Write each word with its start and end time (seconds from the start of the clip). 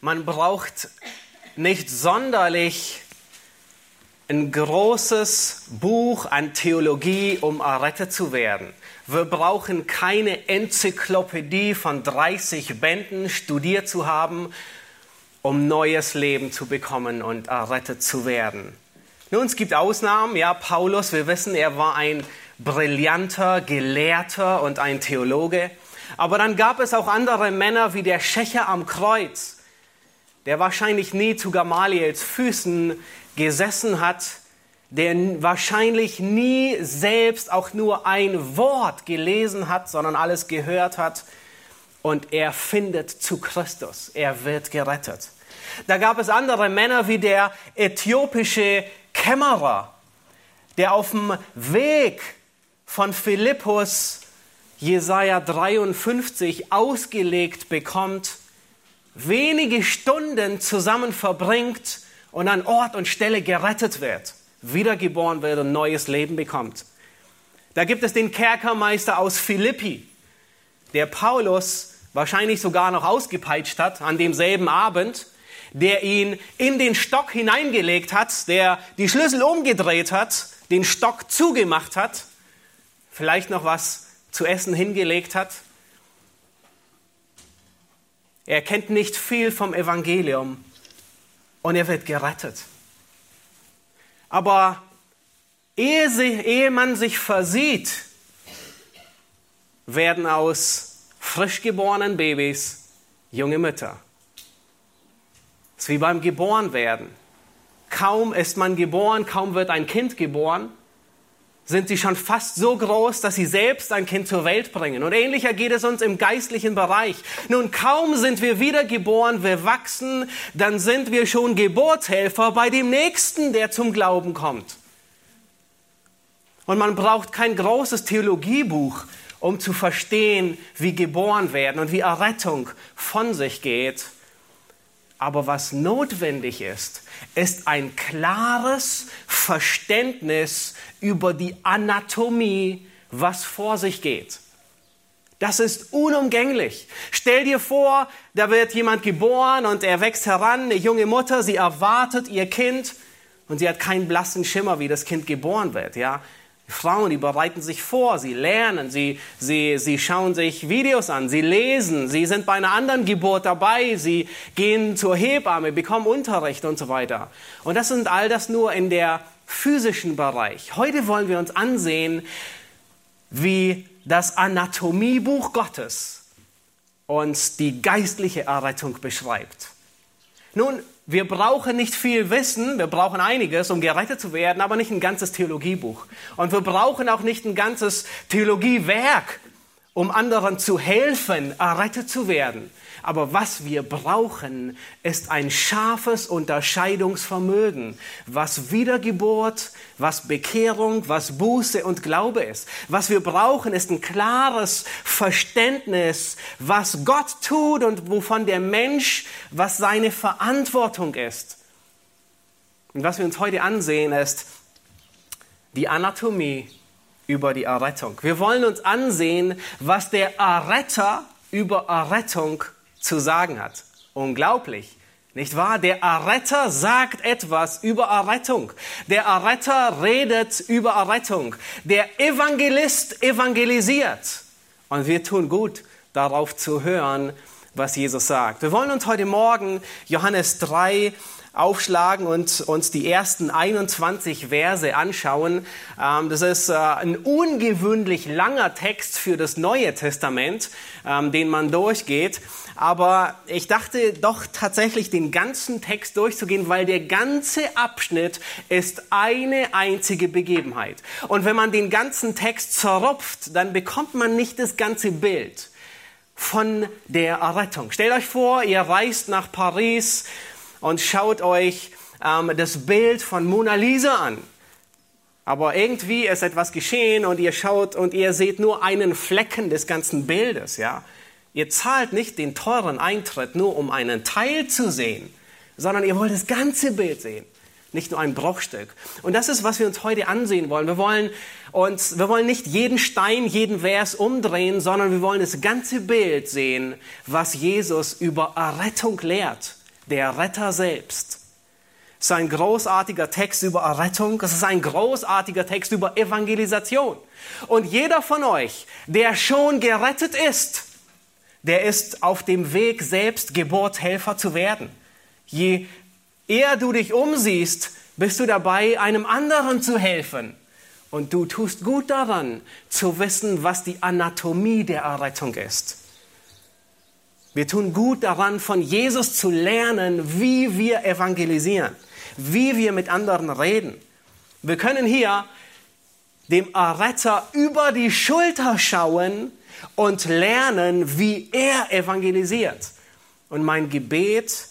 man 0.00 0.24
braucht 0.24 0.88
nicht 1.56 1.90
sonderlich 1.90 3.02
ein 4.28 4.52
großes 4.52 5.64
Buch 5.80 6.26
an 6.26 6.54
Theologie, 6.54 7.38
um 7.40 7.60
errettet 7.60 8.12
zu 8.12 8.32
werden. 8.32 8.72
Wir 9.06 9.24
brauchen 9.24 9.86
keine 9.86 10.48
Enzyklopädie 10.48 11.74
von 11.74 12.02
30 12.02 12.80
Bänden 12.80 13.28
studiert 13.28 13.88
zu 13.88 14.06
haben, 14.06 14.54
um 15.42 15.66
neues 15.66 16.14
Leben 16.14 16.52
zu 16.52 16.66
bekommen 16.66 17.22
und 17.22 17.48
errettet 17.48 18.02
zu 18.02 18.24
werden. 18.24 18.72
Nun, 19.32 19.46
es 19.46 19.56
gibt 19.56 19.74
Ausnahmen. 19.74 20.36
Ja, 20.36 20.54
Paulus, 20.54 21.12
wir 21.12 21.26
wissen, 21.26 21.54
er 21.54 21.76
war 21.76 21.96
ein 21.96 22.24
brillanter 22.58 23.60
Gelehrter 23.60 24.62
und 24.62 24.78
ein 24.78 25.00
Theologe. 25.00 25.70
Aber 26.16 26.38
dann 26.38 26.56
gab 26.56 26.80
es 26.80 26.94
auch 26.94 27.08
andere 27.08 27.50
Männer 27.50 27.94
wie 27.94 28.02
der 28.02 28.20
Schächer 28.20 28.68
am 28.68 28.86
Kreuz, 28.86 29.59
der 30.46 30.58
wahrscheinlich 30.58 31.14
nie 31.14 31.36
zu 31.36 31.50
Gamaliels 31.50 32.22
Füßen 32.22 32.98
gesessen 33.36 34.00
hat, 34.00 34.24
der 34.90 35.42
wahrscheinlich 35.42 36.18
nie 36.18 36.76
selbst 36.80 37.52
auch 37.52 37.72
nur 37.72 38.06
ein 38.06 38.56
Wort 38.56 39.06
gelesen 39.06 39.68
hat, 39.68 39.88
sondern 39.88 40.16
alles 40.16 40.48
gehört 40.48 40.98
hat. 40.98 41.24
Und 42.02 42.32
er 42.32 42.52
findet 42.52 43.10
zu 43.10 43.38
Christus. 43.38 44.08
Er 44.08 44.44
wird 44.44 44.70
gerettet. 44.70 45.30
Da 45.86 45.98
gab 45.98 46.18
es 46.18 46.28
andere 46.28 46.68
Männer 46.68 47.06
wie 47.06 47.18
der 47.18 47.52
äthiopische 47.74 48.84
Kämmerer, 49.12 49.94
der 50.76 50.92
auf 50.92 51.10
dem 51.10 51.36
Weg 51.54 52.20
von 52.86 53.12
Philippus 53.12 54.22
Jesaja 54.78 55.40
53 55.40 56.72
ausgelegt 56.72 57.68
bekommt, 57.68 58.39
wenige 59.14 59.82
Stunden 59.82 60.60
zusammen 60.60 61.12
verbringt 61.12 62.00
und 62.32 62.48
an 62.48 62.66
Ort 62.66 62.94
und 62.94 63.08
Stelle 63.08 63.42
gerettet 63.42 64.00
wird 64.00 64.34
wiedergeboren 64.62 65.42
wird 65.42 65.58
und 65.58 65.72
neues 65.72 66.08
Leben 66.08 66.36
bekommt. 66.36 66.84
Da 67.74 67.84
gibt 67.84 68.02
es 68.02 68.12
den 68.12 68.32
Kerkermeister 68.32 69.18
aus 69.18 69.38
Philippi, 69.38 70.06
der 70.92 71.06
Paulus 71.06 71.94
wahrscheinlich 72.12 72.60
sogar 72.60 72.90
noch 72.90 73.04
ausgepeitscht 73.04 73.78
hat 73.78 74.02
an 74.02 74.18
demselben 74.18 74.68
Abend, 74.68 75.26
der 75.72 76.02
ihn 76.02 76.38
in 76.58 76.80
den 76.80 76.96
Stock 76.96 77.30
hineingelegt 77.30 78.12
hat, 78.12 78.48
der 78.48 78.80
die 78.98 79.08
Schlüssel 79.08 79.42
umgedreht 79.42 80.10
hat, 80.10 80.48
den 80.70 80.82
Stock 80.82 81.30
zugemacht 81.30 81.94
hat, 81.94 82.24
vielleicht 83.12 83.50
noch 83.50 83.64
was 83.64 84.08
zu 84.32 84.46
essen 84.46 84.74
hingelegt 84.74 85.36
hat. 85.36 85.52
Er 88.50 88.62
kennt 88.62 88.90
nicht 88.90 89.14
viel 89.14 89.52
vom 89.52 89.74
Evangelium 89.74 90.64
und 91.62 91.76
er 91.76 91.86
wird 91.86 92.04
gerettet. 92.04 92.64
Aber 94.28 94.82
ehe, 95.76 96.10
sie, 96.10 96.32
ehe 96.32 96.72
man 96.72 96.96
sich 96.96 97.16
versieht, 97.16 98.06
werden 99.86 100.26
aus 100.26 101.06
frisch 101.20 101.62
geborenen 101.62 102.16
Babys 102.16 102.88
junge 103.30 103.58
Mütter. 103.58 104.00
Es 105.76 105.84
ist 105.84 105.88
wie 105.90 105.98
beim 105.98 106.20
Geborenwerden. 106.20 107.08
Kaum 107.88 108.34
ist 108.34 108.56
man 108.56 108.74
geboren, 108.74 109.26
kaum 109.26 109.54
wird 109.54 109.70
ein 109.70 109.86
Kind 109.86 110.16
geboren, 110.16 110.70
sind 111.70 111.88
sie 111.88 111.96
schon 111.96 112.16
fast 112.16 112.56
so 112.56 112.76
groß, 112.76 113.20
dass 113.22 113.36
sie 113.36 113.46
selbst 113.46 113.92
ein 113.92 114.04
Kind 114.04 114.28
zur 114.28 114.44
Welt 114.44 114.72
bringen. 114.72 115.02
Und 115.02 115.12
ähnlicher 115.12 115.54
geht 115.54 115.72
es 115.72 115.84
uns 115.84 116.02
im 116.02 116.18
geistlichen 116.18 116.74
Bereich. 116.74 117.16
Nun, 117.48 117.70
kaum 117.70 118.16
sind 118.16 118.42
wir 118.42 118.60
wiedergeboren, 118.60 119.42
wir 119.42 119.64
wachsen, 119.64 120.28
dann 120.52 120.78
sind 120.78 121.10
wir 121.10 121.26
schon 121.26 121.54
Geburtshelfer 121.54 122.52
bei 122.52 122.68
dem 122.68 122.90
Nächsten, 122.90 123.52
der 123.52 123.70
zum 123.70 123.92
Glauben 123.92 124.34
kommt. 124.34 124.76
Und 126.66 126.78
man 126.78 126.94
braucht 126.94 127.32
kein 127.32 127.56
großes 127.56 128.04
Theologiebuch, 128.04 129.04
um 129.40 129.58
zu 129.58 129.72
verstehen, 129.72 130.58
wie 130.76 130.94
geboren 130.94 131.52
werden 131.52 131.80
und 131.80 131.92
wie 131.92 132.00
Errettung 132.00 132.68
von 132.94 133.32
sich 133.32 133.62
geht. 133.62 134.04
Aber 135.20 135.46
was 135.46 135.72
notwendig 135.72 136.62
ist, 136.62 137.02
ist 137.34 137.68
ein 137.68 137.94
klares 137.94 139.06
Verständnis 139.26 140.72
über 141.02 141.34
die 141.34 141.54
Anatomie, 141.62 142.86
was 143.10 143.44
vor 143.44 143.76
sich 143.76 144.00
geht. 144.00 144.40
Das 145.38 145.60
ist 145.60 145.92
unumgänglich. 145.92 146.88
Stell 147.10 147.44
dir 147.44 147.58
vor, 147.58 148.08
da 148.32 148.50
wird 148.50 148.72
jemand 148.72 149.02
geboren 149.02 149.66
und 149.66 149.84
er 149.84 150.00
wächst 150.00 150.24
heran, 150.24 150.62
eine 150.62 150.76
junge 150.76 151.04
Mutter, 151.04 151.42
sie 151.42 151.56
erwartet 151.56 152.28
ihr 152.28 152.46
Kind 152.46 152.94
und 153.46 153.58
sie 153.58 153.68
hat 153.68 153.78
keinen 153.78 154.08
blassen 154.08 154.42
Schimmer, 154.42 154.78
wie 154.78 154.88
das 154.88 155.04
Kind 155.04 155.26
geboren 155.26 155.74
wird, 155.74 155.96
ja. 155.96 156.22
Frauen, 156.70 157.10
die 157.10 157.16
bereiten 157.16 157.60
sich 157.60 157.82
vor, 157.82 158.18
sie 158.18 158.34
lernen, 158.34 158.90
sie, 158.90 159.20
sie, 159.38 159.78
sie 159.78 159.98
schauen 159.98 160.34
sich 160.34 160.68
Videos 160.68 161.10
an, 161.10 161.28
sie 161.28 161.40
lesen, 161.40 162.08
sie 162.08 162.26
sind 162.26 162.46
bei 162.46 162.54
einer 162.54 162.72
anderen 162.72 163.04
Geburt 163.04 163.46
dabei, 163.46 163.96
sie 163.96 164.28
gehen 164.54 164.96
zur 164.96 165.16
Hebamme, 165.16 165.72
bekommen 165.72 166.06
Unterricht 166.06 166.64
und 166.64 166.78
so 166.78 166.88
weiter. 166.88 167.30
Und 167.64 167.74
das 167.74 167.88
sind 167.88 168.08
all 168.08 168.28
das 168.28 168.48
nur 168.48 168.72
in 168.72 168.90
der 168.90 169.20
physischen 169.46 170.16
Bereich. 170.16 170.76
Heute 170.76 171.06
wollen 171.06 171.28
wir 171.28 171.38
uns 171.38 171.54
ansehen, 171.54 172.22
wie 173.30 173.86
das 174.04 174.36
Anatomiebuch 174.36 175.52
Gottes 175.52 176.22
uns 177.06 177.56
die 177.56 177.82
geistliche 177.82 178.42
Errettung 178.42 179.00
beschreibt. 179.00 179.70
Nun, 180.54 180.80
wir 181.10 181.26
brauchen 181.26 181.76
nicht 181.76 181.94
viel 181.94 182.30
Wissen, 182.30 182.78
wir 182.78 182.86
brauchen 182.86 183.20
einiges, 183.20 183.70
um 183.70 183.80
gerettet 183.80 184.20
zu 184.20 184.32
werden, 184.32 184.60
aber 184.60 184.76
nicht 184.76 184.92
ein 184.92 185.00
ganzes 185.00 185.32
Theologiebuch. 185.32 186.06
Und 186.36 186.52
wir 186.52 186.60
brauchen 186.60 187.08
auch 187.08 187.20
nicht 187.20 187.44
ein 187.44 187.56
ganzes 187.56 188.06
Theologiewerk, 188.28 189.40
um 189.94 190.10
anderen 190.10 190.58
zu 190.58 190.78
helfen, 190.78 191.58
errettet 191.58 192.08
zu 192.08 192.28
werden. 192.28 192.70
Aber 193.02 193.32
was 193.32 193.64
wir 193.64 193.82
brauchen, 193.82 194.76
ist 195.02 195.30
ein 195.30 195.50
scharfes 195.50 196.26
Unterscheidungsvermögen, 196.26 197.98
was 198.26 198.70
Wiedergeburt, 198.72 199.72
was 199.96 200.28
Bekehrung, 200.28 201.08
was 201.08 201.38
Buße 201.38 201.84
und 201.84 202.02
Glaube 202.02 202.42
ist. 202.42 202.68
Was 202.88 203.08
wir 203.08 203.20
brauchen, 203.20 203.72
ist 203.72 203.90
ein 203.90 204.02
klares 204.02 204.84
Verständnis, 205.02 206.36
was 206.58 207.04
Gott 207.04 207.36
tut 207.42 207.84
und 207.84 208.10
wovon 208.10 208.46
der 208.46 208.60
Mensch, 208.60 209.24
was 209.50 209.78
seine 209.78 210.10
Verantwortung 210.10 211.14
ist. 211.14 211.56
Und 212.92 213.02
was 213.02 213.18
wir 213.18 213.24
uns 213.24 213.38
heute 213.38 213.62
ansehen, 213.62 214.12
ist 214.12 214.46
die 215.72 215.88
Anatomie 215.88 216.68
über 217.30 217.54
die 217.54 217.64
Errettung. 217.64 218.18
Wir 218.22 218.40
wollen 218.40 218.64
uns 218.64 218.84
ansehen, 218.84 219.60
was 219.78 220.10
der 220.10 220.38
Erretter 220.40 221.24
über 221.52 221.86
Errettung 221.88 222.64
zu 222.98 223.20
sagen 223.20 223.62
hat. 223.62 223.84
Unglaublich. 224.14 224.96
Nicht 225.32 225.54
wahr? 225.54 225.78
Der 225.78 226.02
Erretter 226.02 226.70
sagt 226.70 227.24
etwas 227.24 227.84
über 227.84 228.06
Errettung. 228.06 228.72
Der 229.06 229.22
Erretter 229.22 230.02
redet 230.02 230.58
über 230.58 230.90
Errettung. 230.90 231.54
Der 231.84 232.20
Evangelist 232.20 233.22
evangelisiert. 233.22 234.42
Und 234.88 235.06
wir 235.06 235.22
tun 235.22 235.48
gut, 235.48 235.84
darauf 236.12 236.56
zu 236.56 236.82
hören, 236.82 237.32
was 237.74 237.94
Jesus 237.94 238.26
sagt. 238.26 238.62
Wir 238.62 238.72
wollen 238.72 238.90
uns 238.90 239.06
heute 239.06 239.24
Morgen 239.24 239.80
Johannes 240.08 240.58
3 240.58 241.12
aufschlagen 241.52 242.26
und 242.26 242.60
uns 242.60 242.90
die 242.90 243.10
ersten 243.10 243.50
21 243.50 244.48
Verse 244.48 244.94
anschauen. 244.94 245.66
Ähm, 246.00 246.28
das 246.28 246.42
ist 246.42 246.68
äh, 246.68 246.74
ein 246.74 247.16
ungewöhnlich 247.16 248.26
langer 248.26 248.74
Text 248.74 249.18
für 249.18 249.36
das 249.36 249.56
Neue 249.56 249.94
Testament, 249.94 250.70
ähm, 251.04 251.32
den 251.32 251.48
man 251.48 251.70
durchgeht. 251.70 252.40
Aber 252.76 253.34
ich 253.46 253.66
dachte 253.66 254.12
doch 254.12 254.46
tatsächlich 254.52 255.10
den 255.10 255.32
ganzen 255.32 255.82
Text 255.82 256.16
durchzugehen, 256.16 256.68
weil 256.68 256.86
der 256.86 257.00
ganze 257.00 257.76
Abschnitt 257.76 258.40
ist 258.68 259.02
eine 259.10 259.74
einzige 259.74 260.28
Begebenheit. 260.28 261.02
Und 261.28 261.44
wenn 261.44 261.56
man 261.56 261.72
den 261.72 261.90
ganzen 261.90 262.36
Text 262.36 262.74
zerrupft, 262.74 263.54
dann 263.54 263.72
bekommt 263.72 264.14
man 264.14 264.36
nicht 264.36 264.58
das 264.58 264.76
ganze 264.76 265.10
Bild 265.10 265.68
von 266.36 266.88
der 267.06 267.36
Errettung. 267.36 267.90
Stellt 267.90 268.12
euch 268.12 268.24
vor, 268.24 268.62
ihr 268.62 268.80
reist 268.80 269.28
nach 269.28 269.52
Paris 269.52 270.24
und 270.80 271.00
schaut 271.00 271.42
euch 271.42 271.90
ähm, 272.24 272.52
das 272.56 272.86
Bild 272.86 273.22
von 273.22 273.44
Mona 273.44 273.74
Lisa 273.74 274.14
an. 274.16 274.38
Aber 275.44 275.74
irgendwie 275.74 276.26
ist 276.26 276.42
etwas 276.42 276.72
geschehen 276.72 277.24
und 277.24 277.40
ihr 277.40 277.52
schaut 277.52 277.96
und 277.96 278.14
ihr 278.14 278.32
seht 278.32 278.58
nur 278.58 278.82
einen 278.82 279.14
Flecken 279.14 279.70
des 279.70 279.86
ganzen 279.86 280.26
Bildes, 280.26 280.76
ja. 280.76 281.02
Ihr 281.52 281.68
zahlt 281.68 282.12
nicht 282.12 282.38
den 282.38 282.54
teuren 282.54 283.00
Eintritt 283.00 283.56
nur 283.56 283.76
um 283.76 283.90
einen 283.90 284.22
Teil 284.22 284.68
zu 284.68 284.92
sehen, 284.92 285.34
sondern 285.76 286.04
ihr 286.04 286.16
wollt 286.16 286.32
das 286.32 286.46
ganze 286.46 286.92
Bild 286.92 287.20
sehen, 287.20 287.44
nicht 287.92 288.12
nur 288.12 288.20
ein 288.20 288.34
Bruchstück. 288.34 288.94
Und 289.22 289.32
das 289.32 289.48
ist, 289.48 289.64
was 289.64 289.80
wir 289.80 289.88
uns 289.88 290.04
heute 290.04 290.28
ansehen 290.28 290.70
wollen. 290.70 290.86
Wir 290.86 290.96
wollen 290.96 291.30
uns, 291.72 292.16
wir 292.18 292.28
wollen 292.28 292.46
nicht 292.46 292.68
jeden 292.68 292.98
Stein, 292.98 293.46
jeden 293.46 293.80
Vers 293.80 294.14
umdrehen, 294.14 294.80
sondern 294.80 295.10
wir 295.10 295.22
wollen 295.22 295.40
das 295.40 295.60
ganze 295.60 296.00
Bild 296.00 296.48
sehen, 296.48 296.94
was 297.26 297.54
Jesus 297.54 298.12
über 298.12 298.52
Errettung 298.54 299.18
lehrt 299.20 299.74
der 300.10 300.36
Retter 300.36 300.72
selbst. 300.72 301.40
Es 302.18 302.26
ist 302.26 302.32
ein 302.32 302.50
großartiger 302.50 303.30
Text 303.30 303.62
über 303.62 303.80
Errettung. 303.80 304.40
Es 304.42 304.52
ist 304.52 304.64
ein 304.64 304.82
großartiger 304.82 305.66
Text 305.66 305.92
über 305.92 306.18
Evangelisation. 306.18 307.16
Und 307.66 307.86
jeder 307.86 308.20
von 308.20 308.44
euch, 308.44 308.86
der 309.06 309.34
schon 309.34 309.80
gerettet 309.80 310.34
ist, 310.34 310.84
der 311.62 311.84
ist 311.84 312.22
auf 312.22 312.42
dem 312.42 312.72
Weg, 312.74 313.02
selbst 313.02 313.54
Geburtshelfer 313.54 314.36
zu 314.36 314.52
werden. 314.52 314.90
Je 315.46 315.86
eher 316.46 316.76
du 316.76 316.92
dich 316.92 317.14
umsiehst, 317.14 317.92
bist 318.16 318.38
du 318.38 318.46
dabei, 318.46 319.00
einem 319.00 319.24
anderen 319.24 319.82
zu 319.82 319.98
helfen. 319.98 320.54
Und 321.10 321.32
du 321.32 321.46
tust 321.46 321.82
gut 321.82 322.10
daran, 322.10 322.60
zu 322.88 323.18
wissen, 323.18 323.62
was 323.62 323.82
die 323.82 323.96
Anatomie 324.02 324.84
der 324.84 325.02
Errettung 325.02 325.54
ist. 325.54 325.96
Wir 327.54 327.66
tun 327.66 327.92
gut 327.92 328.22
daran, 328.22 328.60
von 328.60 328.80
Jesus 328.80 329.36
zu 329.36 329.50
lernen, 329.50 330.40
wie 330.40 330.78
wir 330.78 331.04
evangelisieren 331.04 331.96
wie 332.36 332.76
wir 332.76 332.92
mit 332.92 333.08
anderen 333.08 333.50
reden. 333.50 334.00
Wir 334.62 334.76
können 334.76 335.06
hier 335.06 335.44
dem 336.48 336.72
Erretter 336.74 337.46
über 337.52 337.92
die 337.92 338.10
Schulter 338.10 338.78
schauen 338.78 339.52
und 339.94 340.24
lernen, 340.24 341.18
wie 341.18 341.48
er 341.52 341.92
evangelisiert. 341.92 342.92
Und 343.48 343.64
mein 343.64 343.88
Gebet 343.88 344.68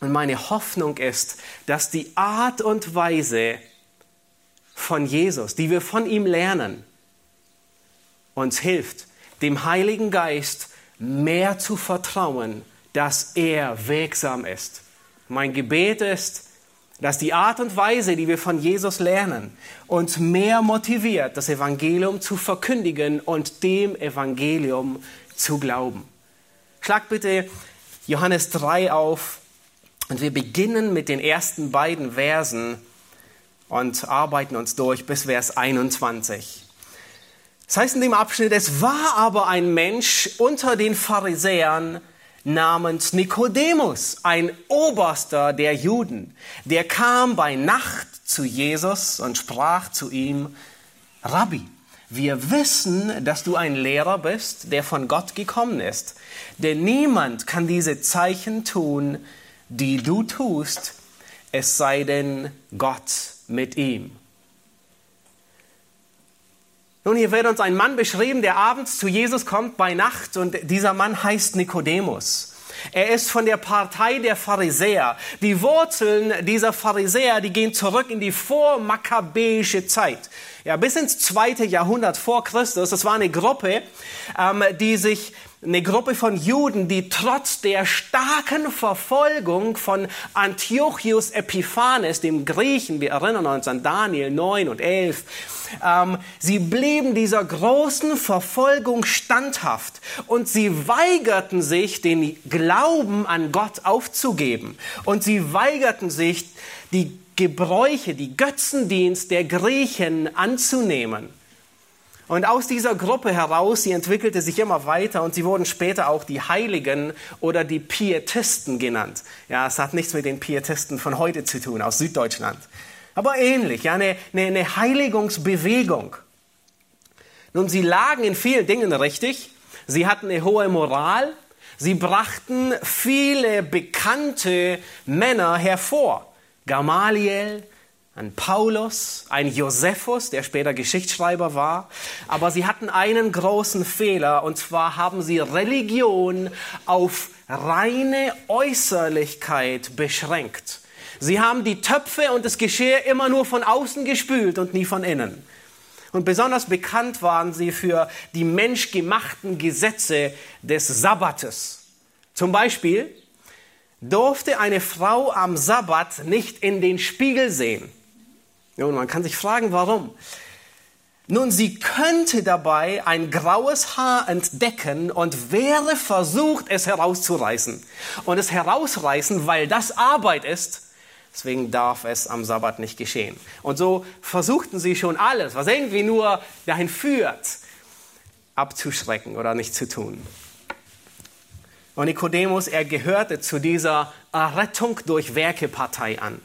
und 0.00 0.12
meine 0.12 0.50
Hoffnung 0.50 0.96
ist, 0.96 1.38
dass 1.66 1.90
die 1.90 2.10
Art 2.14 2.62
und 2.62 2.94
Weise 2.94 3.58
von 4.74 5.04
Jesus, 5.06 5.54
die 5.54 5.70
wir 5.70 5.80
von 5.80 6.06
ihm 6.06 6.24
lernen, 6.24 6.84
uns 8.34 8.58
hilft, 8.58 9.06
dem 9.42 9.64
Heiligen 9.64 10.10
Geist 10.10 10.69
mehr 11.00 11.58
zu 11.58 11.76
vertrauen, 11.76 12.62
dass 12.92 13.32
er 13.34 13.88
wirksam 13.88 14.44
ist. 14.44 14.82
Mein 15.28 15.52
Gebet 15.52 16.02
ist, 16.02 16.44
dass 17.00 17.16
die 17.16 17.32
Art 17.32 17.60
und 17.60 17.76
Weise, 17.76 18.14
die 18.14 18.28
wir 18.28 18.36
von 18.36 18.60
Jesus 18.60 19.00
lernen, 19.00 19.56
uns 19.86 20.18
mehr 20.18 20.60
motiviert, 20.60 21.36
das 21.36 21.48
Evangelium 21.48 22.20
zu 22.20 22.36
verkündigen 22.36 23.20
und 23.20 23.62
dem 23.62 23.96
Evangelium 23.96 25.02
zu 25.34 25.58
glauben. 25.58 26.06
Schlag 26.82 27.08
bitte 27.08 27.48
Johannes 28.06 28.50
3 28.50 28.92
auf 28.92 29.38
und 30.10 30.20
wir 30.20 30.32
beginnen 30.32 30.92
mit 30.92 31.08
den 31.08 31.20
ersten 31.20 31.70
beiden 31.70 32.12
Versen 32.12 32.76
und 33.70 34.06
arbeiten 34.08 34.56
uns 34.56 34.76
durch 34.76 35.06
bis 35.06 35.22
Vers 35.22 35.56
21. 35.56 36.69
Das 37.70 37.76
heißt 37.76 37.94
in 37.94 38.00
dem 38.00 38.14
Abschnitt, 38.14 38.50
es 38.50 38.80
war 38.80 39.16
aber 39.16 39.46
ein 39.46 39.72
Mensch 39.72 40.28
unter 40.38 40.74
den 40.74 40.96
Pharisäern, 40.96 42.00
namens 42.42 43.12
Nikodemus, 43.12 44.16
ein 44.24 44.50
Oberster 44.66 45.52
der 45.52 45.76
Juden. 45.76 46.34
Der 46.64 46.82
kam 46.82 47.36
bei 47.36 47.54
Nacht 47.54 48.08
zu 48.24 48.42
Jesus 48.42 49.20
und 49.20 49.38
sprach 49.38 49.92
zu 49.92 50.10
ihm, 50.10 50.56
Rabbi, 51.22 51.64
wir 52.08 52.50
wissen, 52.50 53.24
dass 53.24 53.44
du 53.44 53.54
ein 53.54 53.76
Lehrer 53.76 54.18
bist, 54.18 54.72
der 54.72 54.82
von 54.82 55.06
Gott 55.06 55.36
gekommen 55.36 55.78
ist. 55.78 56.16
Denn 56.58 56.82
niemand 56.82 57.46
kann 57.46 57.68
diese 57.68 58.00
Zeichen 58.00 58.64
tun, 58.64 59.18
die 59.68 60.02
du 60.02 60.24
tust, 60.24 60.94
es 61.52 61.76
sei 61.76 62.02
denn 62.02 62.50
Gott 62.76 63.12
mit 63.46 63.76
ihm. 63.76 64.10
Nun, 67.02 67.16
hier 67.16 67.30
wird 67.30 67.46
uns 67.46 67.60
ein 67.60 67.76
Mann 67.76 67.96
beschrieben, 67.96 68.42
der 68.42 68.56
abends 68.56 68.98
zu 68.98 69.08
Jesus 69.08 69.46
kommt 69.46 69.78
bei 69.78 69.94
Nacht 69.94 70.36
und 70.36 70.54
dieser 70.64 70.92
Mann 70.92 71.22
heißt 71.22 71.56
Nikodemus. 71.56 72.52
Er 72.92 73.08
ist 73.08 73.30
von 73.30 73.46
der 73.46 73.56
Partei 73.56 74.18
der 74.18 74.36
Pharisäer. 74.36 75.16
Die 75.40 75.62
Wurzeln 75.62 76.44
dieser 76.44 76.74
Pharisäer, 76.74 77.40
die 77.40 77.54
gehen 77.54 77.72
zurück 77.72 78.10
in 78.10 78.20
die 78.20 78.32
vormakkabäische 78.32 79.86
Zeit. 79.86 80.28
Ja, 80.64 80.76
bis 80.76 80.94
ins 80.94 81.18
zweite 81.18 81.64
Jahrhundert 81.64 82.18
vor 82.18 82.44
Christus. 82.44 82.90
Das 82.90 83.06
war 83.06 83.14
eine 83.14 83.30
Gruppe, 83.30 83.82
ähm, 84.38 84.62
die 84.78 84.98
sich 84.98 85.32
eine 85.62 85.82
Gruppe 85.82 86.14
von 86.14 86.36
Juden, 86.36 86.86
die 86.88 87.08
trotz 87.08 87.62
der 87.62 87.86
starken 87.86 88.70
Verfolgung 88.70 89.78
von 89.78 90.06
Antiochus 90.34 91.30
Epiphanes, 91.30 92.20
dem 92.20 92.44
Griechen, 92.44 93.00
wir 93.00 93.10
erinnern 93.10 93.46
uns 93.46 93.68
an 93.68 93.82
Daniel 93.82 94.30
9 94.30 94.68
und 94.68 94.80
11, 94.80 95.24
ähm, 95.84 96.18
sie 96.38 96.58
blieben 96.58 97.14
dieser 97.14 97.44
großen 97.44 98.16
Verfolgung 98.16 99.04
standhaft 99.04 100.00
und 100.26 100.48
sie 100.48 100.88
weigerten 100.88 101.62
sich, 101.62 102.00
den 102.00 102.36
Glauben 102.48 103.26
an 103.26 103.52
Gott 103.52 103.84
aufzugeben 103.84 104.76
und 105.04 105.22
sie 105.24 105.52
weigerten 105.52 106.10
sich, 106.10 106.46
die 106.92 107.18
Gebräuche, 107.36 108.14
die 108.14 108.36
Götzendienst 108.36 109.30
der 109.30 109.44
Griechen 109.44 110.36
anzunehmen. 110.36 111.30
Und 112.30 112.44
aus 112.44 112.68
dieser 112.68 112.94
Gruppe 112.94 113.32
heraus, 113.32 113.82
sie 113.82 113.90
entwickelte 113.90 114.40
sich 114.40 114.60
immer 114.60 114.86
weiter 114.86 115.24
und 115.24 115.34
sie 115.34 115.44
wurden 115.44 115.64
später 115.64 116.08
auch 116.08 116.22
die 116.22 116.40
Heiligen 116.40 117.12
oder 117.40 117.64
die 117.64 117.80
Pietisten 117.80 118.78
genannt. 118.78 119.24
Ja, 119.48 119.66
es 119.66 119.80
hat 119.80 119.94
nichts 119.94 120.14
mit 120.14 120.26
den 120.26 120.38
Pietisten 120.38 121.00
von 121.00 121.18
heute 121.18 121.42
zu 121.42 121.60
tun, 121.60 121.82
aus 121.82 121.98
Süddeutschland. 121.98 122.58
Aber 123.20 123.36
ähnlich, 123.36 123.82
ja, 123.82 123.92
eine, 123.92 124.16
eine, 124.32 124.46
eine 124.46 124.76
Heiligungsbewegung. 124.76 126.16
Nun, 127.52 127.68
sie 127.68 127.82
lagen 127.82 128.24
in 128.24 128.34
vielen 128.34 128.66
Dingen 128.66 128.90
richtig. 128.94 129.50
Sie 129.86 130.06
hatten 130.06 130.30
eine 130.30 130.42
hohe 130.42 130.70
Moral. 130.70 131.34
Sie 131.76 131.92
brachten 131.92 132.72
viele 132.82 133.62
bekannte 133.62 134.78
Männer 135.04 135.58
hervor. 135.58 136.32
Gamaliel, 136.66 137.62
ein 138.14 138.32
Paulus, 138.34 139.26
ein 139.28 139.48
Josephus, 139.52 140.30
der 140.30 140.42
später 140.42 140.72
Geschichtsschreiber 140.72 141.54
war. 141.54 141.90
Aber 142.26 142.50
sie 142.50 142.64
hatten 142.64 142.88
einen 142.88 143.32
großen 143.32 143.84
Fehler, 143.84 144.44
und 144.44 144.56
zwar 144.56 144.96
haben 144.96 145.20
sie 145.20 145.40
Religion 145.40 146.48
auf 146.86 147.28
reine 147.50 148.32
Äußerlichkeit 148.48 149.94
beschränkt. 149.94 150.79
Sie 151.20 151.38
haben 151.38 151.64
die 151.64 151.82
Töpfe 151.82 152.32
und 152.32 152.46
das 152.46 152.56
Geschirr 152.56 153.04
immer 153.04 153.28
nur 153.28 153.44
von 153.44 153.62
außen 153.62 154.06
gespült 154.06 154.58
und 154.58 154.72
nie 154.72 154.86
von 154.86 155.04
innen. 155.04 155.44
Und 156.12 156.24
besonders 156.24 156.66
bekannt 156.66 157.22
waren 157.22 157.52
sie 157.52 157.70
für 157.70 158.10
die 158.34 158.42
menschgemachten 158.42 159.58
Gesetze 159.58 160.32
des 160.62 160.88
Sabbates. 160.88 161.82
Zum 162.34 162.52
Beispiel 162.52 163.14
durfte 164.00 164.58
eine 164.58 164.80
Frau 164.80 165.30
am 165.30 165.58
Sabbat 165.58 166.24
nicht 166.24 166.64
in 166.64 166.80
den 166.80 166.98
Spiegel 166.98 167.50
sehen. 167.50 167.92
Nun, 168.76 168.94
man 168.94 169.06
kann 169.06 169.22
sich 169.22 169.36
fragen, 169.36 169.72
warum. 169.72 170.14
Nun, 171.26 171.50
sie 171.52 171.78
könnte 171.78 172.42
dabei 172.42 173.06
ein 173.06 173.30
graues 173.30 173.96
Haar 173.96 174.28
entdecken 174.28 175.10
und 175.12 175.52
wäre 175.52 175.94
versucht, 175.94 176.64
es 176.70 176.86
herauszureißen. 176.86 177.84
Und 178.24 178.38
es 178.38 178.50
herausreißen, 178.50 179.46
weil 179.46 179.68
das 179.68 179.96
Arbeit 179.96 180.44
ist, 180.44 180.89
deswegen 181.32 181.70
darf 181.70 182.04
es 182.04 182.26
am 182.26 182.44
Sabbat 182.44 182.78
nicht 182.78 182.96
geschehen. 182.96 183.38
Und 183.62 183.76
so 183.76 184.04
versuchten 184.20 184.78
sie 184.78 184.96
schon 184.96 185.16
alles, 185.16 185.54
was 185.54 185.66
irgendwie 185.66 186.02
nur 186.02 186.40
dahin 186.66 186.88
führt, 186.88 187.58
abzuschrecken 188.54 189.36
oder 189.36 189.54
nicht 189.54 189.74
zu 189.74 189.88
tun. 189.88 190.20
Und 191.94 192.06
Nikodemus, 192.06 192.68
er 192.68 192.84
gehörte 192.84 193.40
zu 193.40 193.58
dieser 193.58 194.12
Errettung 194.32 195.00
durch 195.06 195.34
Werke-Partei 195.34 196.20
an. 196.20 196.40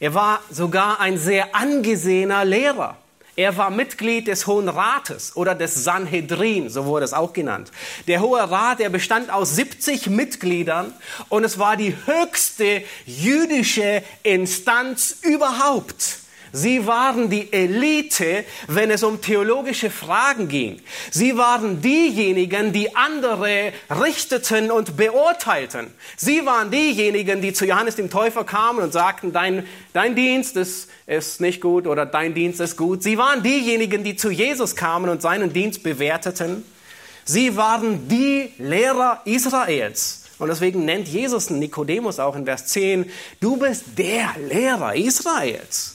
Er 0.00 0.14
war 0.14 0.40
sogar 0.50 1.00
ein 1.00 1.18
sehr 1.18 1.54
angesehener 1.54 2.44
Lehrer. 2.44 2.96
Er 3.36 3.56
war 3.56 3.70
Mitglied 3.70 4.28
des 4.28 4.46
Hohen 4.46 4.68
Rates 4.68 5.34
oder 5.34 5.56
des 5.56 5.82
Sanhedrin, 5.82 6.68
so 6.68 6.84
wurde 6.84 7.04
es 7.04 7.12
auch 7.12 7.32
genannt. 7.32 7.72
Der 8.06 8.20
Hohe 8.20 8.38
Rat, 8.38 8.78
der 8.78 8.90
bestand 8.90 9.30
aus 9.30 9.56
70 9.56 10.08
Mitgliedern 10.08 10.92
und 11.28 11.42
es 11.42 11.58
war 11.58 11.76
die 11.76 11.96
höchste 12.06 12.84
jüdische 13.06 14.04
Instanz 14.22 15.16
überhaupt. 15.22 16.23
Sie 16.56 16.86
waren 16.86 17.30
die 17.30 17.52
Elite, 17.52 18.44
wenn 18.68 18.92
es 18.92 19.02
um 19.02 19.20
theologische 19.20 19.90
Fragen 19.90 20.46
ging. 20.46 20.80
Sie 21.10 21.36
waren 21.36 21.82
diejenigen, 21.82 22.72
die 22.72 22.94
andere 22.94 23.72
richteten 23.90 24.70
und 24.70 24.96
beurteilten. 24.96 25.88
Sie 26.16 26.46
waren 26.46 26.70
diejenigen, 26.70 27.42
die 27.42 27.52
zu 27.52 27.66
Johannes 27.66 27.96
dem 27.96 28.08
Täufer 28.08 28.44
kamen 28.44 28.84
und 28.84 28.92
sagten, 28.92 29.32
dein, 29.32 29.66
dein 29.92 30.14
Dienst 30.14 30.56
ist, 30.56 30.88
ist 31.08 31.40
nicht 31.40 31.60
gut 31.60 31.88
oder 31.88 32.06
dein 32.06 32.34
Dienst 32.34 32.60
ist 32.60 32.76
gut. 32.76 33.02
Sie 33.02 33.18
waren 33.18 33.42
diejenigen, 33.42 34.04
die 34.04 34.14
zu 34.14 34.30
Jesus 34.30 34.76
kamen 34.76 35.10
und 35.10 35.22
seinen 35.22 35.52
Dienst 35.52 35.82
bewerteten. 35.82 36.64
Sie 37.24 37.56
waren 37.56 38.06
die 38.06 38.52
Lehrer 38.58 39.22
Israels. 39.24 40.22
Und 40.38 40.46
deswegen 40.46 40.84
nennt 40.84 41.08
Jesus 41.08 41.50
Nikodemus 41.50 42.20
auch 42.20 42.36
in 42.36 42.44
Vers 42.44 42.66
10, 42.66 43.10
du 43.40 43.56
bist 43.56 43.98
der 43.98 44.36
Lehrer 44.48 44.94
Israels. 44.94 45.93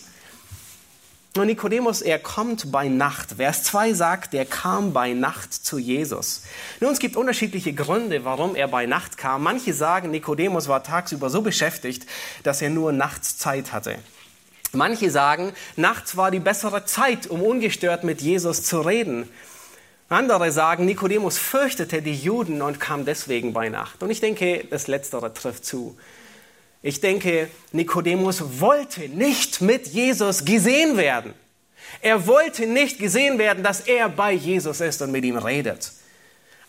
Und 1.39 1.47
Nikodemus, 1.47 2.01
er 2.01 2.19
kommt 2.19 2.69
bei 2.69 2.89
Nacht. 2.89 3.35
Vers 3.37 3.63
2 3.63 3.93
sagt, 3.93 4.33
er 4.33 4.43
kam 4.43 4.91
bei 4.91 5.13
Nacht 5.13 5.53
zu 5.53 5.79
Jesus. 5.79 6.41
Nun, 6.81 6.91
es 6.91 6.99
gibt 6.99 7.15
unterschiedliche 7.15 7.71
Gründe, 7.71 8.25
warum 8.25 8.57
er 8.57 8.67
bei 8.67 8.85
Nacht 8.85 9.17
kam. 9.17 9.43
Manche 9.43 9.73
sagen, 9.73 10.11
Nikodemus 10.11 10.67
war 10.67 10.83
tagsüber 10.83 11.29
so 11.29 11.41
beschäftigt, 11.41 12.05
dass 12.43 12.61
er 12.61 12.69
nur 12.69 12.91
nachts 12.91 13.37
Zeit 13.37 13.71
hatte. 13.71 13.99
Manche 14.73 15.11
sagen, 15.11 15.53
nachts 15.77 16.17
war 16.17 16.29
die 16.29 16.41
bessere 16.41 16.83
Zeit, 16.83 17.27
um 17.27 17.41
ungestört 17.41 18.03
mit 18.03 18.19
Jesus 18.19 18.63
zu 18.63 18.81
reden. 18.81 19.29
Andere 20.09 20.51
sagen, 20.51 20.83
Nikodemus 20.83 21.37
fürchtete 21.37 22.01
die 22.01 22.15
Juden 22.15 22.61
und 22.61 22.81
kam 22.81 23.05
deswegen 23.05 23.53
bei 23.53 23.69
Nacht. 23.69 24.03
Und 24.03 24.09
ich 24.09 24.19
denke, 24.19 24.65
das 24.69 24.87
Letztere 24.87 25.33
trifft 25.33 25.63
zu. 25.63 25.95
Ich 26.81 27.01
denke, 27.01 27.49
Nikodemus 27.71 28.61
wollte 28.61 29.09
nicht 29.09 29.61
mit 29.61 29.87
Jesus 29.87 30.45
gesehen 30.45 30.95
werden. 30.95 31.33
Er 32.01 32.25
wollte 32.27 32.65
nicht 32.65 32.99
gesehen 32.99 33.37
werden, 33.37 33.63
dass 33.63 33.81
er 33.81 34.07
bei 34.07 34.31
Jesus 34.31 34.79
ist 34.79 35.01
und 35.01 35.11
mit 35.11 35.25
ihm 35.25 35.37
redet. 35.37 35.91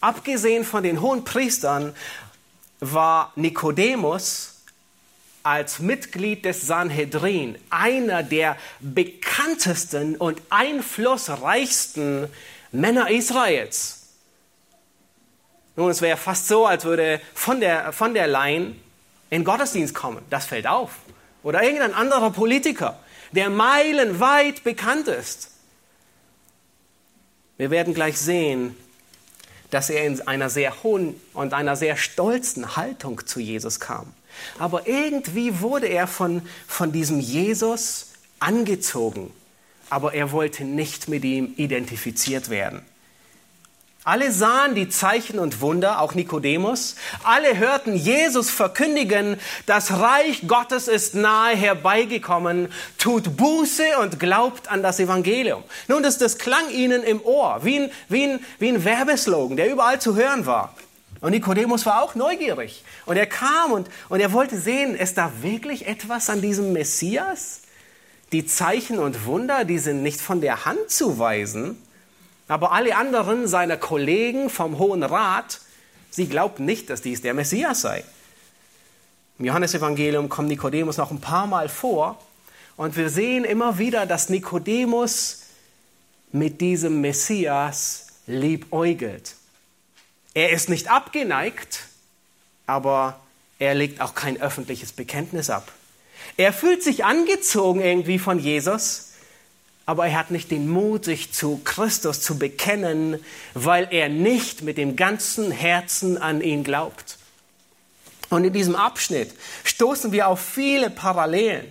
Abgesehen 0.01 0.65
von 0.65 0.83
den 0.83 1.01
hohen 1.01 1.25
Priestern 1.25 1.95
war 2.81 3.33
Nikodemus 3.37 4.55
als 5.43 5.79
Mitglied 5.79 6.45
des 6.45 6.63
Sanhedrin 6.63 7.57
einer 7.71 8.23
der 8.23 8.57
bekanntesten 8.81 10.17
und 10.17 10.41
einflussreichsten 10.51 12.29
Männer 12.73 13.11
Israels. 13.11 14.09
Nun, 15.77 15.91
es 15.91 16.03
wäre 16.03 16.17
fast 16.17 16.49
so, 16.49 16.67
als 16.67 16.85
würde 16.85 17.21
von 17.35 17.61
der, 17.61 17.93
von 17.93 18.13
der 18.13 18.27
Leyen 18.27 18.81
in 19.31 19.45
Gottesdienst 19.45 19.95
kommen. 19.95 20.23
Das 20.29 20.47
fällt 20.47 20.67
auf. 20.67 20.91
Oder 21.43 21.63
irgendein 21.63 21.95
anderer 21.95 22.31
Politiker, 22.31 22.99
der 23.33 23.49
meilenweit 23.49 24.63
bekannt 24.65 25.09
ist. 25.09 25.51
Wir 27.57 27.71
werden 27.71 27.95
gleich 27.95 28.19
sehen, 28.19 28.77
dass 29.71 29.89
er 29.89 30.05
in 30.05 30.21
einer 30.27 30.51
sehr 30.51 30.83
hohen 30.83 31.15
und 31.33 31.55
einer 31.55 31.77
sehr 31.77 31.97
stolzen 31.97 32.77
Haltung 32.77 33.27
zu 33.27 33.41
Jesus 33.41 33.81
kam. 33.81 34.13
Aber 34.59 34.87
irgendwie 34.87 35.61
wurde 35.61 35.87
er 35.87 36.07
von, 36.07 36.43
von 36.67 36.93
diesem 36.93 37.21
Jesus 37.21 38.09
angezogen. 38.39 39.33
Aber 39.89 40.15
er 40.15 40.33
wollte 40.33 40.65
nicht 40.65 41.09
mit 41.09 41.25
ihm 41.25 41.55
identifiziert 41.57 42.49
werden. 42.49 42.83
Alle 44.03 44.33
sahen 44.33 44.75
die 44.75 44.89
Zeichen 44.89 45.39
und 45.39 45.61
Wunder, 45.61 46.01
auch 46.01 46.15
Nikodemus. 46.15 46.97
Alle 47.23 47.59
hörten 47.59 47.95
Jesus 47.95 48.49
verkündigen, 48.49 49.39
das 49.67 49.93
Reich 49.93 50.49
Gottes 50.49 50.89
ist 50.89 51.15
nahe 51.15 51.55
herbeigekommen. 51.55 52.73
Tut 52.97 53.37
Buße 53.37 53.99
und 54.01 54.19
glaubt 54.19 54.69
an 54.69 54.83
das 54.83 55.01
Evangelium. 55.01 55.63
Nun, 55.87 56.03
das, 56.03 56.17
das 56.17 56.39
klang 56.39 56.71
ihnen 56.71 57.03
im 57.03 57.21
Ohr, 57.23 57.61
wie 57.63 57.81
ein, 57.81 57.91
wie, 58.09 58.25
ein, 58.25 58.41
wie 58.59 58.69
ein 58.69 58.85
Werbeslogan, 58.85 59.59
der 59.59 59.71
überall 59.71 60.01
zu 60.01 60.17
hören 60.17 60.47
war. 60.47 60.75
Und 61.21 61.33
Nikodemus 61.33 61.85
war 61.85 62.03
auch 62.03 62.15
neugierig. 62.15 62.83
Und 63.05 63.19
er 63.19 63.27
kam 63.27 63.73
und, 63.73 63.89
und 64.09 64.21
er 64.21 64.33
wollte 64.33 64.59
sehen, 64.59 64.95
ist 64.95 65.19
da 65.19 65.31
wirklich 65.43 65.87
etwas 65.87 66.31
an 66.31 66.41
diesem 66.41 66.73
Messias? 66.73 67.61
Die 68.33 68.47
Zeichen 68.47 68.99
und 68.99 69.27
Wunder, 69.27 69.67
die 69.67 69.79
sind 69.79 70.03
nicht 70.03 70.23
von 70.23 70.41
der 70.41 70.65
Hand 70.65 70.89
zu 70.89 71.19
weisen. 71.19 71.77
Aber 72.51 72.73
alle 72.73 72.97
anderen 72.97 73.47
seiner 73.47 73.77
Kollegen 73.77 74.51
vom 74.51 74.81
Hohen 74.81 75.05
Rat, 75.05 75.61
sie 76.11 76.27
glaubten 76.27 76.65
nicht, 76.65 76.91
dass 76.91 77.01
dies 77.01 77.23
der 77.23 77.33
Messias 77.33 77.81
sei. 77.81 78.03
Im 79.39 79.45
Johannesevangelium 79.45 80.29
kommt 80.29 80.49
Nikodemus 80.49 80.97
noch 80.97 81.13
ein 81.13 81.21
paar 81.21 81.47
Mal 81.47 81.69
vor 81.69 82.21
und 82.77 82.97
wir 82.97 83.09
sehen 83.09 83.45
immer 83.45 83.79
wieder, 83.79 84.05
dass 84.05 84.31
Nikodemus 84.31 85.43
mit 86.33 86.61
diesem 86.61 87.01
Messias 87.01 88.09
liebäugelt. 88.27 89.37
Er 90.35 90.51
ist 90.51 90.69
nicht 90.69 90.91
abgeneigt, 90.91 91.85
aber 92.67 93.21
er 93.61 93.77
legt 93.77 94.01
auch 94.01 94.17
kein 94.17 94.41
öffentliches 94.41 94.91
Bekenntnis 94.91 95.51
ab. 95.51 95.71
Er 96.37 96.53
fühlt 96.53 96.83
sich 96.83 97.05
angezogen 97.05 97.81
irgendwie 97.81 98.19
von 98.19 98.41
Jesus, 98.41 99.10
aber 99.91 100.07
er 100.07 100.21
hat 100.21 100.31
nicht 100.31 100.53
den 100.53 100.69
Mut, 100.69 101.05
sich 101.05 101.33
zu 101.33 101.61
Christus 101.65 102.21
zu 102.21 102.39
bekennen, 102.39 103.19
weil 103.55 103.89
er 103.91 104.09
nicht 104.09 104.63
mit 104.63 104.79
dem 104.79 104.95
ganzen 104.95 105.51
Herzen 105.51 106.17
an 106.17 106.43
ihn 106.43 106.63
glaubt. 106.63 107.19
Und 108.29 108.45
in 108.45 108.53
diesem 108.53 108.77
Abschnitt 108.77 109.35
stoßen 109.65 110.13
wir 110.13 110.29
auf 110.29 110.39
viele 110.39 110.91
Parallelen. 110.91 111.67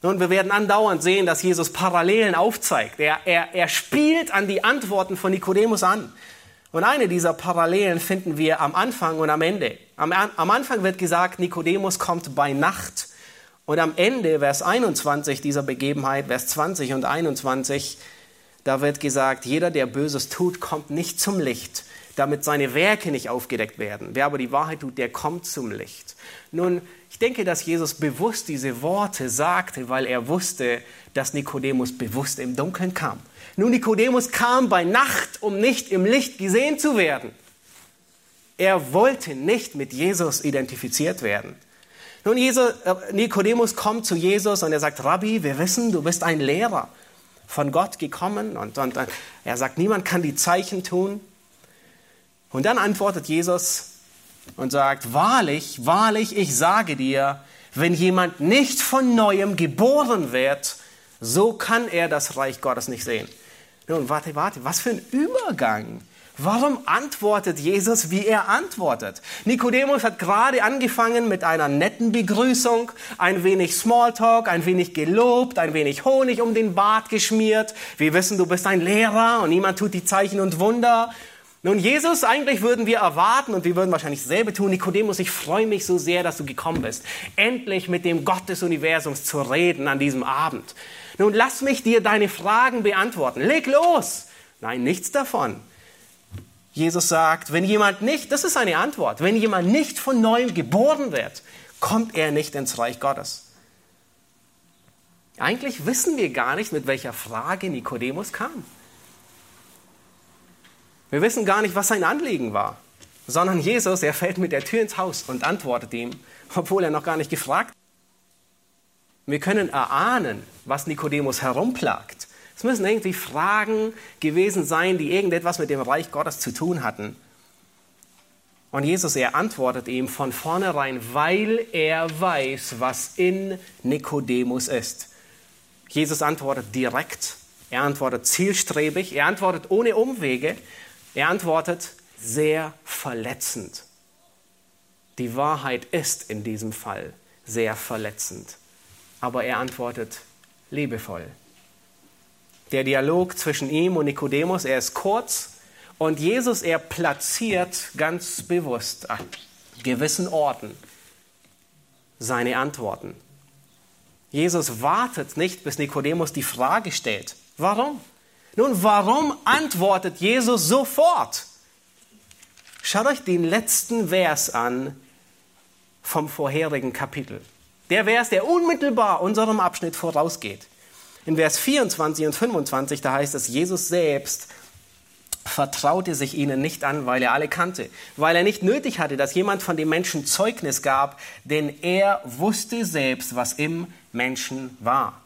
Und 0.00 0.20
wir 0.20 0.30
werden 0.30 0.52
andauernd 0.52 1.02
sehen, 1.02 1.26
dass 1.26 1.42
Jesus 1.42 1.72
Parallelen 1.72 2.36
aufzeigt. 2.36 3.00
Er, 3.00 3.18
er, 3.24 3.52
er 3.52 3.66
spielt 3.66 4.32
an 4.32 4.46
die 4.46 4.62
Antworten 4.62 5.16
von 5.16 5.32
Nikodemus 5.32 5.82
an. 5.82 6.12
Und 6.70 6.84
eine 6.84 7.08
dieser 7.08 7.34
Parallelen 7.34 7.98
finden 7.98 8.38
wir 8.38 8.60
am 8.60 8.76
Anfang 8.76 9.18
und 9.18 9.28
am 9.28 9.42
Ende. 9.42 9.76
Am, 9.96 10.12
am 10.12 10.50
Anfang 10.52 10.84
wird 10.84 10.98
gesagt, 10.98 11.40
Nikodemus 11.40 11.98
kommt 11.98 12.32
bei 12.36 12.52
Nacht 12.52 13.08
und 13.70 13.78
am 13.78 13.92
Ende, 13.94 14.40
Vers 14.40 14.62
21 14.62 15.42
dieser 15.42 15.62
Begebenheit, 15.62 16.26
Vers 16.26 16.48
20 16.48 16.92
und 16.92 17.04
21, 17.04 17.98
da 18.64 18.80
wird 18.80 18.98
gesagt, 18.98 19.46
jeder, 19.46 19.70
der 19.70 19.86
Böses 19.86 20.28
tut, 20.28 20.58
kommt 20.58 20.90
nicht 20.90 21.20
zum 21.20 21.38
Licht, 21.38 21.84
damit 22.16 22.42
seine 22.42 22.74
Werke 22.74 23.12
nicht 23.12 23.28
aufgedeckt 23.28 23.78
werden. 23.78 24.08
Wer 24.14 24.26
aber 24.26 24.38
die 24.38 24.50
Wahrheit 24.50 24.80
tut, 24.80 24.98
der 24.98 25.08
kommt 25.08 25.46
zum 25.46 25.70
Licht. 25.70 26.16
Nun, 26.50 26.82
ich 27.10 27.20
denke, 27.20 27.44
dass 27.44 27.64
Jesus 27.64 27.94
bewusst 27.94 28.48
diese 28.48 28.82
Worte 28.82 29.28
sagte, 29.28 29.88
weil 29.88 30.04
er 30.04 30.26
wusste, 30.26 30.82
dass 31.14 31.32
Nikodemus 31.32 31.96
bewusst 31.96 32.40
im 32.40 32.56
Dunkeln 32.56 32.92
kam. 32.92 33.20
Nun, 33.54 33.70
Nikodemus 33.70 34.32
kam 34.32 34.68
bei 34.68 34.82
Nacht, 34.82 35.44
um 35.44 35.60
nicht 35.60 35.92
im 35.92 36.04
Licht 36.04 36.38
gesehen 36.38 36.80
zu 36.80 36.96
werden. 36.96 37.30
Er 38.58 38.92
wollte 38.92 39.36
nicht 39.36 39.76
mit 39.76 39.92
Jesus 39.92 40.42
identifiziert 40.42 41.22
werden. 41.22 41.54
Nun, 42.24 42.36
Jesus, 42.36 42.72
äh, 42.84 42.94
Nikodemus 43.12 43.76
kommt 43.76 44.04
zu 44.06 44.14
Jesus 44.14 44.62
und 44.62 44.72
er 44.72 44.80
sagt, 44.80 45.02
Rabbi, 45.02 45.42
wir 45.42 45.58
wissen, 45.58 45.92
du 45.92 46.02
bist 46.02 46.22
ein 46.22 46.40
Lehrer 46.40 46.88
von 47.46 47.72
Gott 47.72 47.98
gekommen. 47.98 48.56
Und, 48.56 48.78
und 48.78 48.98
er 49.44 49.56
sagt, 49.56 49.78
niemand 49.78 50.04
kann 50.04 50.22
die 50.22 50.34
Zeichen 50.34 50.84
tun. 50.84 51.20
Und 52.50 52.66
dann 52.66 52.78
antwortet 52.78 53.26
Jesus 53.26 53.90
und 54.56 54.72
sagt, 54.72 55.12
wahrlich, 55.12 55.86
wahrlich, 55.86 56.36
ich 56.36 56.56
sage 56.56 56.96
dir, 56.96 57.40
wenn 57.74 57.94
jemand 57.94 58.40
nicht 58.40 58.80
von 58.80 59.14
neuem 59.14 59.56
geboren 59.56 60.32
wird, 60.32 60.76
so 61.20 61.52
kann 61.52 61.88
er 61.88 62.08
das 62.08 62.36
Reich 62.36 62.60
Gottes 62.60 62.88
nicht 62.88 63.04
sehen. 63.04 63.28
Nun, 63.88 64.08
warte, 64.08 64.34
warte, 64.34 64.64
was 64.64 64.80
für 64.80 64.90
ein 64.90 65.02
Übergang. 65.10 66.00
Warum 66.42 66.78
antwortet 66.86 67.58
Jesus, 67.58 68.10
wie 68.10 68.24
er 68.24 68.48
antwortet? 68.48 69.20
Nikodemus 69.44 70.04
hat 70.04 70.18
gerade 70.18 70.62
angefangen 70.62 71.28
mit 71.28 71.44
einer 71.44 71.68
netten 71.68 72.12
Begrüßung, 72.12 72.90
ein 73.18 73.44
wenig 73.44 73.76
Smalltalk, 73.76 74.48
ein 74.48 74.64
wenig 74.64 74.94
gelobt, 74.94 75.58
ein 75.58 75.74
wenig 75.74 76.06
Honig 76.06 76.40
um 76.40 76.54
den 76.54 76.74
Bart 76.74 77.10
geschmiert. 77.10 77.74
Wir 77.98 78.14
wissen, 78.14 78.38
du 78.38 78.46
bist 78.46 78.66
ein 78.66 78.80
Lehrer 78.80 79.42
und 79.42 79.50
niemand 79.50 79.78
tut 79.78 79.92
die 79.92 80.02
Zeichen 80.02 80.40
und 80.40 80.58
Wunder. 80.58 81.12
Nun, 81.62 81.78
Jesus, 81.78 82.24
eigentlich 82.24 82.62
würden 82.62 82.86
wir 82.86 83.00
erwarten 83.00 83.52
und 83.52 83.66
wir 83.66 83.76
würden 83.76 83.92
wahrscheinlich 83.92 84.22
dasselbe 84.22 84.54
tun. 84.54 84.70
Nikodemus, 84.70 85.18
ich 85.18 85.30
freue 85.30 85.66
mich 85.66 85.84
so 85.84 85.98
sehr, 85.98 86.22
dass 86.22 86.38
du 86.38 86.46
gekommen 86.46 86.80
bist. 86.80 87.04
Endlich 87.36 87.90
mit 87.90 88.06
dem 88.06 88.24
Gott 88.24 88.48
des 88.48 88.62
Universums 88.62 89.24
zu 89.24 89.42
reden 89.42 89.88
an 89.88 89.98
diesem 89.98 90.22
Abend. 90.22 90.74
Nun, 91.18 91.34
lass 91.34 91.60
mich 91.60 91.82
dir 91.82 92.00
deine 92.00 92.30
Fragen 92.30 92.82
beantworten. 92.82 93.42
Leg 93.42 93.66
los! 93.66 94.28
Nein, 94.62 94.82
nichts 94.82 95.10
davon. 95.10 95.60
Jesus 96.72 97.08
sagt, 97.08 97.52
wenn 97.52 97.64
jemand 97.64 98.00
nicht, 98.02 98.30
das 98.30 98.44
ist 98.44 98.56
eine 98.56 98.78
Antwort, 98.78 99.20
wenn 99.20 99.36
jemand 99.36 99.68
nicht 99.68 99.98
von 99.98 100.20
neuem 100.20 100.54
geboren 100.54 101.12
wird, 101.12 101.42
kommt 101.80 102.16
er 102.16 102.30
nicht 102.30 102.54
ins 102.54 102.78
Reich 102.78 103.00
Gottes. 103.00 103.46
Eigentlich 105.38 105.86
wissen 105.86 106.16
wir 106.16 106.30
gar 106.30 106.54
nicht, 106.54 106.72
mit 106.72 106.86
welcher 106.86 107.12
Frage 107.12 107.70
Nikodemus 107.70 108.32
kam. 108.32 108.64
Wir 111.10 111.22
wissen 111.22 111.44
gar 111.44 111.62
nicht, 111.62 111.74
was 111.74 111.88
sein 111.88 112.04
Anliegen 112.04 112.52
war, 112.52 112.76
sondern 113.26 113.58
Jesus, 113.58 114.02
er 114.02 114.14
fällt 114.14 114.38
mit 114.38 114.52
der 114.52 114.64
Tür 114.64 114.82
ins 114.82 114.96
Haus 114.96 115.24
und 115.26 115.42
antwortet 115.42 115.92
ihm, 115.94 116.10
obwohl 116.54 116.84
er 116.84 116.90
noch 116.90 117.02
gar 117.02 117.16
nicht 117.16 117.30
gefragt. 117.30 117.74
Wir 119.26 119.40
können 119.40 119.70
erahnen, 119.70 120.42
was 120.66 120.86
Nikodemus 120.86 121.42
herumplagt. 121.42 122.28
Es 122.60 122.64
müssen 122.64 122.84
irgendwie 122.84 123.14
Fragen 123.14 123.94
gewesen 124.20 124.66
sein, 124.66 124.98
die 124.98 125.12
irgendetwas 125.12 125.58
mit 125.58 125.70
dem 125.70 125.80
Reich 125.80 126.10
Gottes 126.10 126.40
zu 126.40 126.52
tun 126.52 126.82
hatten. 126.82 127.16
Und 128.70 128.84
Jesus, 128.84 129.16
er 129.16 129.34
antwortet 129.34 129.88
ihm 129.88 130.08
von 130.08 130.30
vornherein, 130.30 131.00
weil 131.14 131.64
er 131.72 132.20
weiß, 132.20 132.74
was 132.78 133.12
in 133.16 133.58
Nikodemus 133.82 134.68
ist. 134.68 135.08
Jesus 135.88 136.20
antwortet 136.20 136.74
direkt, 136.74 137.36
er 137.70 137.80
antwortet 137.80 138.26
zielstrebig, 138.26 139.16
er 139.16 139.24
antwortet 139.24 139.70
ohne 139.70 139.96
Umwege, 139.96 140.54
er 141.14 141.30
antwortet 141.30 141.94
sehr 142.20 142.74
verletzend. 142.84 143.84
Die 145.16 145.34
Wahrheit 145.34 145.86
ist 145.86 146.28
in 146.28 146.44
diesem 146.44 146.74
Fall 146.74 147.14
sehr 147.46 147.74
verletzend, 147.74 148.58
aber 149.22 149.44
er 149.44 149.56
antwortet 149.56 150.20
liebevoll. 150.70 151.26
Der 152.72 152.84
Dialog 152.84 153.36
zwischen 153.36 153.70
ihm 153.70 153.96
und 153.96 154.04
Nikodemus, 154.04 154.64
er 154.64 154.78
ist 154.78 154.94
kurz 154.94 155.54
und 155.98 156.18
Jesus, 156.18 156.62
er 156.62 156.78
platziert 156.78 157.90
ganz 157.96 158.42
bewusst 158.42 159.10
an 159.10 159.20
gewissen 159.82 160.28
Orten 160.28 160.76
seine 162.18 162.58
Antworten. 162.58 163.14
Jesus 164.30 164.80
wartet 164.80 165.36
nicht, 165.36 165.64
bis 165.64 165.78
Nikodemus 165.78 166.32
die 166.32 166.42
Frage 166.42 166.92
stellt. 166.92 167.34
Warum? 167.56 168.00
Nun, 168.56 168.82
warum 168.82 169.36
antwortet 169.44 170.18
Jesus 170.20 170.68
sofort? 170.68 171.46
Schaut 172.82 173.06
euch 173.06 173.22
den 173.24 173.44
letzten 173.44 174.08
Vers 174.08 174.50
an 174.50 174.98
vom 176.02 176.28
vorherigen 176.28 176.92
Kapitel. 176.92 177.40
Der 177.90 178.04
Vers, 178.04 178.28
der 178.28 178.46
unmittelbar 178.46 179.20
unserem 179.20 179.60
Abschnitt 179.60 179.96
vorausgeht. 179.96 180.66
In 181.30 181.36
Vers 181.36 181.60
24 181.60 182.26
und 182.26 182.32
25, 182.32 183.02
da 183.02 183.12
heißt 183.12 183.36
es, 183.36 183.46
Jesus 183.46 183.86
selbst 183.86 184.48
vertraute 185.44 186.16
sich 186.16 186.34
ihnen 186.36 186.60
nicht 186.60 186.82
an, 186.82 187.06
weil 187.06 187.22
er 187.22 187.32
alle 187.32 187.46
kannte, 187.46 187.88
weil 188.16 188.34
er 188.34 188.42
nicht 188.42 188.64
nötig 188.64 188.98
hatte, 188.98 189.16
dass 189.16 189.32
jemand 189.34 189.62
von 189.62 189.76
dem 189.76 189.88
Menschen 189.88 190.26
Zeugnis 190.26 190.82
gab, 190.82 191.20
denn 191.44 191.82
er 191.82 192.20
wusste 192.24 192.84
selbst, 192.84 193.36
was 193.36 193.52
im 193.52 193.86
Menschen 194.10 194.76
war. 194.80 195.20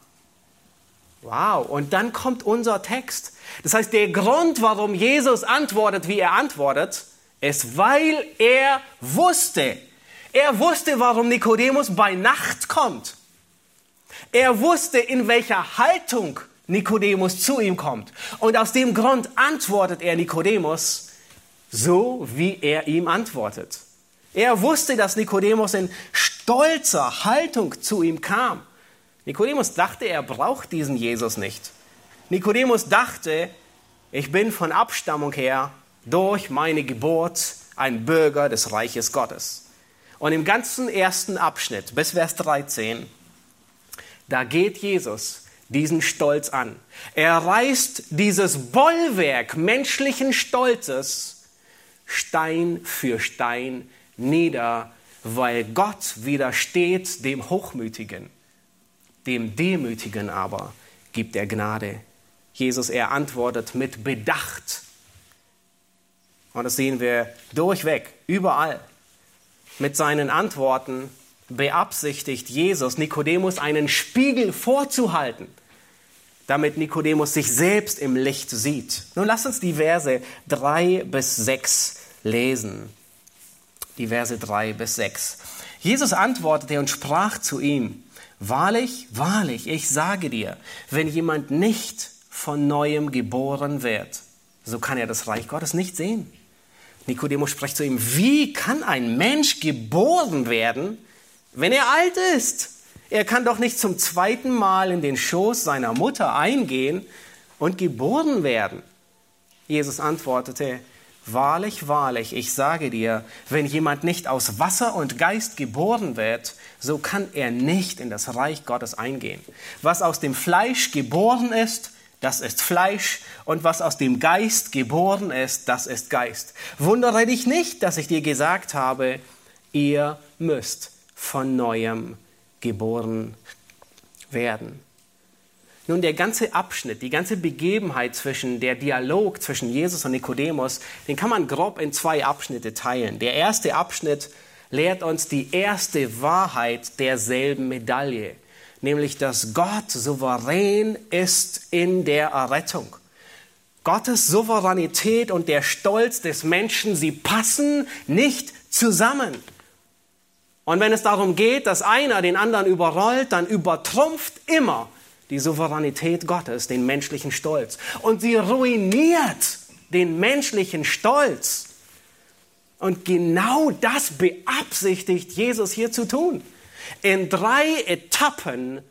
Wow, 1.23 1.67
und 1.67 1.91
dann 1.91 2.13
kommt 2.13 2.43
unser 2.43 2.83
Text. 2.83 3.33
Das 3.63 3.73
heißt, 3.73 3.91
der 3.91 4.09
Grund, 4.09 4.61
warum 4.61 4.93
Jesus 4.93 5.43
antwortet, 5.43 6.07
wie 6.07 6.19
er 6.19 6.33
antwortet, 6.33 7.03
ist, 7.41 7.77
weil 7.77 8.23
er 8.37 8.79
wusste. 9.01 9.75
Er 10.33 10.59
wusste, 10.59 10.99
warum 10.99 11.29
Nikodemus 11.29 11.95
bei 11.95 12.13
Nacht 12.13 12.67
kommt. 12.67 13.15
Er 14.31 14.59
wusste, 14.59 14.99
in 14.99 15.27
welcher 15.27 15.77
Haltung 15.77 16.39
Nikodemus 16.67 17.41
zu 17.41 17.59
ihm 17.59 17.77
kommt. 17.77 18.11
Und 18.39 18.57
aus 18.57 18.71
dem 18.71 18.93
Grund 18.93 19.29
antwortet 19.35 20.01
er 20.01 20.15
Nikodemus 20.15 21.09
so, 21.71 22.27
wie 22.33 22.59
er 22.61 22.87
ihm 22.87 23.07
antwortet. 23.07 23.79
Er 24.33 24.61
wusste, 24.61 24.97
dass 24.97 25.15
Nikodemus 25.15 25.73
in 25.73 25.89
stolzer 26.11 27.23
Haltung 27.25 27.81
zu 27.81 28.03
ihm 28.03 28.21
kam. 28.21 28.61
Nikodemus 29.25 29.73
dachte, 29.73 30.05
er 30.05 30.23
braucht 30.23 30.71
diesen 30.71 30.97
Jesus 30.97 31.37
nicht. 31.37 31.71
Nikodemus 32.29 32.89
dachte, 32.89 33.49
ich 34.11 34.31
bin 34.31 34.51
von 34.51 34.71
Abstammung 34.71 35.33
her 35.33 35.71
durch 36.05 36.49
meine 36.49 36.83
Geburt 36.83 37.55
ein 37.75 38.05
Bürger 38.05 38.49
des 38.49 38.71
Reiches 38.71 39.11
Gottes. 39.11 39.65
Und 40.19 40.31
im 40.31 40.45
ganzen 40.45 40.89
ersten 40.89 41.37
Abschnitt 41.37 41.95
bis 41.95 42.11
Vers 42.11 42.35
13, 42.35 43.09
da 44.27 44.43
geht 44.43 44.77
Jesus 44.77 45.45
diesen 45.69 46.01
Stolz 46.01 46.49
an. 46.49 46.75
Er 47.15 47.37
reißt 47.37 48.05
dieses 48.09 48.71
Bollwerk 48.71 49.57
menschlichen 49.57 50.33
Stolzes 50.33 51.43
Stein 52.05 52.81
für 52.83 53.19
Stein 53.19 53.89
nieder, 54.15 54.91
weil 55.23 55.63
Gott 55.63 56.13
widersteht 56.17 57.25
dem 57.25 57.49
Hochmütigen. 57.49 58.29
Dem 59.25 59.55
Demütigen 59.55 60.29
aber 60.29 60.73
gibt 61.13 61.35
er 61.35 61.47
Gnade. 61.47 61.99
Jesus, 62.53 62.89
er 62.89 63.11
antwortet 63.11 63.73
mit 63.73 64.03
Bedacht. 64.03 64.83
Und 66.53 66.63
das 66.63 66.75
sehen 66.75 66.99
wir 66.99 67.33
durchweg, 67.53 68.13
überall. 68.27 68.79
Mit 69.79 69.97
seinen 69.97 70.29
Antworten 70.29 71.09
beabsichtigt 71.49 72.49
Jesus, 72.49 72.97
Nikodemus 72.97 73.59
einen 73.59 73.87
Spiegel 73.87 74.51
vorzuhalten, 74.53 75.47
damit 76.47 76.77
Nikodemus 76.77 77.33
sich 77.33 77.51
selbst 77.51 77.99
im 77.99 78.15
Licht 78.15 78.49
sieht. 78.49 79.03
Nun 79.15 79.25
lass 79.25 79.45
uns 79.45 79.59
die 79.59 79.73
Verse 79.73 80.21
3 80.47 81.03
bis 81.05 81.35
6 81.35 81.95
lesen. 82.23 82.89
Die 83.97 84.07
Verse 84.07 84.37
3 84.37 84.73
bis 84.73 84.95
6. 84.95 85.37
Jesus 85.79 86.13
antwortete 86.13 86.79
und 86.79 86.89
sprach 86.89 87.37
zu 87.37 87.59
ihm, 87.59 88.03
Wahrlich, 88.39 89.07
wahrlich, 89.11 89.67
ich 89.67 89.89
sage 89.89 90.29
dir, 90.29 90.57
wenn 90.89 91.07
jemand 91.07 91.51
nicht 91.51 92.11
von 92.29 92.67
neuem 92.67 93.11
geboren 93.11 93.81
wird, 93.81 94.21
so 94.65 94.79
kann 94.79 94.97
er 94.97 95.07
das 95.07 95.27
Reich 95.27 95.47
Gottes 95.47 95.73
nicht 95.73 95.95
sehen. 95.95 96.31
Nikodemus 97.07 97.51
spricht 97.51 97.77
zu 97.77 97.85
ihm, 97.85 97.97
wie 98.15 98.51
kann 98.51 98.83
ein 98.83 99.17
Mensch 99.17 99.61
geboren 99.61 100.49
werden, 100.49 100.97
wenn 101.55 101.71
er 101.71 101.89
alt 101.89 102.17
ist? 102.35 102.71
Er 103.09 103.25
kann 103.25 103.45
doch 103.45 103.59
nicht 103.59 103.79
zum 103.79 103.97
zweiten 103.97 104.49
Mal 104.49 104.91
in 104.91 105.01
den 105.01 105.17
Schoß 105.17 105.63
seiner 105.63 105.93
Mutter 105.93 106.35
eingehen 106.35 107.05
und 107.59 107.77
geboren 107.77 108.43
werden. 108.43 108.81
Jesus 109.67 109.99
antwortete, 109.99 110.79
Wahrlich, 111.27 111.87
wahrlich, 111.87 112.35
ich 112.35 112.53
sage 112.53 112.91
dir, 112.91 113.25
wenn 113.49 113.65
jemand 113.65 114.03
nicht 114.03 114.27
aus 114.27 114.59
Wasser 114.59 114.93
und 114.93 115.17
Geist 115.17 115.57
geboren 115.57 116.17
wird, 116.17 116.53
so 116.79 116.99
kann 116.99 117.29
er 117.33 117.49
nicht 117.49 117.99
in 117.99 118.11
das 118.11 118.35
Reich 118.35 118.65
Gottes 118.65 118.93
eingehen. 118.93 119.41
Was 119.81 120.03
aus 120.03 120.19
dem 120.19 120.35
Fleisch 120.35 120.91
geboren 120.91 121.51
ist, 121.51 121.93
das 122.21 122.41
ist 122.41 122.61
Fleisch, 122.61 123.21
und 123.43 123.63
was 123.63 123.81
aus 123.81 123.97
dem 123.97 124.19
Geist 124.19 124.71
geboren 124.71 125.31
ist, 125.31 125.67
das 125.67 125.87
ist 125.87 126.11
Geist. 126.11 126.53
Wundere 126.77 127.25
dich 127.25 127.47
nicht, 127.47 127.81
dass 127.81 127.97
ich 127.97 128.07
dir 128.07 128.21
gesagt 128.21 128.75
habe, 128.75 129.19
ihr 129.71 130.19
müsst 130.37 130.91
von 131.15 131.55
neuem 131.55 132.17
geboren 132.59 133.33
werden. 134.29 134.79
Nun, 135.87 136.01
der 136.01 136.13
ganze 136.13 136.53
Abschnitt, 136.53 137.01
die 137.03 137.11
ganze 137.11 137.37
Begebenheit 137.37 138.15
zwischen 138.15 138.59
der 138.59 138.75
Dialog 138.75 139.41
zwischen 139.41 139.71
Jesus 139.71 140.03
und 140.03 140.11
Nikodemus, 140.11 140.79
den 141.07 141.15
kann 141.15 141.29
man 141.29 141.47
grob 141.47 141.79
in 141.79 141.93
zwei 141.93 142.25
Abschnitte 142.25 142.73
teilen. 142.73 143.19
Der 143.19 143.35
erste 143.35 143.75
Abschnitt 143.75 144.31
lehrt 144.71 145.03
uns 145.03 145.27
die 145.27 145.49
erste 145.51 146.21
Wahrheit 146.21 146.99
derselben 146.99 147.67
Medaille, 147.67 148.35
nämlich 148.81 149.17
dass 149.17 149.53
Gott 149.53 149.91
souverän 149.91 150.97
ist 151.11 151.67
in 151.69 152.03
der 152.03 152.29
Errettung. 152.29 152.95
Gottes 153.83 154.25
Souveränität 154.25 155.29
und 155.29 155.47
der 155.47 155.61
Stolz 155.61 156.19
des 156.19 156.43
Menschen, 156.43 156.95
sie 156.95 157.11
passen 157.11 157.87
nicht 158.07 158.51
zusammen. 158.73 159.35
Und 160.65 160.79
wenn 160.79 160.91
es 160.91 161.03
darum 161.03 161.35
geht, 161.35 161.67
dass 161.67 161.83
einer 161.83 162.21
den 162.21 162.35
anderen 162.35 162.65
überrollt, 162.65 163.31
dann 163.31 163.45
übertrumpft 163.45 164.33
immer 164.47 164.89
die 165.29 165.39
Souveränität 165.39 166.27
Gottes 166.27 166.67
den 166.67 166.85
menschlichen 166.85 167.31
Stolz. 167.31 167.77
Und 168.01 168.21
sie 168.21 168.35
ruiniert 168.35 169.59
den 169.89 170.19
menschlichen 170.19 170.83
Stolz. 170.83 171.67
Und 172.79 173.05
genau 173.05 173.71
das 173.71 174.11
beabsichtigt 174.11 175.31
Jesus 175.33 175.71
hier 175.71 175.91
zu 175.91 176.07
tun. 176.07 176.41
In 177.01 177.29
drei 177.29 177.81
Etappen, 177.85 178.81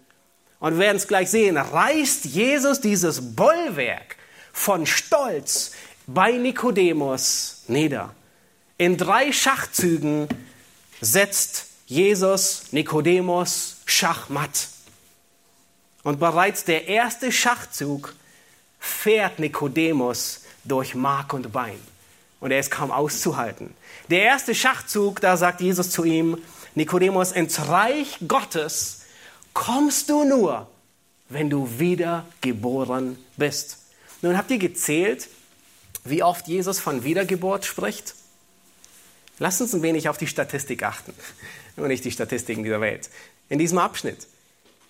und 0.60 0.72
wir 0.72 0.78
werden 0.78 0.96
es 0.96 1.08
gleich 1.08 1.30
sehen, 1.30 1.56
reißt 1.56 2.24
Jesus 2.24 2.80
dieses 2.80 3.34
Bollwerk 3.36 4.16
von 4.52 4.86
Stolz 4.86 5.72
bei 6.06 6.32
Nikodemus 6.32 7.64
nieder. 7.68 8.14
In 8.78 8.96
drei 8.96 9.32
Schachzügen 9.32 10.28
setzt 11.04 11.66
Jesus 11.86 12.72
Nikodemus 12.72 13.76
Schachmatt. 13.84 14.68
Und 16.02 16.18
bereits 16.18 16.64
der 16.64 16.88
erste 16.88 17.30
Schachzug 17.30 18.14
fährt 18.78 19.38
Nikodemus 19.38 20.42
durch 20.64 20.94
Mark 20.94 21.32
und 21.32 21.52
Bein. 21.52 21.78
Und 22.40 22.50
er 22.50 22.60
ist 22.60 22.70
kaum 22.70 22.90
auszuhalten. 22.90 23.74
Der 24.10 24.22
erste 24.22 24.54
Schachzug, 24.54 25.20
da 25.20 25.36
sagt 25.36 25.60
Jesus 25.60 25.90
zu 25.90 26.04
ihm, 26.04 26.38
Nikodemus, 26.74 27.32
ins 27.32 27.68
Reich 27.68 28.18
Gottes 28.26 29.02
kommst 29.54 30.10
du 30.10 30.24
nur, 30.24 30.68
wenn 31.28 31.48
du 31.48 31.78
wiedergeboren 31.78 33.18
bist. 33.36 33.78
Nun 34.20 34.36
habt 34.36 34.50
ihr 34.50 34.58
gezählt, 34.58 35.28
wie 36.04 36.22
oft 36.22 36.48
Jesus 36.48 36.80
von 36.80 37.04
Wiedergeburt 37.04 37.64
spricht? 37.64 38.14
Lasst 39.38 39.60
uns 39.60 39.74
ein 39.74 39.82
wenig 39.82 40.08
auf 40.08 40.18
die 40.18 40.26
Statistik 40.26 40.82
achten. 40.82 41.12
Nur 41.76 41.88
nicht 41.88 42.04
die 42.04 42.10
Statistiken 42.10 42.62
dieser 42.62 42.80
Welt. 42.80 43.10
In 43.48 43.58
diesem 43.58 43.78
Abschnitt. 43.78 44.26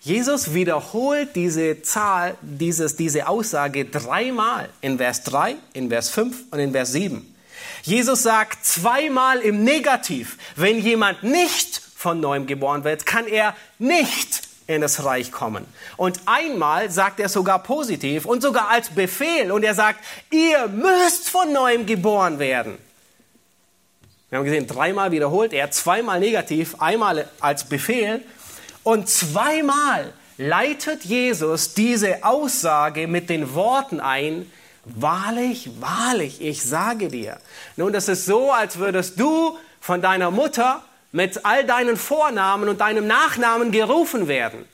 Jesus 0.00 0.52
wiederholt 0.52 1.34
diese 1.34 1.80
Zahl, 1.80 2.36
dieses, 2.42 2.96
diese 2.96 3.26
Aussage 3.26 3.86
dreimal 3.86 4.68
in 4.82 4.98
Vers 4.98 5.22
3, 5.24 5.56
in 5.72 5.88
Vers 5.88 6.10
5 6.10 6.36
und 6.50 6.58
in 6.58 6.72
Vers 6.72 6.92
7. 6.92 7.34
Jesus 7.82 8.22
sagt 8.22 8.66
zweimal 8.66 9.40
im 9.40 9.64
Negativ, 9.64 10.36
wenn 10.56 10.78
jemand 10.78 11.22
nicht 11.22 11.80
von 11.96 12.20
neuem 12.20 12.46
geboren 12.46 12.84
wird, 12.84 13.06
kann 13.06 13.26
er 13.26 13.56
nicht 13.78 14.42
in 14.66 14.82
das 14.82 15.04
Reich 15.04 15.32
kommen. 15.32 15.66
Und 15.96 16.20
einmal 16.26 16.90
sagt 16.90 17.18
er 17.18 17.30
sogar 17.30 17.62
positiv 17.62 18.26
und 18.26 18.42
sogar 18.42 18.68
als 18.68 18.90
Befehl 18.90 19.50
und 19.52 19.62
er 19.64 19.74
sagt, 19.74 20.04
ihr 20.30 20.68
müsst 20.68 21.30
von 21.30 21.50
neuem 21.52 21.86
geboren 21.86 22.38
werden. 22.38 22.76
Wir 24.34 24.38
haben 24.38 24.46
gesehen, 24.46 24.66
dreimal 24.66 25.12
wiederholt 25.12 25.52
er, 25.52 25.70
zweimal 25.70 26.18
negativ, 26.18 26.74
einmal 26.80 27.28
als 27.38 27.68
Befehl 27.68 28.20
und 28.82 29.08
zweimal 29.08 30.12
leitet 30.38 31.04
Jesus 31.04 31.74
diese 31.74 32.24
Aussage 32.24 33.06
mit 33.06 33.30
den 33.30 33.54
Worten 33.54 34.00
ein, 34.00 34.50
wahrlich, 34.84 35.70
wahrlich, 35.78 36.40
ich 36.44 36.64
sage 36.64 37.06
dir. 37.06 37.38
Nun, 37.76 37.92
das 37.92 38.08
ist 38.08 38.26
so, 38.26 38.50
als 38.50 38.80
würdest 38.80 39.20
du 39.20 39.56
von 39.80 40.02
deiner 40.02 40.32
Mutter 40.32 40.82
mit 41.12 41.44
all 41.44 41.64
deinen 41.64 41.96
Vornamen 41.96 42.68
und 42.68 42.80
deinem 42.80 43.06
Nachnamen 43.06 43.70
gerufen 43.70 44.26
werden. 44.26 44.64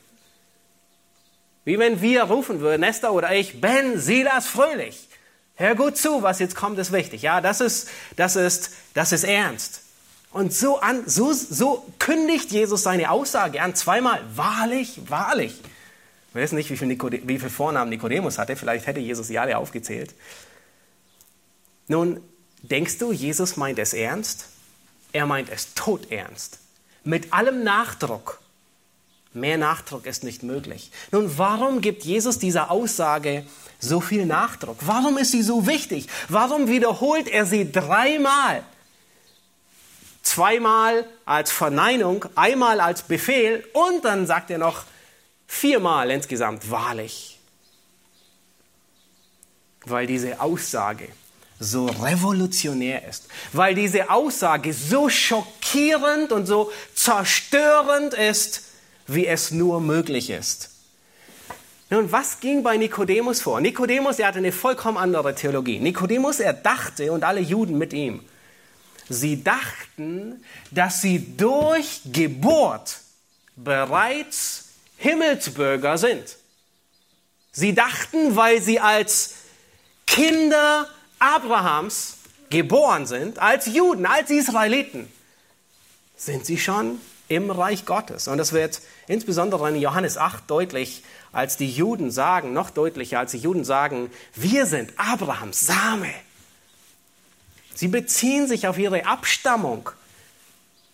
Wie 1.65 1.77
wenn 1.77 2.01
wir 2.01 2.23
rufen 2.23 2.61
würden, 2.61 2.81
Esther 2.81 3.13
oder 3.13 3.31
ich, 3.31 3.61
Ben 3.61 3.99
Silas 3.99 4.47
Fröhlich. 4.47 5.10
Hör 5.55 5.75
gut 5.75 5.97
zu, 5.97 6.23
was 6.23 6.39
jetzt 6.39 6.55
kommt, 6.55 6.79
ist 6.79 6.91
wichtig. 6.91 7.21
Ja, 7.21 7.41
das 7.41 7.61
ist, 7.61 7.89
das 8.15 8.35
ist, 8.35 8.71
das 8.93 9.11
ist 9.11 9.23
ernst. 9.23 9.81
Und 10.31 10.53
so, 10.53 10.79
an, 10.79 11.03
so, 11.07 11.33
so 11.33 11.85
kündigt 11.99 12.51
Jesus 12.51 12.83
seine 12.83 13.11
Aussage 13.11 13.61
an, 13.61 13.75
zweimal, 13.75 14.21
wahrlich, 14.35 15.01
wahrlich. 15.07 15.61
Wir 16.33 16.41
wissen 16.41 16.55
nicht, 16.55 16.69
wie 16.69 16.77
viele 16.77 17.39
viel 17.39 17.49
Vornamen 17.49 17.89
Nikodemus 17.89 18.37
hatte, 18.37 18.55
vielleicht 18.55 18.87
hätte 18.87 19.01
Jesus 19.01 19.27
sie 19.27 19.37
alle 19.37 19.57
aufgezählt. 19.57 20.13
Nun, 21.87 22.21
denkst 22.61 22.99
du, 22.99 23.11
Jesus 23.11 23.57
meint 23.57 23.77
es 23.77 23.93
ernst? 23.93 24.45
Er 25.11 25.25
meint 25.25 25.49
es 25.49 25.73
todernst. 25.73 26.59
Mit 27.03 27.33
allem 27.33 27.63
Nachdruck. 27.63 28.39
Mehr 29.33 29.57
Nachdruck 29.57 30.05
ist 30.05 30.23
nicht 30.23 30.43
möglich. 30.43 30.91
Nun, 31.11 31.37
warum 31.37 31.81
gibt 31.81 32.03
Jesus 32.03 32.37
dieser 32.37 32.69
Aussage 32.69 33.45
so 33.79 34.01
viel 34.01 34.25
Nachdruck? 34.25 34.77
Warum 34.81 35.17
ist 35.17 35.31
sie 35.31 35.41
so 35.41 35.67
wichtig? 35.67 36.07
Warum 36.27 36.67
wiederholt 36.67 37.27
er 37.27 37.45
sie 37.45 37.71
dreimal? 37.71 38.63
zweimal 40.21 41.05
als 41.25 41.51
Verneinung, 41.51 42.25
einmal 42.35 42.79
als 42.79 43.01
Befehl 43.03 43.65
und 43.73 44.05
dann 44.05 44.27
sagt 44.27 44.51
er 44.51 44.57
noch 44.57 44.83
viermal 45.47 46.11
insgesamt 46.11 46.69
wahrlich. 46.69 47.39
Weil 49.85 50.07
diese 50.07 50.39
Aussage 50.39 51.09
so 51.59 51.87
revolutionär 51.87 53.07
ist, 53.07 53.27
weil 53.51 53.75
diese 53.75 54.09
Aussage 54.09 54.73
so 54.73 55.09
schockierend 55.09 56.31
und 56.31 56.45
so 56.45 56.71
zerstörend 56.95 58.13
ist, 58.13 58.63
wie 59.13 59.27
es 59.27 59.51
nur 59.51 59.81
möglich 59.81 60.29
ist. 60.29 60.69
Nun, 61.89 62.11
was 62.11 62.39
ging 62.39 62.63
bei 62.63 62.77
Nikodemus 62.77 63.41
vor? 63.41 63.59
Nikodemus, 63.59 64.19
er 64.19 64.27
hatte 64.27 64.37
eine 64.37 64.51
vollkommen 64.51 64.97
andere 64.97 65.35
Theologie. 65.35 65.79
Nikodemus, 65.79 66.39
er 66.39 66.53
dachte 66.53 67.11
und 67.11 67.23
alle 67.23 67.41
Juden 67.41 67.77
mit 67.77 67.91
ihm, 67.91 68.21
Sie 69.11 69.43
dachten, 69.43 70.43
dass 70.71 71.01
sie 71.01 71.35
durch 71.35 72.01
Geburt 72.05 72.99
bereits 73.57 74.69
Himmelsbürger 74.97 75.97
sind. 75.97 76.37
Sie 77.51 77.75
dachten, 77.75 78.35
weil 78.37 78.61
sie 78.61 78.79
als 78.79 79.35
Kinder 80.07 80.87
Abrahams 81.19 82.15
geboren 82.49 83.05
sind, 83.05 83.39
als 83.39 83.65
Juden, 83.65 84.05
als 84.05 84.29
Israeliten, 84.29 85.11
sind 86.15 86.45
sie 86.45 86.57
schon 86.57 86.99
im 87.27 87.51
Reich 87.51 87.85
Gottes. 87.85 88.29
Und 88.29 88.37
das 88.37 88.53
wird 88.53 88.81
insbesondere 89.11 89.69
in 89.69 89.75
Johannes 89.75 90.17
8 90.17 90.49
deutlich, 90.49 91.03
als 91.33 91.57
die 91.57 91.69
Juden 91.69 92.11
sagen, 92.11 92.53
noch 92.53 92.69
deutlicher, 92.69 93.19
als 93.19 93.31
die 93.31 93.37
Juden 93.37 93.65
sagen, 93.65 94.09
wir 94.35 94.65
sind 94.65 94.93
Abrahams 94.97 95.59
Same. 95.67 96.13
Sie 97.75 97.89
beziehen 97.89 98.47
sich 98.47 98.67
auf 98.67 98.77
ihre 98.77 99.05
Abstammung 99.05 99.89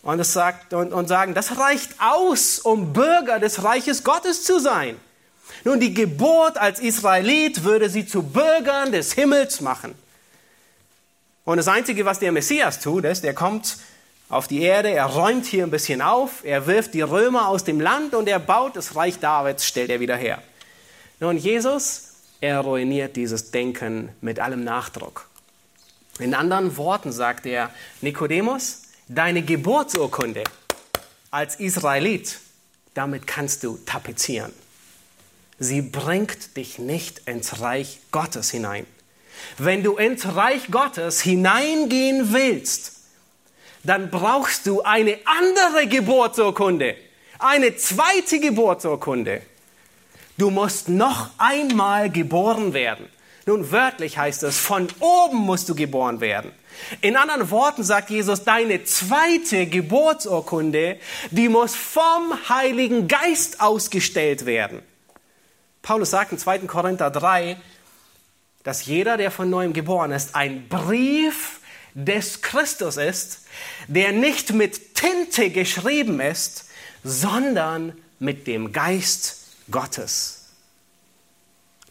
und, 0.01 0.23
sagt, 0.25 0.73
und, 0.73 0.93
und 0.93 1.08
sagen, 1.08 1.34
das 1.36 1.60
reicht 1.60 1.91
aus, 1.99 2.60
um 2.60 2.93
Bürger 2.93 3.39
des 3.39 3.63
Reiches 3.63 4.03
Gottes 4.03 4.43
zu 4.43 4.60
sein. 4.60 4.97
Nun, 5.63 5.80
die 5.80 5.93
Geburt 5.93 6.58
als 6.58 6.80
Israelit 6.80 7.63
würde 7.63 7.89
sie 7.89 8.08
zu 8.08 8.23
Bürgern 8.23 8.91
des 8.91 9.13
Himmels 9.13 9.62
machen. 9.62 9.93
Und 11.45 11.58
das 11.58 11.67
Einzige, 11.67 12.06
was 12.06 12.19
der 12.19 12.32
Messias 12.32 12.80
tut, 12.80 13.06
ist, 13.06 13.23
er 13.23 13.34
kommt 13.34 13.77
auf 14.29 14.47
die 14.47 14.61
Erde, 14.61 14.91
er 14.91 15.05
räumt 15.05 15.45
hier 15.45 15.63
ein 15.63 15.71
bisschen 15.71 16.01
auf, 16.01 16.43
er 16.43 16.67
wirft 16.67 16.93
die 16.93 17.01
Römer 17.01 17.47
aus 17.47 17.63
dem 17.63 17.79
Land 17.79 18.13
und 18.13 18.27
er 18.27 18.39
baut 18.39 18.75
das 18.75 18.95
Reich 18.95 19.19
Davids, 19.19 19.65
stellt 19.65 19.89
er 19.89 19.99
wieder 19.99 20.17
her. 20.17 20.41
Nun, 21.19 21.37
Jesus, 21.37 22.13
er 22.41 22.59
ruiniert 22.59 23.15
dieses 23.15 23.51
Denken 23.51 24.09
mit 24.21 24.39
allem 24.39 24.63
Nachdruck. 24.63 25.27
In 26.19 26.33
anderen 26.33 26.75
Worten 26.77 27.11
sagt 27.11 27.45
er, 27.45 27.69
Nikodemus, 28.01 28.83
deine 29.07 29.43
Geburtsurkunde 29.43 30.43
als 31.31 31.55
Israelit, 31.55 32.39
damit 32.93 33.27
kannst 33.27 33.63
du 33.63 33.77
tapezieren. 33.85 34.51
Sie 35.59 35.81
bringt 35.81 36.57
dich 36.57 36.79
nicht 36.79 37.27
ins 37.27 37.61
Reich 37.61 37.99
Gottes 38.11 38.51
hinein. 38.51 38.85
Wenn 39.57 39.83
du 39.83 39.97
ins 39.97 40.35
Reich 40.35 40.69
Gottes 40.69 41.21
hineingehen 41.21 42.33
willst, 42.33 42.96
dann 43.83 44.09
brauchst 44.09 44.67
du 44.67 44.81
eine 44.81 45.17
andere 45.25 45.87
Geburtsurkunde, 45.87 46.95
eine 47.39 47.75
zweite 47.77 48.39
Geburtsurkunde. 48.39 49.41
Du 50.37 50.49
musst 50.49 50.89
noch 50.89 51.29
einmal 51.37 52.09
geboren 52.09 52.73
werden. 52.73 53.07
Nun, 53.47 53.71
wörtlich 53.71 54.17
heißt 54.17 54.43
es, 54.43 54.59
von 54.59 54.87
oben 54.99 55.37
musst 55.37 55.69
du 55.69 55.75
geboren 55.75 56.19
werden. 56.19 56.51
In 57.01 57.15
anderen 57.15 57.49
Worten 57.49 57.83
sagt 57.83 58.09
Jesus, 58.09 58.43
deine 58.43 58.83
zweite 58.83 59.67
Geburtsurkunde, 59.67 60.99
die 61.31 61.49
muss 61.49 61.75
vom 61.75 62.33
Heiligen 62.49 63.07
Geist 63.07 63.61
ausgestellt 63.61 64.45
werden. 64.45 64.81
Paulus 65.81 66.11
sagt 66.11 66.33
in 66.33 66.37
2. 66.37 66.59
Korinther 66.59 67.09
3, 67.09 67.57
dass 68.63 68.85
jeder, 68.85 69.15
der 69.15 69.31
von 69.31 69.49
neuem 69.49 69.71
geboren 69.71 70.11
ist, 70.11 70.35
ein 70.35 70.67
Brief 70.67 71.61
des 71.97 72.43
Christus 72.43 72.97
ist, 72.97 73.41
der 73.88 74.12
nicht 74.12 74.53
mit 74.53 74.93
Tinte 74.93 75.49
geschrieben 75.49 76.19
ist, 76.19 76.65
sondern 77.03 77.97
mit 78.19 78.45
dem 78.45 78.71
Geist 78.71 79.38
Gottes. 79.71 80.45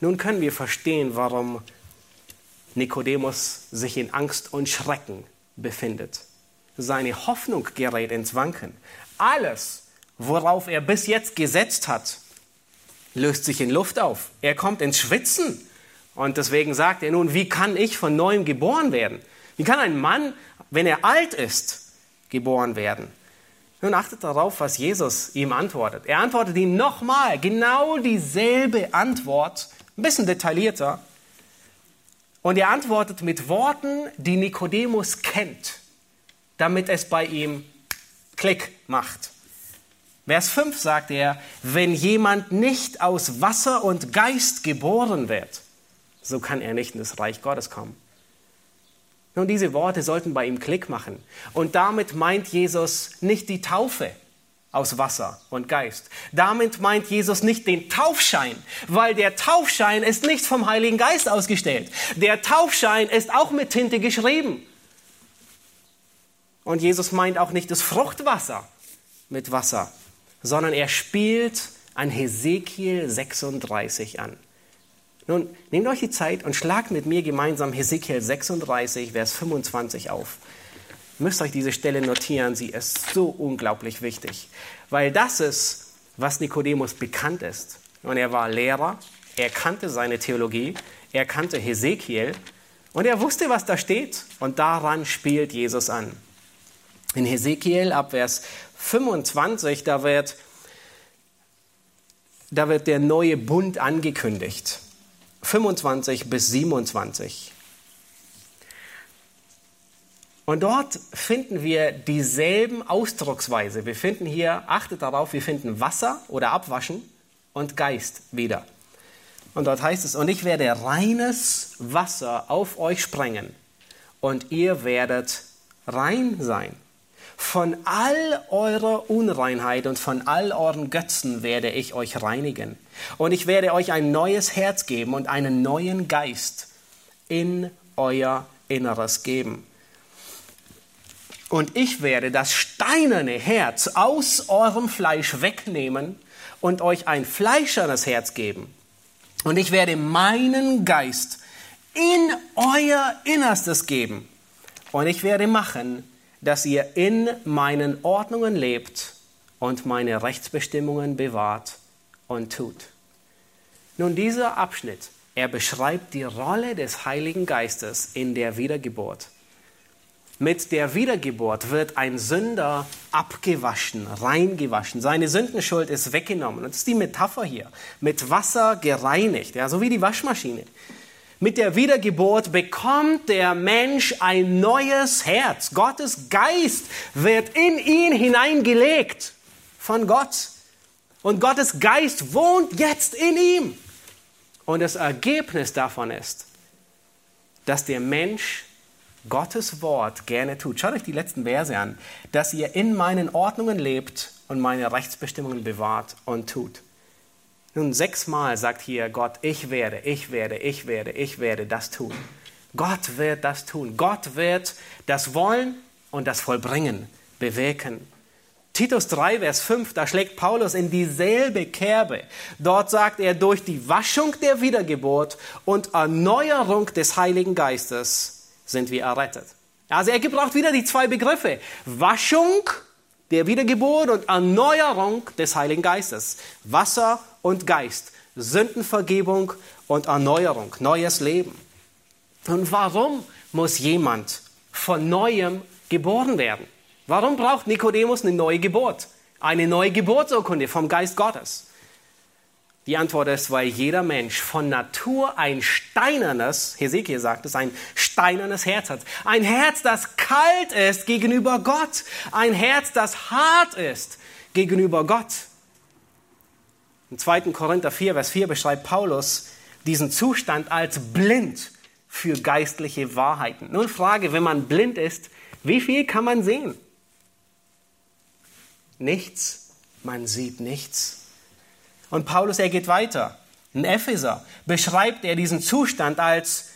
Nun 0.00 0.16
können 0.16 0.40
wir 0.40 0.52
verstehen, 0.52 1.16
warum 1.16 1.60
Nikodemus 2.76 3.62
sich 3.72 3.96
in 3.96 4.14
Angst 4.14 4.52
und 4.52 4.68
Schrecken 4.68 5.24
befindet. 5.56 6.20
Seine 6.76 7.26
Hoffnung 7.26 7.68
gerät 7.74 8.12
ins 8.12 8.34
Wanken. 8.34 8.76
Alles, 9.18 9.84
worauf 10.18 10.68
er 10.68 10.82
bis 10.82 11.08
jetzt 11.08 11.34
gesetzt 11.34 11.88
hat, 11.88 12.18
löst 13.14 13.44
sich 13.44 13.60
in 13.60 13.70
Luft 13.70 13.98
auf. 13.98 14.30
Er 14.40 14.54
kommt 14.54 14.82
ins 14.82 14.98
Schwitzen. 14.98 15.66
Und 16.14 16.36
deswegen 16.36 16.74
sagt 16.74 17.02
er 17.02 17.10
nun, 17.10 17.34
wie 17.34 17.48
kann 17.48 17.76
ich 17.76 17.98
von 17.98 18.14
neuem 18.14 18.44
geboren 18.44 18.92
werden? 18.92 19.20
Wie 19.56 19.64
kann 19.64 19.78
ein 19.78 19.98
Mann, 19.98 20.34
wenn 20.70 20.86
er 20.86 21.04
alt 21.04 21.34
ist, 21.34 21.92
geboren 22.28 22.76
werden? 22.76 23.08
Nun 23.82 23.94
achtet 23.94 24.24
darauf, 24.24 24.60
was 24.60 24.78
Jesus 24.78 25.34
ihm 25.34 25.52
antwortet. 25.52 26.06
Er 26.06 26.18
antwortet 26.18 26.56
ihm 26.56 26.76
nochmal 26.76 27.38
genau 27.38 27.98
dieselbe 27.98 28.92
Antwort, 28.94 29.68
ein 29.96 30.02
bisschen 30.02 30.26
detaillierter. 30.26 31.00
Und 32.42 32.58
er 32.58 32.70
antwortet 32.70 33.22
mit 33.22 33.48
Worten, 33.48 34.08
die 34.16 34.36
Nikodemus 34.36 35.22
kennt, 35.22 35.78
damit 36.58 36.88
es 36.88 37.08
bei 37.08 37.26
ihm 37.26 37.64
Klick 38.36 38.72
macht. 38.86 39.30
Vers 40.26 40.48
5 40.48 40.78
sagt 40.78 41.10
er, 41.10 41.40
wenn 41.62 41.92
jemand 41.92 42.50
nicht 42.50 43.00
aus 43.00 43.40
Wasser 43.40 43.84
und 43.84 44.12
Geist 44.12 44.64
geboren 44.64 45.28
wird, 45.28 45.62
so 46.22 46.40
kann 46.40 46.60
er 46.60 46.74
nicht 46.74 46.94
in 46.94 46.98
das 46.98 47.18
Reich 47.18 47.42
Gottes 47.42 47.70
kommen. 47.70 47.96
Nun, 49.36 49.46
diese 49.46 49.72
Worte 49.72 50.02
sollten 50.02 50.34
bei 50.34 50.46
ihm 50.46 50.58
Klick 50.58 50.88
machen. 50.88 51.22
Und 51.52 51.76
damit 51.76 52.14
meint 52.14 52.48
Jesus 52.48 53.10
nicht 53.20 53.48
die 53.48 53.60
Taufe, 53.60 54.10
aus 54.76 54.98
Wasser 54.98 55.40
und 55.48 55.68
Geist. 55.68 56.10
Damit 56.32 56.80
meint 56.80 57.08
Jesus 57.08 57.42
nicht 57.42 57.66
den 57.66 57.88
Taufschein, 57.88 58.56
weil 58.88 59.14
der 59.14 59.34
Taufschein 59.34 60.02
ist 60.02 60.24
nicht 60.24 60.44
vom 60.44 60.66
Heiligen 60.66 60.98
Geist 60.98 61.30
ausgestellt. 61.30 61.90
Der 62.16 62.42
Taufschein 62.42 63.08
ist 63.08 63.34
auch 63.34 63.50
mit 63.50 63.70
Tinte 63.70 64.00
geschrieben. 64.00 64.62
Und 66.62 66.82
Jesus 66.82 67.10
meint 67.12 67.38
auch 67.38 67.52
nicht 67.52 67.70
das 67.70 67.80
Fruchtwasser 67.80 68.68
mit 69.30 69.50
Wasser, 69.50 69.90
sondern 70.42 70.74
er 70.74 70.88
spielt 70.88 71.70
an 71.94 72.10
Hesekiel 72.10 73.08
36 73.08 74.20
an. 74.20 74.36
Nun, 75.26 75.48
nehmt 75.70 75.86
euch 75.88 76.00
die 76.00 76.10
Zeit 76.10 76.44
und 76.44 76.54
schlagt 76.54 76.90
mit 76.90 77.06
mir 77.06 77.22
gemeinsam 77.22 77.72
Hesekiel 77.72 78.20
36, 78.20 79.12
Vers 79.12 79.32
25 79.32 80.10
auf 80.10 80.38
müsst 81.18 81.40
euch 81.42 81.50
diese 81.50 81.72
Stelle 81.72 82.00
notieren, 82.00 82.54
sie 82.54 82.70
ist 82.70 83.12
so 83.14 83.26
unglaublich 83.26 84.02
wichtig, 84.02 84.48
weil 84.90 85.10
das 85.10 85.40
ist, 85.40 85.92
was 86.16 86.40
Nikodemus 86.40 86.94
bekannt 86.94 87.42
ist. 87.42 87.80
Und 88.02 88.16
er 88.16 88.32
war 88.32 88.48
Lehrer, 88.48 88.98
er 89.36 89.50
kannte 89.50 89.88
seine 89.90 90.18
Theologie, 90.18 90.74
er 91.12 91.24
kannte 91.24 91.58
Hesekiel 91.58 92.32
und 92.92 93.06
er 93.06 93.20
wusste, 93.20 93.48
was 93.48 93.64
da 93.64 93.76
steht 93.76 94.24
und 94.40 94.58
daran 94.58 95.04
spielt 95.04 95.52
Jesus 95.52 95.90
an. 95.90 96.12
In 97.14 97.24
Hesekiel 97.24 97.92
ab 97.92 98.10
Vers 98.10 98.42
25, 98.76 99.84
da 99.84 100.02
wird 100.02 100.36
da 102.52 102.68
wird 102.68 102.86
der 102.86 103.00
neue 103.00 103.36
Bund 103.36 103.78
angekündigt. 103.78 104.80
25 105.46 106.28
bis 106.28 106.48
27. 106.48 107.52
Und 110.44 110.60
dort 110.60 110.98
finden 111.12 111.62
wir 111.62 111.92
dieselben 111.92 112.86
Ausdrucksweise. 112.86 113.84
Wir 113.84 113.96
finden 113.96 114.26
hier, 114.26 114.62
achtet 114.68 115.02
darauf, 115.02 115.32
wir 115.32 115.42
finden 115.42 115.80
Wasser 115.80 116.20
oder 116.28 116.52
Abwaschen 116.52 117.02
und 117.52 117.76
Geist 117.76 118.22
wieder. 118.30 118.64
Und 119.54 119.64
dort 119.66 119.82
heißt 119.82 120.04
es, 120.04 120.14
und 120.14 120.28
ich 120.28 120.44
werde 120.44 120.82
reines 120.82 121.74
Wasser 121.78 122.50
auf 122.50 122.78
euch 122.78 123.00
sprengen 123.00 123.54
und 124.20 124.52
ihr 124.52 124.84
werdet 124.84 125.42
rein 125.86 126.36
sein. 126.40 126.74
Von 127.36 127.76
all 127.84 128.42
eurer 128.50 129.10
Unreinheit 129.10 129.86
und 129.86 129.98
von 129.98 130.26
all 130.26 130.52
euren 130.52 130.90
Götzen 130.90 131.42
werde 131.42 131.70
ich 131.70 131.94
euch 131.94 132.22
reinigen. 132.22 132.78
Und 133.18 133.32
ich 133.32 133.46
werde 133.46 133.72
euch 133.72 133.92
ein 133.92 134.10
neues 134.10 134.56
Herz 134.56 134.86
geben 134.86 135.14
und 135.14 135.28
einen 135.28 135.62
neuen 135.62 136.08
Geist 136.08 136.68
in 137.28 137.70
euer 137.96 138.46
Inneres 138.68 139.22
geben 139.22 139.66
und 141.48 141.76
ich 141.76 142.02
werde 142.02 142.30
das 142.30 142.52
steinerne 142.52 143.38
Herz 143.38 143.88
aus 143.88 144.48
eurem 144.48 144.88
Fleisch 144.88 145.40
wegnehmen 145.40 146.18
und 146.60 146.82
euch 146.82 147.06
ein 147.06 147.24
fleischernes 147.24 148.06
Herz 148.06 148.34
geben. 148.34 148.72
Und 149.44 149.56
ich 149.56 149.70
werde 149.70 149.96
meinen 149.96 150.84
Geist 150.84 151.38
in 151.94 152.32
euer 152.56 153.14
Innerstes 153.24 153.86
geben. 153.86 154.28
Und 154.90 155.06
ich 155.06 155.22
werde 155.22 155.46
machen, 155.46 156.02
dass 156.40 156.66
ihr 156.66 156.96
in 156.96 157.28
meinen 157.44 157.98
Ordnungen 158.02 158.56
lebt 158.56 159.14
und 159.58 159.86
meine 159.86 160.22
Rechtsbestimmungen 160.22 161.16
bewahrt 161.16 161.78
und 162.28 162.52
tut. 162.52 162.86
Nun, 163.98 164.14
dieser 164.14 164.58
Abschnitt, 164.58 165.10
er 165.34 165.48
beschreibt 165.48 166.14
die 166.14 166.24
Rolle 166.24 166.74
des 166.74 167.04
Heiligen 167.04 167.46
Geistes 167.46 168.10
in 168.14 168.34
der 168.34 168.56
Wiedergeburt. 168.56 169.28
Mit 170.38 170.70
der 170.70 170.94
Wiedergeburt 170.94 171.70
wird 171.70 171.96
ein 171.96 172.18
Sünder 172.18 172.86
abgewaschen, 173.10 174.06
reingewaschen. 174.06 175.00
Seine 175.00 175.28
Sündenschuld 175.28 175.88
ist 175.88 176.12
weggenommen. 176.12 176.64
Und 176.64 176.70
das 176.70 176.78
ist 176.78 176.86
die 176.86 176.94
Metapher 176.94 177.44
hier. 177.44 177.70
Mit 178.02 178.28
Wasser 178.28 178.76
gereinigt, 178.76 179.54
ja, 179.54 179.70
so 179.70 179.80
wie 179.80 179.88
die 179.88 180.02
Waschmaschine. 180.02 180.64
Mit 181.38 181.58
der 181.58 181.76
Wiedergeburt 181.76 182.50
bekommt 182.50 183.28
der 183.28 183.54
Mensch 183.54 184.14
ein 184.20 184.60
neues 184.60 185.26
Herz. 185.26 185.72
Gottes 185.74 186.30
Geist 186.30 186.86
wird 187.12 187.50
in 187.50 187.78
ihn 187.78 188.12
hineingelegt 188.12 189.34
von 189.78 190.06
Gott. 190.06 190.48
Und 191.22 191.40
Gottes 191.40 191.78
Geist 191.78 192.32
wohnt 192.32 192.80
jetzt 192.80 193.14
in 193.14 193.36
ihm. 193.36 193.78
Und 194.64 194.80
das 194.80 194.96
Ergebnis 194.96 195.74
davon 195.74 196.10
ist, 196.10 196.46
dass 197.66 197.84
der 197.84 198.00
Mensch 198.00 198.64
Gottes 199.28 199.82
Wort 199.82 200.26
gerne 200.26 200.56
tut. 200.56 200.80
Schaut 200.80 200.94
euch 200.94 201.02
die 201.02 201.12
letzten 201.12 201.44
Verse 201.44 201.76
an, 201.76 201.98
dass 202.32 202.54
ihr 202.54 202.74
in 202.74 202.94
meinen 202.94 203.28
Ordnungen 203.28 203.78
lebt 203.78 204.32
und 204.48 204.60
meine 204.60 204.90
Rechtsbestimmungen 204.90 205.64
bewahrt 205.64 206.16
und 206.24 206.48
tut. 206.48 206.80
Nun, 207.76 207.92
sechsmal 207.92 208.56
sagt 208.56 208.80
hier 208.80 209.10
Gott, 209.10 209.34
ich 209.42 209.68
werde, 209.68 209.98
ich 209.98 210.30
werde, 210.32 210.56
ich 210.56 210.86
werde, 210.86 211.10
ich 211.10 211.38
werde 211.38 211.66
das 211.66 211.90
tun. 211.90 212.14
Gott 212.74 213.18
wird 213.18 213.44
das 213.44 213.66
tun. 213.66 213.98
Gott 213.98 214.34
wird 214.34 214.74
das 215.04 215.34
wollen 215.34 215.74
und 216.10 216.26
das 216.26 216.40
vollbringen, 216.40 217.06
bewirken. 217.38 218.00
Titus 218.72 219.08
3, 219.08 219.40
Vers 219.40 219.60
5, 219.60 219.92
da 219.92 220.06
schlägt 220.06 220.36
Paulus 220.36 220.72
in 220.72 220.90
dieselbe 220.90 221.66
Kerbe. 221.66 222.22
Dort 222.58 222.88
sagt 222.88 223.20
er, 223.20 223.34
durch 223.34 223.62
die 223.62 223.86
Waschung 223.86 224.34
der 224.40 224.62
Wiedergeburt 224.62 225.36
und 225.66 225.92
Erneuerung 225.92 226.86
des 226.86 227.18
Heiligen 227.18 227.54
Geistes 227.54 228.52
sind 228.64 228.90
wir 228.90 229.02
errettet. 229.02 229.44
Also 229.90 230.12
er 230.12 230.20
gebraucht 230.20 230.54
wieder 230.54 230.72
die 230.72 230.84
zwei 230.84 231.08
Begriffe. 231.08 231.60
Waschung 231.84 232.70
der 233.30 233.46
Wiedergeburt 233.46 234.10
und 234.10 234.28
Erneuerung 234.28 235.22
des 235.38 235.56
Heiligen 235.56 235.82
Geistes. 235.82 236.38
Wasser 236.64 237.20
und 237.42 237.66
Geist. 237.66 238.12
Sündenvergebung 238.36 239.52
und 239.88 240.06
Erneuerung. 240.06 240.74
Neues 240.78 241.20
Leben. 241.20 241.58
Und 242.46 242.70
warum 242.70 243.24
muss 243.52 243.78
jemand 243.78 244.42
von 244.70 245.08
neuem 245.08 245.62
geboren 245.88 246.38
werden? 246.38 246.66
Warum 247.06 247.36
braucht 247.36 247.66
Nikodemus 247.66 248.22
eine 248.22 248.32
neue 248.32 248.58
Geburt? 248.58 249.08
Eine 249.40 249.66
neue 249.66 249.90
Geburtsurkunde 249.90 250.68
vom 250.68 250.88
Geist 250.88 251.16
Gottes. 251.16 251.66
Die 252.86 252.96
Antwort 252.96 253.26
ist, 253.26 253.50
weil 253.50 253.66
jeder 253.66 254.04
Mensch 254.04 254.40
von 254.40 254.68
Natur 254.68 255.36
ein 255.38 255.60
steinernes, 255.60 256.76
Hesekiel 256.78 257.18
sagt 257.18 257.44
es, 257.44 257.56
ein 257.56 257.72
steinernes 257.96 258.64
Herz 258.64 258.90
hat. 258.90 259.00
Ein 259.24 259.42
Herz, 259.42 259.82
das 259.82 260.16
kalt 260.16 260.70
ist 260.72 261.06
gegenüber 261.06 261.58
Gott. 261.58 262.04
Ein 262.30 262.54
Herz, 262.54 262.92
das 262.92 263.32
hart 263.32 263.74
ist 263.74 264.18
gegenüber 264.54 265.04
Gott. 265.04 265.32
Im 267.10 267.18
2. 267.18 267.40
Korinther 267.52 267.90
4, 267.90 268.14
Vers 268.14 268.30
4 268.30 268.46
beschreibt 268.46 268.84
Paulus 268.84 269.48
diesen 269.84 270.12
Zustand 270.12 270.70
als 270.70 271.12
blind 271.12 271.72
für 272.08 272.38
geistliche 272.40 273.16
Wahrheiten. 273.16 273.68
Nun 273.72 273.88
Frage, 273.88 274.32
wenn 274.32 274.44
man 274.44 274.68
blind 274.68 274.96
ist, 274.96 275.30
wie 275.64 275.80
viel 275.80 276.04
kann 276.06 276.24
man 276.24 276.44
sehen? 276.44 276.76
Nichts. 278.98 279.70
Man 280.04 280.28
sieht 280.28 280.60
nichts. 280.60 281.25
Und 282.10 282.24
Paulus, 282.24 282.58
er 282.58 282.68
geht 282.68 282.86
weiter. 282.86 283.38
In 283.74 283.84
Epheser 283.84 284.44
beschreibt 284.64 285.24
er 285.24 285.36
diesen 285.36 285.60
Zustand 285.60 286.18
als 286.18 286.70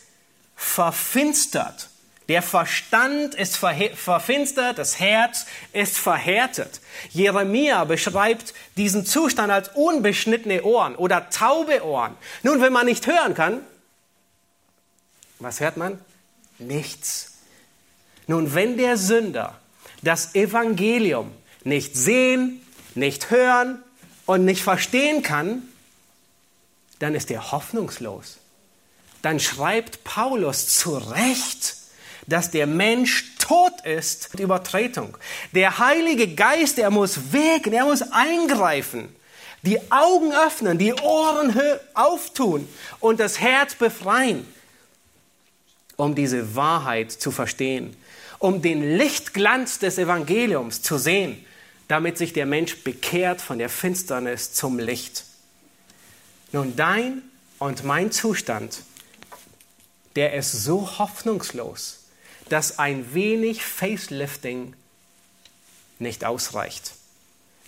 verfinstert. 0.57 1.89
Der 2.29 2.43
Verstand 2.43 3.35
ist 3.35 3.57
verfinstert, 3.57 4.79
das 4.79 5.01
Herz 5.01 5.47
ist 5.73 5.99
verhärtet. 5.99 6.81
Jeremia 7.11 7.85
beschreibt 7.85 8.55
diesen 8.77 9.05
Zustand 9.05 9.51
als 9.51 9.71
unbeschnittene 9.71 10.63
Ohren 10.63 10.95
oder 10.95 11.29
taube 11.31 11.85
Ohren. 11.85 12.15
Nun, 12.45 12.61
wenn 12.61 12.73
man 12.73 12.87
nicht 12.87 13.07
hören 13.09 13.35
kann, 13.35 13.63
was 15.41 15.59
hört 15.59 15.77
man? 15.77 15.99
Nichts. 16.59 17.39
Nun, 18.29 18.55
wenn 18.55 18.77
der 18.77 18.97
Sünder 18.97 19.59
das 20.03 20.35
Evangelium 20.37 21.33
nicht 21.65 21.97
sehen, 21.97 22.65
nicht 22.95 23.31
hören 23.31 23.83
und 24.31 24.45
nicht 24.45 24.63
verstehen 24.63 25.25
kann, 25.25 25.65
dann 27.01 27.17
ist 27.17 27.33
er 27.33 27.51
hoffnungslos. 27.51 28.37
Dann 29.23 29.41
schreibt 29.41 30.05
Paulus 30.05 30.69
zu 30.69 30.97
Recht, 30.97 31.75
dass 32.29 32.53
der 32.53 32.69
Mensch 32.69 33.37
tot 33.41 33.73
ist 33.83 34.33
mit 34.33 34.41
Übertretung. 34.41 35.17
Der 35.53 35.79
Heilige 35.81 36.33
Geist, 36.33 36.79
er 36.79 36.93
muss 36.93 37.33
wirken, 37.33 37.73
er 37.73 37.87
muss 37.87 38.03
eingreifen, 38.03 39.09
die 39.63 39.81
Augen 39.91 40.33
öffnen, 40.33 40.79
die 40.79 40.95
Ohren 40.95 41.61
auftun 41.95 42.69
und 43.01 43.19
das 43.19 43.41
Herz 43.41 43.75
befreien, 43.75 44.47
um 45.97 46.15
diese 46.15 46.55
Wahrheit 46.55 47.11
zu 47.11 47.33
verstehen, 47.33 47.97
um 48.39 48.63
den 48.63 48.97
Lichtglanz 48.97 49.81
des 49.81 49.99
Evangeliums 49.99 50.83
zu 50.83 50.99
sehen 50.99 51.45
damit 51.91 52.17
sich 52.17 52.33
der 52.33 52.47
Mensch 52.47 52.85
bekehrt 52.85 53.41
von 53.41 53.59
der 53.59 53.69
Finsternis 53.69 54.53
zum 54.53 54.79
Licht. 54.79 55.25
Nun, 56.53 56.77
dein 56.77 57.21
und 57.59 57.83
mein 57.83 58.13
Zustand, 58.13 58.83
der 60.15 60.35
ist 60.35 60.53
so 60.53 61.01
hoffnungslos, 61.01 62.05
dass 62.49 62.79
ein 62.79 63.13
wenig 63.13 63.65
Facelifting 63.65 64.75
nicht 65.99 66.25
ausreicht. 66.25 66.93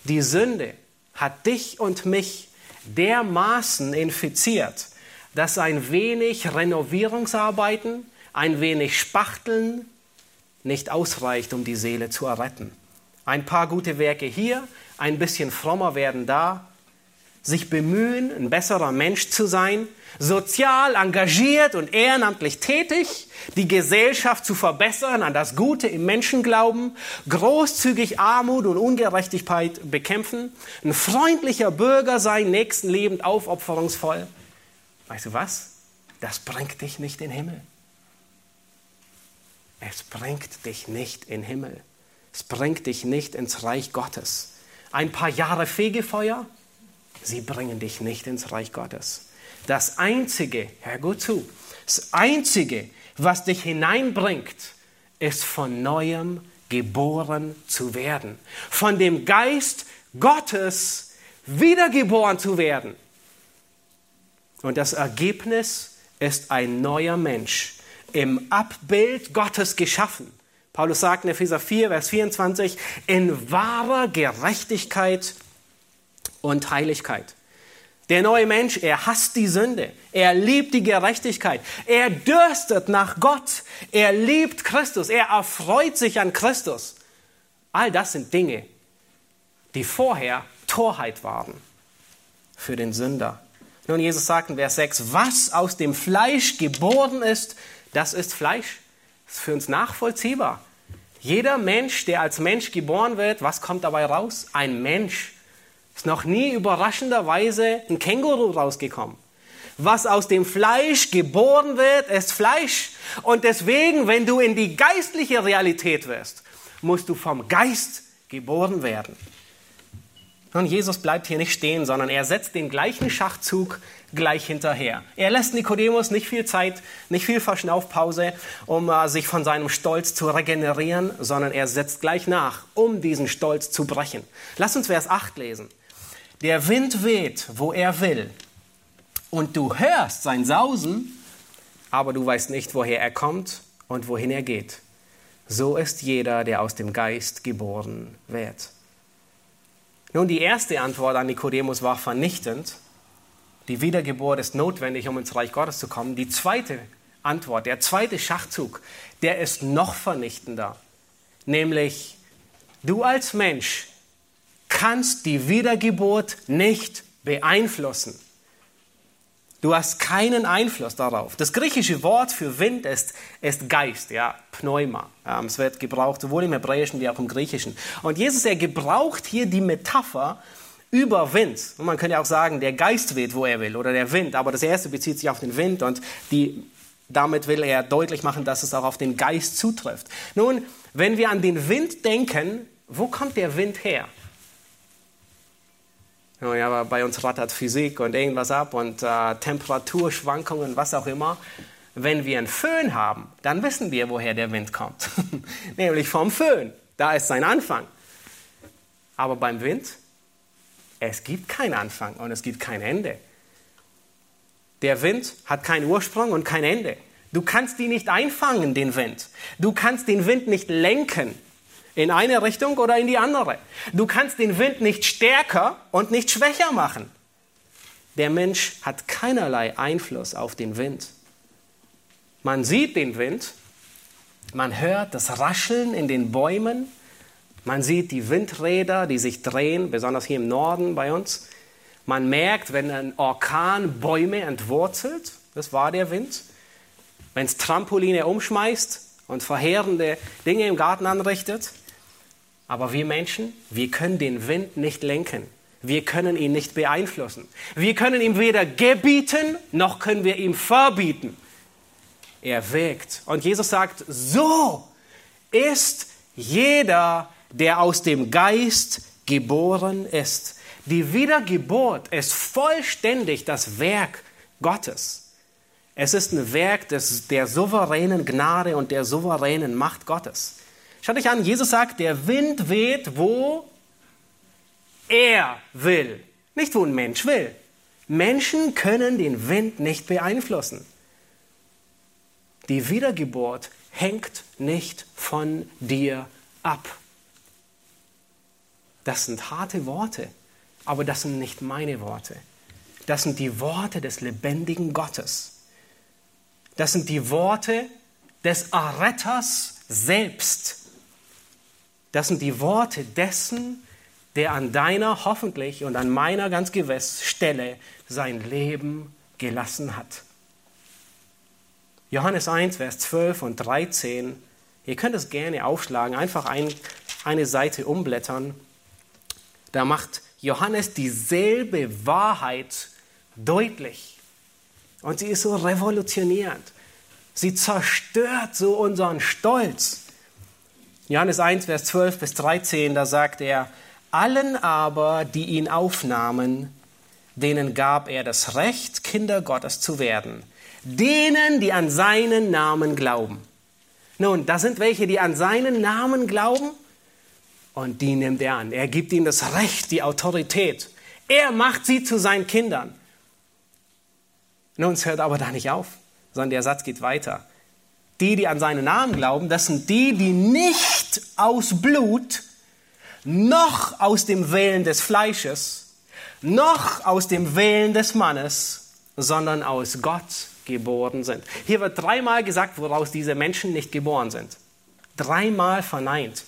Die 0.05 0.21
Sünde 0.21 0.73
hat 1.13 1.45
dich 1.45 1.81
und 1.81 2.05
mich 2.05 2.47
dermaßen 2.85 3.93
infiziert, 3.93 4.87
dass 5.35 5.57
ein 5.57 5.91
wenig 5.91 6.53
Renovierungsarbeiten, 6.53 8.05
ein 8.31 8.61
wenig 8.61 8.97
Spachteln 8.97 9.89
nicht 10.63 10.89
ausreicht, 10.91 11.51
um 11.51 11.65
die 11.65 11.75
Seele 11.75 12.09
zu 12.09 12.25
erretten. 12.25 12.71
Ein 13.25 13.45
paar 13.45 13.67
gute 13.67 13.97
Werke 13.99 14.25
hier, 14.25 14.67
ein 14.97 15.19
bisschen 15.19 15.51
frommer 15.51 15.95
werden 15.95 16.25
da, 16.25 16.67
sich 17.41 17.69
bemühen, 17.69 18.31
ein 18.31 18.49
besserer 18.49 18.91
Mensch 18.91 19.29
zu 19.29 19.45
sein, 19.47 19.87
sozial 20.17 20.95
engagiert 20.95 21.75
und 21.75 21.93
ehrenamtlich 21.93 22.59
tätig, 22.59 23.27
die 23.55 23.67
Gesellschaft 23.67 24.45
zu 24.45 24.55
verbessern, 24.55 25.23
an 25.23 25.33
das 25.33 25.55
Gute 25.55 25.87
im 25.87 26.05
Menschen 26.05 26.43
glauben, 26.43 26.95
großzügig 27.27 28.19
Armut 28.19 28.65
und 28.65 28.77
Ungerechtigkeit 28.77 29.91
bekämpfen, 29.91 30.53
ein 30.83 30.93
freundlicher 30.93 31.71
Bürger 31.71 32.19
sein, 32.19 32.51
nächstenlebend 32.51 33.25
aufopferungsvoll. 33.25 34.27
Weißt 35.07 35.25
du 35.25 35.33
was? 35.33 35.71
Das 36.21 36.39
bringt 36.39 36.81
dich 36.81 36.99
nicht 36.99 37.19
in 37.19 37.29
den 37.29 37.35
Himmel. 37.35 37.61
Es 39.81 40.03
bringt 40.03 40.65
dich 40.65 40.87
nicht 40.87 41.25
in 41.25 41.41
den 41.41 41.43
Himmel. 41.43 41.81
Es 42.33 42.43
bringt 42.43 42.87
dich 42.87 43.05
nicht 43.05 43.35
ins 43.35 43.63
Reich 43.63 43.93
Gottes. 43.93 44.49
Ein 44.91 45.11
paar 45.11 45.29
Jahre 45.29 45.67
Fegefeuer, 45.67 46.45
sie 47.21 47.41
bringen 47.41 47.79
dich 47.79 48.01
nicht 48.01 48.27
ins 48.27 48.51
Reich 48.51 48.73
Gottes. 48.73 49.27
Das 49.67 49.97
Einzige, 49.97 50.69
hör 50.81 50.97
gut 50.97 51.21
zu, 51.21 51.47
das 51.85 52.13
Einzige, 52.13 52.89
was 53.17 53.45
dich 53.45 53.63
hineinbringt, 53.63 54.73
ist 55.19 55.43
von 55.43 55.83
neuem 55.83 56.41
geboren 56.69 57.55
zu 57.67 57.93
werden. 57.93 58.39
Von 58.69 58.97
dem 58.97 59.25
Geist 59.25 59.85
Gottes 60.19 61.11
wiedergeboren 61.45 62.39
zu 62.39 62.57
werden. 62.57 62.95
Und 64.61 64.77
das 64.77 64.93
Ergebnis 64.93 65.97
ist 66.19 66.51
ein 66.51 66.81
neuer 66.81 67.17
Mensch, 67.17 67.75
im 68.13 68.47
Abbild 68.49 69.33
Gottes 69.33 69.75
geschaffen. 69.75 70.31
Paulus 70.73 71.01
sagt 71.01 71.23
in 71.23 71.29
Epheser 71.29 71.59
4, 71.59 71.89
Vers 71.89 72.09
24, 72.09 72.77
in 73.05 73.51
wahrer 73.51 74.07
Gerechtigkeit 74.07 75.35
und 76.41 76.71
Heiligkeit. 76.71 77.35
Der 78.09 78.23
neue 78.23 78.47
Mensch, 78.47 78.77
er 78.77 79.05
hasst 79.05 79.35
die 79.35 79.47
Sünde, 79.47 79.91
er 80.11 80.33
liebt 80.33 80.73
die 80.73 80.83
Gerechtigkeit, 80.83 81.61
er 81.85 82.09
dürstet 82.09 82.89
nach 82.89 83.19
Gott, 83.19 83.63
er 83.91 84.13
liebt 84.13 84.65
Christus, 84.65 85.09
er 85.09 85.25
erfreut 85.25 85.97
sich 85.97 86.19
an 86.19 86.33
Christus. 86.33 86.95
All 87.71 87.91
das 87.91 88.11
sind 88.11 88.33
Dinge, 88.33 88.65
die 89.75 89.83
vorher 89.83 90.43
Torheit 90.65 91.23
waren 91.23 91.53
für 92.57 92.75
den 92.75 92.93
Sünder. 92.93 93.39
Nun, 93.87 93.99
Jesus 93.99 94.25
sagt 94.25 94.49
in 94.49 94.55
Vers 94.55 94.75
6, 94.75 95.13
was 95.13 95.53
aus 95.53 95.77
dem 95.77 95.93
Fleisch 95.93 96.57
geboren 96.57 97.21
ist, 97.21 97.55
das 97.93 98.13
ist 98.13 98.33
Fleisch. 98.33 98.79
Ist 99.33 99.39
für 99.39 99.53
uns 99.55 99.67
nachvollziehbar. 99.67 100.61
Jeder 101.19 101.57
Mensch, 101.57 102.05
der 102.05 102.21
als 102.21 102.37
Mensch 102.37 102.71
geboren 102.71 103.17
wird, 103.17 103.41
was 103.41 103.61
kommt 103.61 103.83
dabei 103.83 104.05
raus? 104.05 104.45
Ein 104.53 104.83
Mensch. 104.83 105.33
Ist 105.95 106.05
noch 106.05 106.23
nie 106.23 106.53
überraschenderweise 106.53 107.81
ein 107.89 107.97
Känguru 107.97 108.51
rausgekommen. 108.51 109.15
Was 109.79 110.05
aus 110.05 110.27
dem 110.27 110.45
Fleisch 110.45 111.09
geboren 111.09 111.77
wird, 111.77 112.09
ist 112.11 112.31
Fleisch. 112.31 112.91
Und 113.23 113.43
deswegen, 113.43 114.05
wenn 114.05 114.27
du 114.27 114.39
in 114.39 114.55
die 114.55 114.75
geistliche 114.75 115.43
Realität 115.43 116.07
wirst, 116.07 116.43
musst 116.83 117.09
du 117.09 117.15
vom 117.15 117.47
Geist 117.47 118.03
geboren 118.27 118.83
werden. 118.83 119.15
Und 120.53 120.67
Jesus 120.67 120.99
bleibt 120.99 121.25
hier 121.25 121.39
nicht 121.39 121.53
stehen, 121.53 121.87
sondern 121.87 122.09
er 122.09 122.23
setzt 122.23 122.53
den 122.53 122.69
gleichen 122.69 123.09
Schachzug 123.09 123.79
gleich 124.15 124.45
hinterher. 124.45 125.03
Er 125.15 125.31
lässt 125.31 125.53
Nikodemus 125.53 126.11
nicht 126.11 126.27
viel 126.27 126.45
Zeit, 126.45 126.81
nicht 127.09 127.25
viel 127.25 127.39
Verschnaufpause, 127.39 128.33
um 128.65 128.89
uh, 128.89 129.07
sich 129.07 129.27
von 129.27 129.43
seinem 129.43 129.69
Stolz 129.69 130.13
zu 130.15 130.29
regenerieren, 130.29 131.11
sondern 131.19 131.51
er 131.51 131.67
setzt 131.67 132.01
gleich 132.01 132.27
nach, 132.27 132.65
um 132.73 133.01
diesen 133.01 133.27
Stolz 133.27 133.71
zu 133.71 133.85
brechen. 133.85 134.23
Lass 134.57 134.75
uns 134.75 134.87
Vers 134.87 135.09
8 135.09 135.37
lesen. 135.37 135.69
Der 136.41 136.67
Wind 136.67 137.03
weht, 137.03 137.47
wo 137.55 137.73
er 137.73 137.99
will, 138.01 138.29
und 139.29 139.57
du 139.57 139.75
hörst 139.75 140.23
sein 140.23 140.45
Sausen, 140.45 141.17
aber 141.89 142.13
du 142.13 142.25
weißt 142.25 142.49
nicht, 142.49 142.75
woher 142.75 142.99
er 142.99 143.11
kommt 143.11 143.61
und 143.87 144.07
wohin 144.07 144.29
er 144.29 144.43
geht. 144.43 144.79
So 145.47 145.77
ist 145.77 146.01
jeder, 146.01 146.43
der 146.43 146.61
aus 146.61 146.75
dem 146.75 146.93
Geist 146.93 147.43
geboren 147.43 148.15
wird. 148.27 148.69
Nun, 150.13 150.27
die 150.27 150.39
erste 150.39 150.79
Antwort 150.81 151.15
an 151.15 151.25
Nikodemus 151.25 151.81
war 151.81 151.97
vernichtend. 151.97 152.75
Die 153.67 153.81
Wiedergeburt 153.81 154.39
ist 154.39 154.55
notwendig, 154.55 155.07
um 155.07 155.17
ins 155.17 155.35
Reich 155.35 155.51
Gottes 155.51 155.79
zu 155.79 155.87
kommen. 155.87 156.15
Die 156.15 156.27
zweite 156.27 156.79
Antwort, 157.21 157.65
der 157.65 157.79
zweite 157.79 158.19
Schachzug, 158.19 158.81
der 159.21 159.39
ist 159.39 159.63
noch 159.63 159.93
vernichtender. 159.93 160.75
Nämlich, 161.45 162.17
du 162.83 163.03
als 163.03 163.33
Mensch 163.33 163.87
kannst 164.67 165.25
die 165.25 165.47
Wiedergeburt 165.47 166.37
nicht 166.47 167.03
beeinflussen. 167.23 168.19
Du 169.61 169.73
hast 169.73 169.97
keinen 169.97 170.45
Einfluss 170.45 170.97
darauf. 170.97 171.37
Das 171.37 171.53
griechische 171.53 172.03
Wort 172.03 172.33
für 172.33 172.59
Wind 172.59 172.85
ist, 172.85 173.13
ist 173.39 173.69
Geist, 173.69 174.11
ja, 174.11 174.35
Pneuma. 174.51 175.09
Es 175.45 175.57
wird 175.57 175.79
gebraucht 175.79 176.19
sowohl 176.19 176.43
im 176.43 176.51
Hebräischen 176.51 176.99
wie 176.99 177.07
auch 177.07 177.17
im 177.17 177.29
Griechischen. 177.29 177.77
Und 178.01 178.17
Jesus, 178.17 178.43
er 178.43 178.57
gebraucht 178.57 179.25
hier 179.25 179.45
die 179.45 179.61
Metapher 179.61 180.43
über 180.93 181.33
Wind. 181.33 181.59
Und 181.79 181.85
man 181.85 181.97
könnte 181.97 182.19
auch 182.19 182.25
sagen, 182.25 182.59
der 182.59 182.71
Geist 182.71 183.15
weht, 183.15 183.33
wo 183.33 183.47
er 183.47 183.59
will, 183.59 183.75
oder 183.75 183.91
der 183.91 184.11
Wind. 184.11 184.35
Aber 184.35 184.51
das 184.51 184.61
erste 184.61 184.89
bezieht 184.89 185.17
sich 185.17 185.27
auf 185.27 185.39
den 185.39 185.57
Wind 185.57 185.81
und 185.81 186.01
die, 186.29 186.63
damit 187.09 187.47
will 187.47 187.63
er 187.63 187.81
deutlich 187.81 188.21
machen, 188.21 188.45
dass 188.45 188.61
es 188.61 188.75
auch 188.75 188.83
auf 188.83 188.99
den 188.99 189.17
Geist 189.17 189.57
zutrifft. 189.57 190.07
Nun, 190.35 190.61
wenn 190.93 191.17
wir 191.17 191.31
an 191.31 191.41
den 191.41 191.67
Wind 191.67 192.05
denken, 192.05 192.67
wo 192.87 193.07
kommt 193.07 193.35
der 193.37 193.57
Wind 193.57 193.83
her? 193.83 194.07
Ja, 196.39 196.83
bei 196.83 197.03
uns 197.03 197.23
rattert 197.23 197.51
Physik 197.51 197.99
und 197.99 198.13
irgendwas 198.13 198.51
ab 198.51 198.75
und 198.75 199.01
äh, 199.01 199.35
Temperaturschwankungen, 199.35 200.75
was 200.75 200.93
auch 200.93 201.07
immer. 201.07 201.37
Wenn 201.95 202.23
wir 202.25 202.37
einen 202.37 202.47
Föhn 202.47 202.93
haben, 202.93 203.31
dann 203.41 203.63
wissen 203.63 203.89
wir, 203.91 204.09
woher 204.09 204.35
der 204.35 204.51
Wind 204.51 204.71
kommt. 204.73 205.09
Nämlich 205.77 206.07
vom 206.07 206.29
Föhn. 206.29 206.71
Da 206.97 207.13
ist 207.13 207.27
sein 207.27 207.43
Anfang. 207.43 207.85
Aber 209.15 209.35
beim 209.37 209.61
Wind, 209.61 209.95
es 211.09 211.23
gibt 211.23 211.49
keinen 211.49 211.73
Anfang 211.73 212.15
und 212.15 212.31
es 212.31 212.41
gibt 212.41 212.59
kein 212.59 212.81
Ende. 212.81 213.17
Der 214.81 215.01
Wind 215.01 215.33
hat 215.45 215.63
keinen 215.63 215.85
Ursprung 215.85 216.31
und 216.31 216.43
kein 216.43 216.63
Ende. 216.63 216.97
Du 217.31 217.41
kannst 217.41 217.79
ihn 217.79 217.89
nicht 217.89 218.09
einfangen, 218.09 218.73
den 218.73 218.95
Wind. 218.95 219.27
Du 219.57 219.71
kannst 219.71 220.07
den 220.07 220.25
Wind 220.25 220.47
nicht 220.47 220.69
lenken 220.69 221.35
in 221.95 222.11
eine 222.11 222.41
Richtung 222.41 222.77
oder 222.77 222.97
in 222.97 223.07
die 223.07 223.17
andere. 223.17 223.57
Du 223.91 224.05
kannst 224.05 224.39
den 224.39 224.57
Wind 224.57 224.81
nicht 224.81 225.05
stärker 225.05 225.77
und 225.91 226.11
nicht 226.11 226.31
schwächer 226.31 226.71
machen. 226.71 227.09
Der 228.15 228.29
Mensch 228.29 228.73
hat 228.83 229.07
keinerlei 229.07 229.77
Einfluss 229.77 230.35
auf 230.35 230.55
den 230.55 230.77
Wind. 230.77 231.07
Man 232.43 232.63
sieht 232.63 232.95
den 232.95 233.17
Wind, 233.17 233.53
man 234.53 234.79
hört 234.79 235.15
das 235.15 235.39
Rascheln 235.39 235.93
in 235.93 236.07
den 236.07 236.31
Bäumen, 236.31 236.87
man 237.65 237.81
sieht 237.81 238.11
die 238.11 238.29
Windräder, 238.29 239.07
die 239.07 239.17
sich 239.17 239.41
drehen, 239.41 239.91
besonders 239.91 240.25
hier 240.25 240.37
im 240.37 240.47
Norden 240.47 240.95
bei 240.95 241.13
uns. 241.13 241.47
Man 242.05 242.29
merkt, 242.29 242.73
wenn 242.73 242.91
ein 242.91 243.13
Orkan 243.17 243.99
Bäume 243.99 244.41
entwurzelt, 244.41 245.33
das 245.55 245.71
war 245.71 245.91
der 245.91 246.11
Wind. 246.11 246.43
Wenn 247.33 247.45
es 247.45 247.57
Trampoline 247.57 248.25
umschmeißt 248.25 249.01
und 249.27 249.43
verheerende 249.43 250.17
Dinge 250.45 250.67
im 250.67 250.75
Garten 250.75 251.05
anrichtet. 251.05 251.71
Aber 252.67 252.91
wir 252.93 253.05
Menschen, 253.05 253.53
wir 253.69 253.89
können 253.89 254.19
den 254.19 254.47
Wind 254.47 254.77
nicht 254.77 255.03
lenken. 255.03 255.43
Wir 255.81 256.03
können 256.05 256.37
ihn 256.37 256.51
nicht 256.51 256.75
beeinflussen. 256.75 257.47
Wir 257.75 257.93
können 257.93 258.21
ihm 258.21 258.37
weder 258.37 258.65
gebieten, 258.65 259.57
noch 259.71 259.99
können 259.99 260.23
wir 260.23 260.37
ihm 260.37 260.53
verbieten. 260.53 261.35
Er 262.41 262.71
wirkt. 262.71 263.21
Und 263.25 263.43
Jesus 263.43 263.69
sagt, 263.69 264.03
so 264.07 264.87
ist 265.51 266.07
jeder, 266.35 267.29
der 267.53 267.79
aus 267.79 268.01
dem 268.01 268.29
Geist 268.29 269.01
geboren 269.25 270.05
ist. 270.05 270.55
Die 270.85 271.13
Wiedergeburt 271.13 272.09
ist 272.09 272.33
vollständig 272.33 273.45
das 273.45 273.79
Werk 273.79 274.21
Gottes. 274.61 275.31
Es 275.95 276.13
ist 276.13 276.33
ein 276.33 276.51
Werk 276.51 276.89
des, 276.89 277.27
der 277.27 277.47
souveränen 277.47 278.25
Gnade 278.25 278.75
und 278.75 278.91
der 278.91 279.05
souveränen 279.05 279.75
Macht 279.75 280.05
Gottes. 280.05 280.55
Schaut 281.01 281.17
euch 281.17 281.29
an, 281.29 281.43
Jesus 281.45 281.69
sagt, 281.69 281.99
der 281.99 282.27
Wind 282.27 282.69
weht, 282.69 283.15
wo 283.15 283.69
er 285.07 285.57
will, 285.73 286.23
nicht 286.55 286.73
wo 286.75 286.83
ein 286.83 286.93
Mensch 286.93 287.25
will. 287.25 287.53
Menschen 288.07 288.73
können 288.73 289.17
den 289.17 289.47
Wind 289.47 289.79
nicht 289.79 290.07
beeinflussen. 290.07 290.85
Die 292.69 292.89
Wiedergeburt 292.89 293.69
hängt 293.91 294.43
nicht 294.57 295.05
von 295.15 295.69
dir 295.79 296.27
ab. 296.63 296.87
Das 299.03 299.25
sind 299.25 299.51
harte 299.51 299.85
Worte, 299.85 300.29
aber 300.85 301.03
das 301.03 301.21
sind 301.21 301.39
nicht 301.39 301.61
meine 301.61 301.99
Worte. 301.99 302.35
Das 303.05 303.23
sind 303.23 303.39
die 303.39 303.59
Worte 303.59 304.01
des 304.01 304.21
lebendigen 304.21 304.93
Gottes. 304.93 305.53
Das 306.75 306.93
sind 306.93 307.09
die 307.09 307.29
Worte 307.29 307.85
des 308.43 308.69
Erretters 308.69 309.75
selbst. 309.89 310.79
Das 312.11 312.27
sind 312.27 312.41
die 312.41 312.59
Worte 312.59 313.03
dessen, 313.03 313.83
der 314.35 314.53
an 314.53 314.71
deiner 314.71 315.25
hoffentlich 315.25 315.83
und 315.83 315.95
an 315.95 316.09
meiner 316.09 316.49
ganz 316.49 316.71
gewiss 316.71 317.21
Stelle 317.23 317.77
sein 318.07 318.49
Leben 318.49 319.13
gelassen 319.37 319.95
hat. 319.95 320.23
Johannes 322.09 322.47
1, 322.47 322.77
Vers 322.77 322.99
12 322.99 323.41
und 323.41 323.55
13. 323.57 324.41
Ihr 324.85 324.95
könnt 324.95 325.15
es 325.15 325.29
gerne 325.29 325.65
aufschlagen, 325.65 326.15
einfach 326.15 326.45
ein, 326.45 326.73
eine 327.23 327.45
Seite 327.45 327.85
umblättern. 327.85 328.53
Da 329.73 329.83
macht 329.83 330.21
Johannes 330.39 330.93
dieselbe 330.93 332.05
Wahrheit 332.05 332.89
deutlich. 333.35 334.17
Und 335.01 335.19
sie 335.19 335.27
ist 335.27 335.41
so 335.41 335.55
revolutionierend. 335.55 336.71
Sie 337.33 337.55
zerstört 337.55 338.55
so 338.55 338.75
unseren 338.75 339.19
Stolz. 339.19 340.03
Johannes 341.09 341.39
1, 341.39 341.65
Vers 341.65 341.85
12 341.85 342.19
bis 342.19 342.33
13, 342.35 342.93
da 342.93 343.05
sagt 343.05 343.41
er, 343.41 343.67
allen 344.11 344.55
aber, 344.55 345.25
die 345.25 345.45
ihn 345.45 345.67
aufnahmen, 345.67 346.69
denen 347.35 347.73
gab 347.73 348.07
er 348.07 348.23
das 348.23 348.55
Recht, 348.55 349.03
Kinder 349.03 349.41
Gottes 349.41 349.81
zu 349.81 349.97
werden. 349.97 350.43
Denen, 350.83 351.59
die 351.59 351.73
an 351.73 351.89
seinen 351.89 352.51
Namen 352.51 352.95
glauben. 352.95 353.39
Nun, 354.19 354.45
da 354.45 354.59
sind 354.59 354.79
welche, 354.79 355.07
die 355.07 355.19
an 355.19 355.35
seinen 355.35 355.81
Namen 355.81 356.27
glauben 356.27 356.69
und 357.73 358.01
die 358.01 358.15
nimmt 358.15 358.41
er 358.41 358.55
an. 358.55 358.71
Er 358.71 358.87
gibt 358.87 359.11
ihnen 359.13 359.25
das 359.25 359.53
Recht, 359.55 359.91
die 359.91 360.01
Autorität. 360.01 360.89
Er 361.27 361.51
macht 361.51 361.85
sie 361.85 362.03
zu 362.03 362.19
seinen 362.19 362.47
Kindern. 362.47 362.93
Nun, 364.77 364.93
es 364.93 365.05
hört 365.05 365.19
aber 365.19 365.37
da 365.37 365.51
nicht 365.51 365.69
auf, 365.69 365.87
sondern 366.33 366.51
der 366.51 366.63
Satz 366.63 366.83
geht 366.83 367.01
weiter. 367.01 367.45
Die, 368.19 368.35
die 368.35 368.47
an 368.47 368.59
seinen 368.59 368.85
Namen 368.85 369.15
glauben, 369.15 369.49
das 369.49 369.65
sind 369.65 369.89
die, 369.89 370.13
die 370.13 370.31
nicht 370.31 371.21
aus 371.35 371.81
Blut, 371.81 372.43
noch 373.23 373.99
aus 373.99 374.25
dem 374.25 374.51
Willen 374.51 374.83
des 374.83 375.01
Fleisches, 375.01 375.93
noch 376.41 377.05
aus 377.05 377.27
dem 377.27 377.55
Willen 377.55 377.93
des 377.93 378.15
Mannes, 378.15 378.91
sondern 379.17 379.63
aus 379.63 380.01
Gott 380.01 380.47
geboren 380.65 381.23
sind. 381.23 381.43
Hier 381.65 381.79
wird 381.79 381.97
dreimal 381.97 382.43
gesagt, 382.43 382.77
woraus 382.77 383.11
diese 383.11 383.35
Menschen 383.35 383.73
nicht 383.73 383.91
geboren 383.91 384.31
sind. 384.31 384.57
Dreimal 385.17 385.83
verneint 385.83 386.43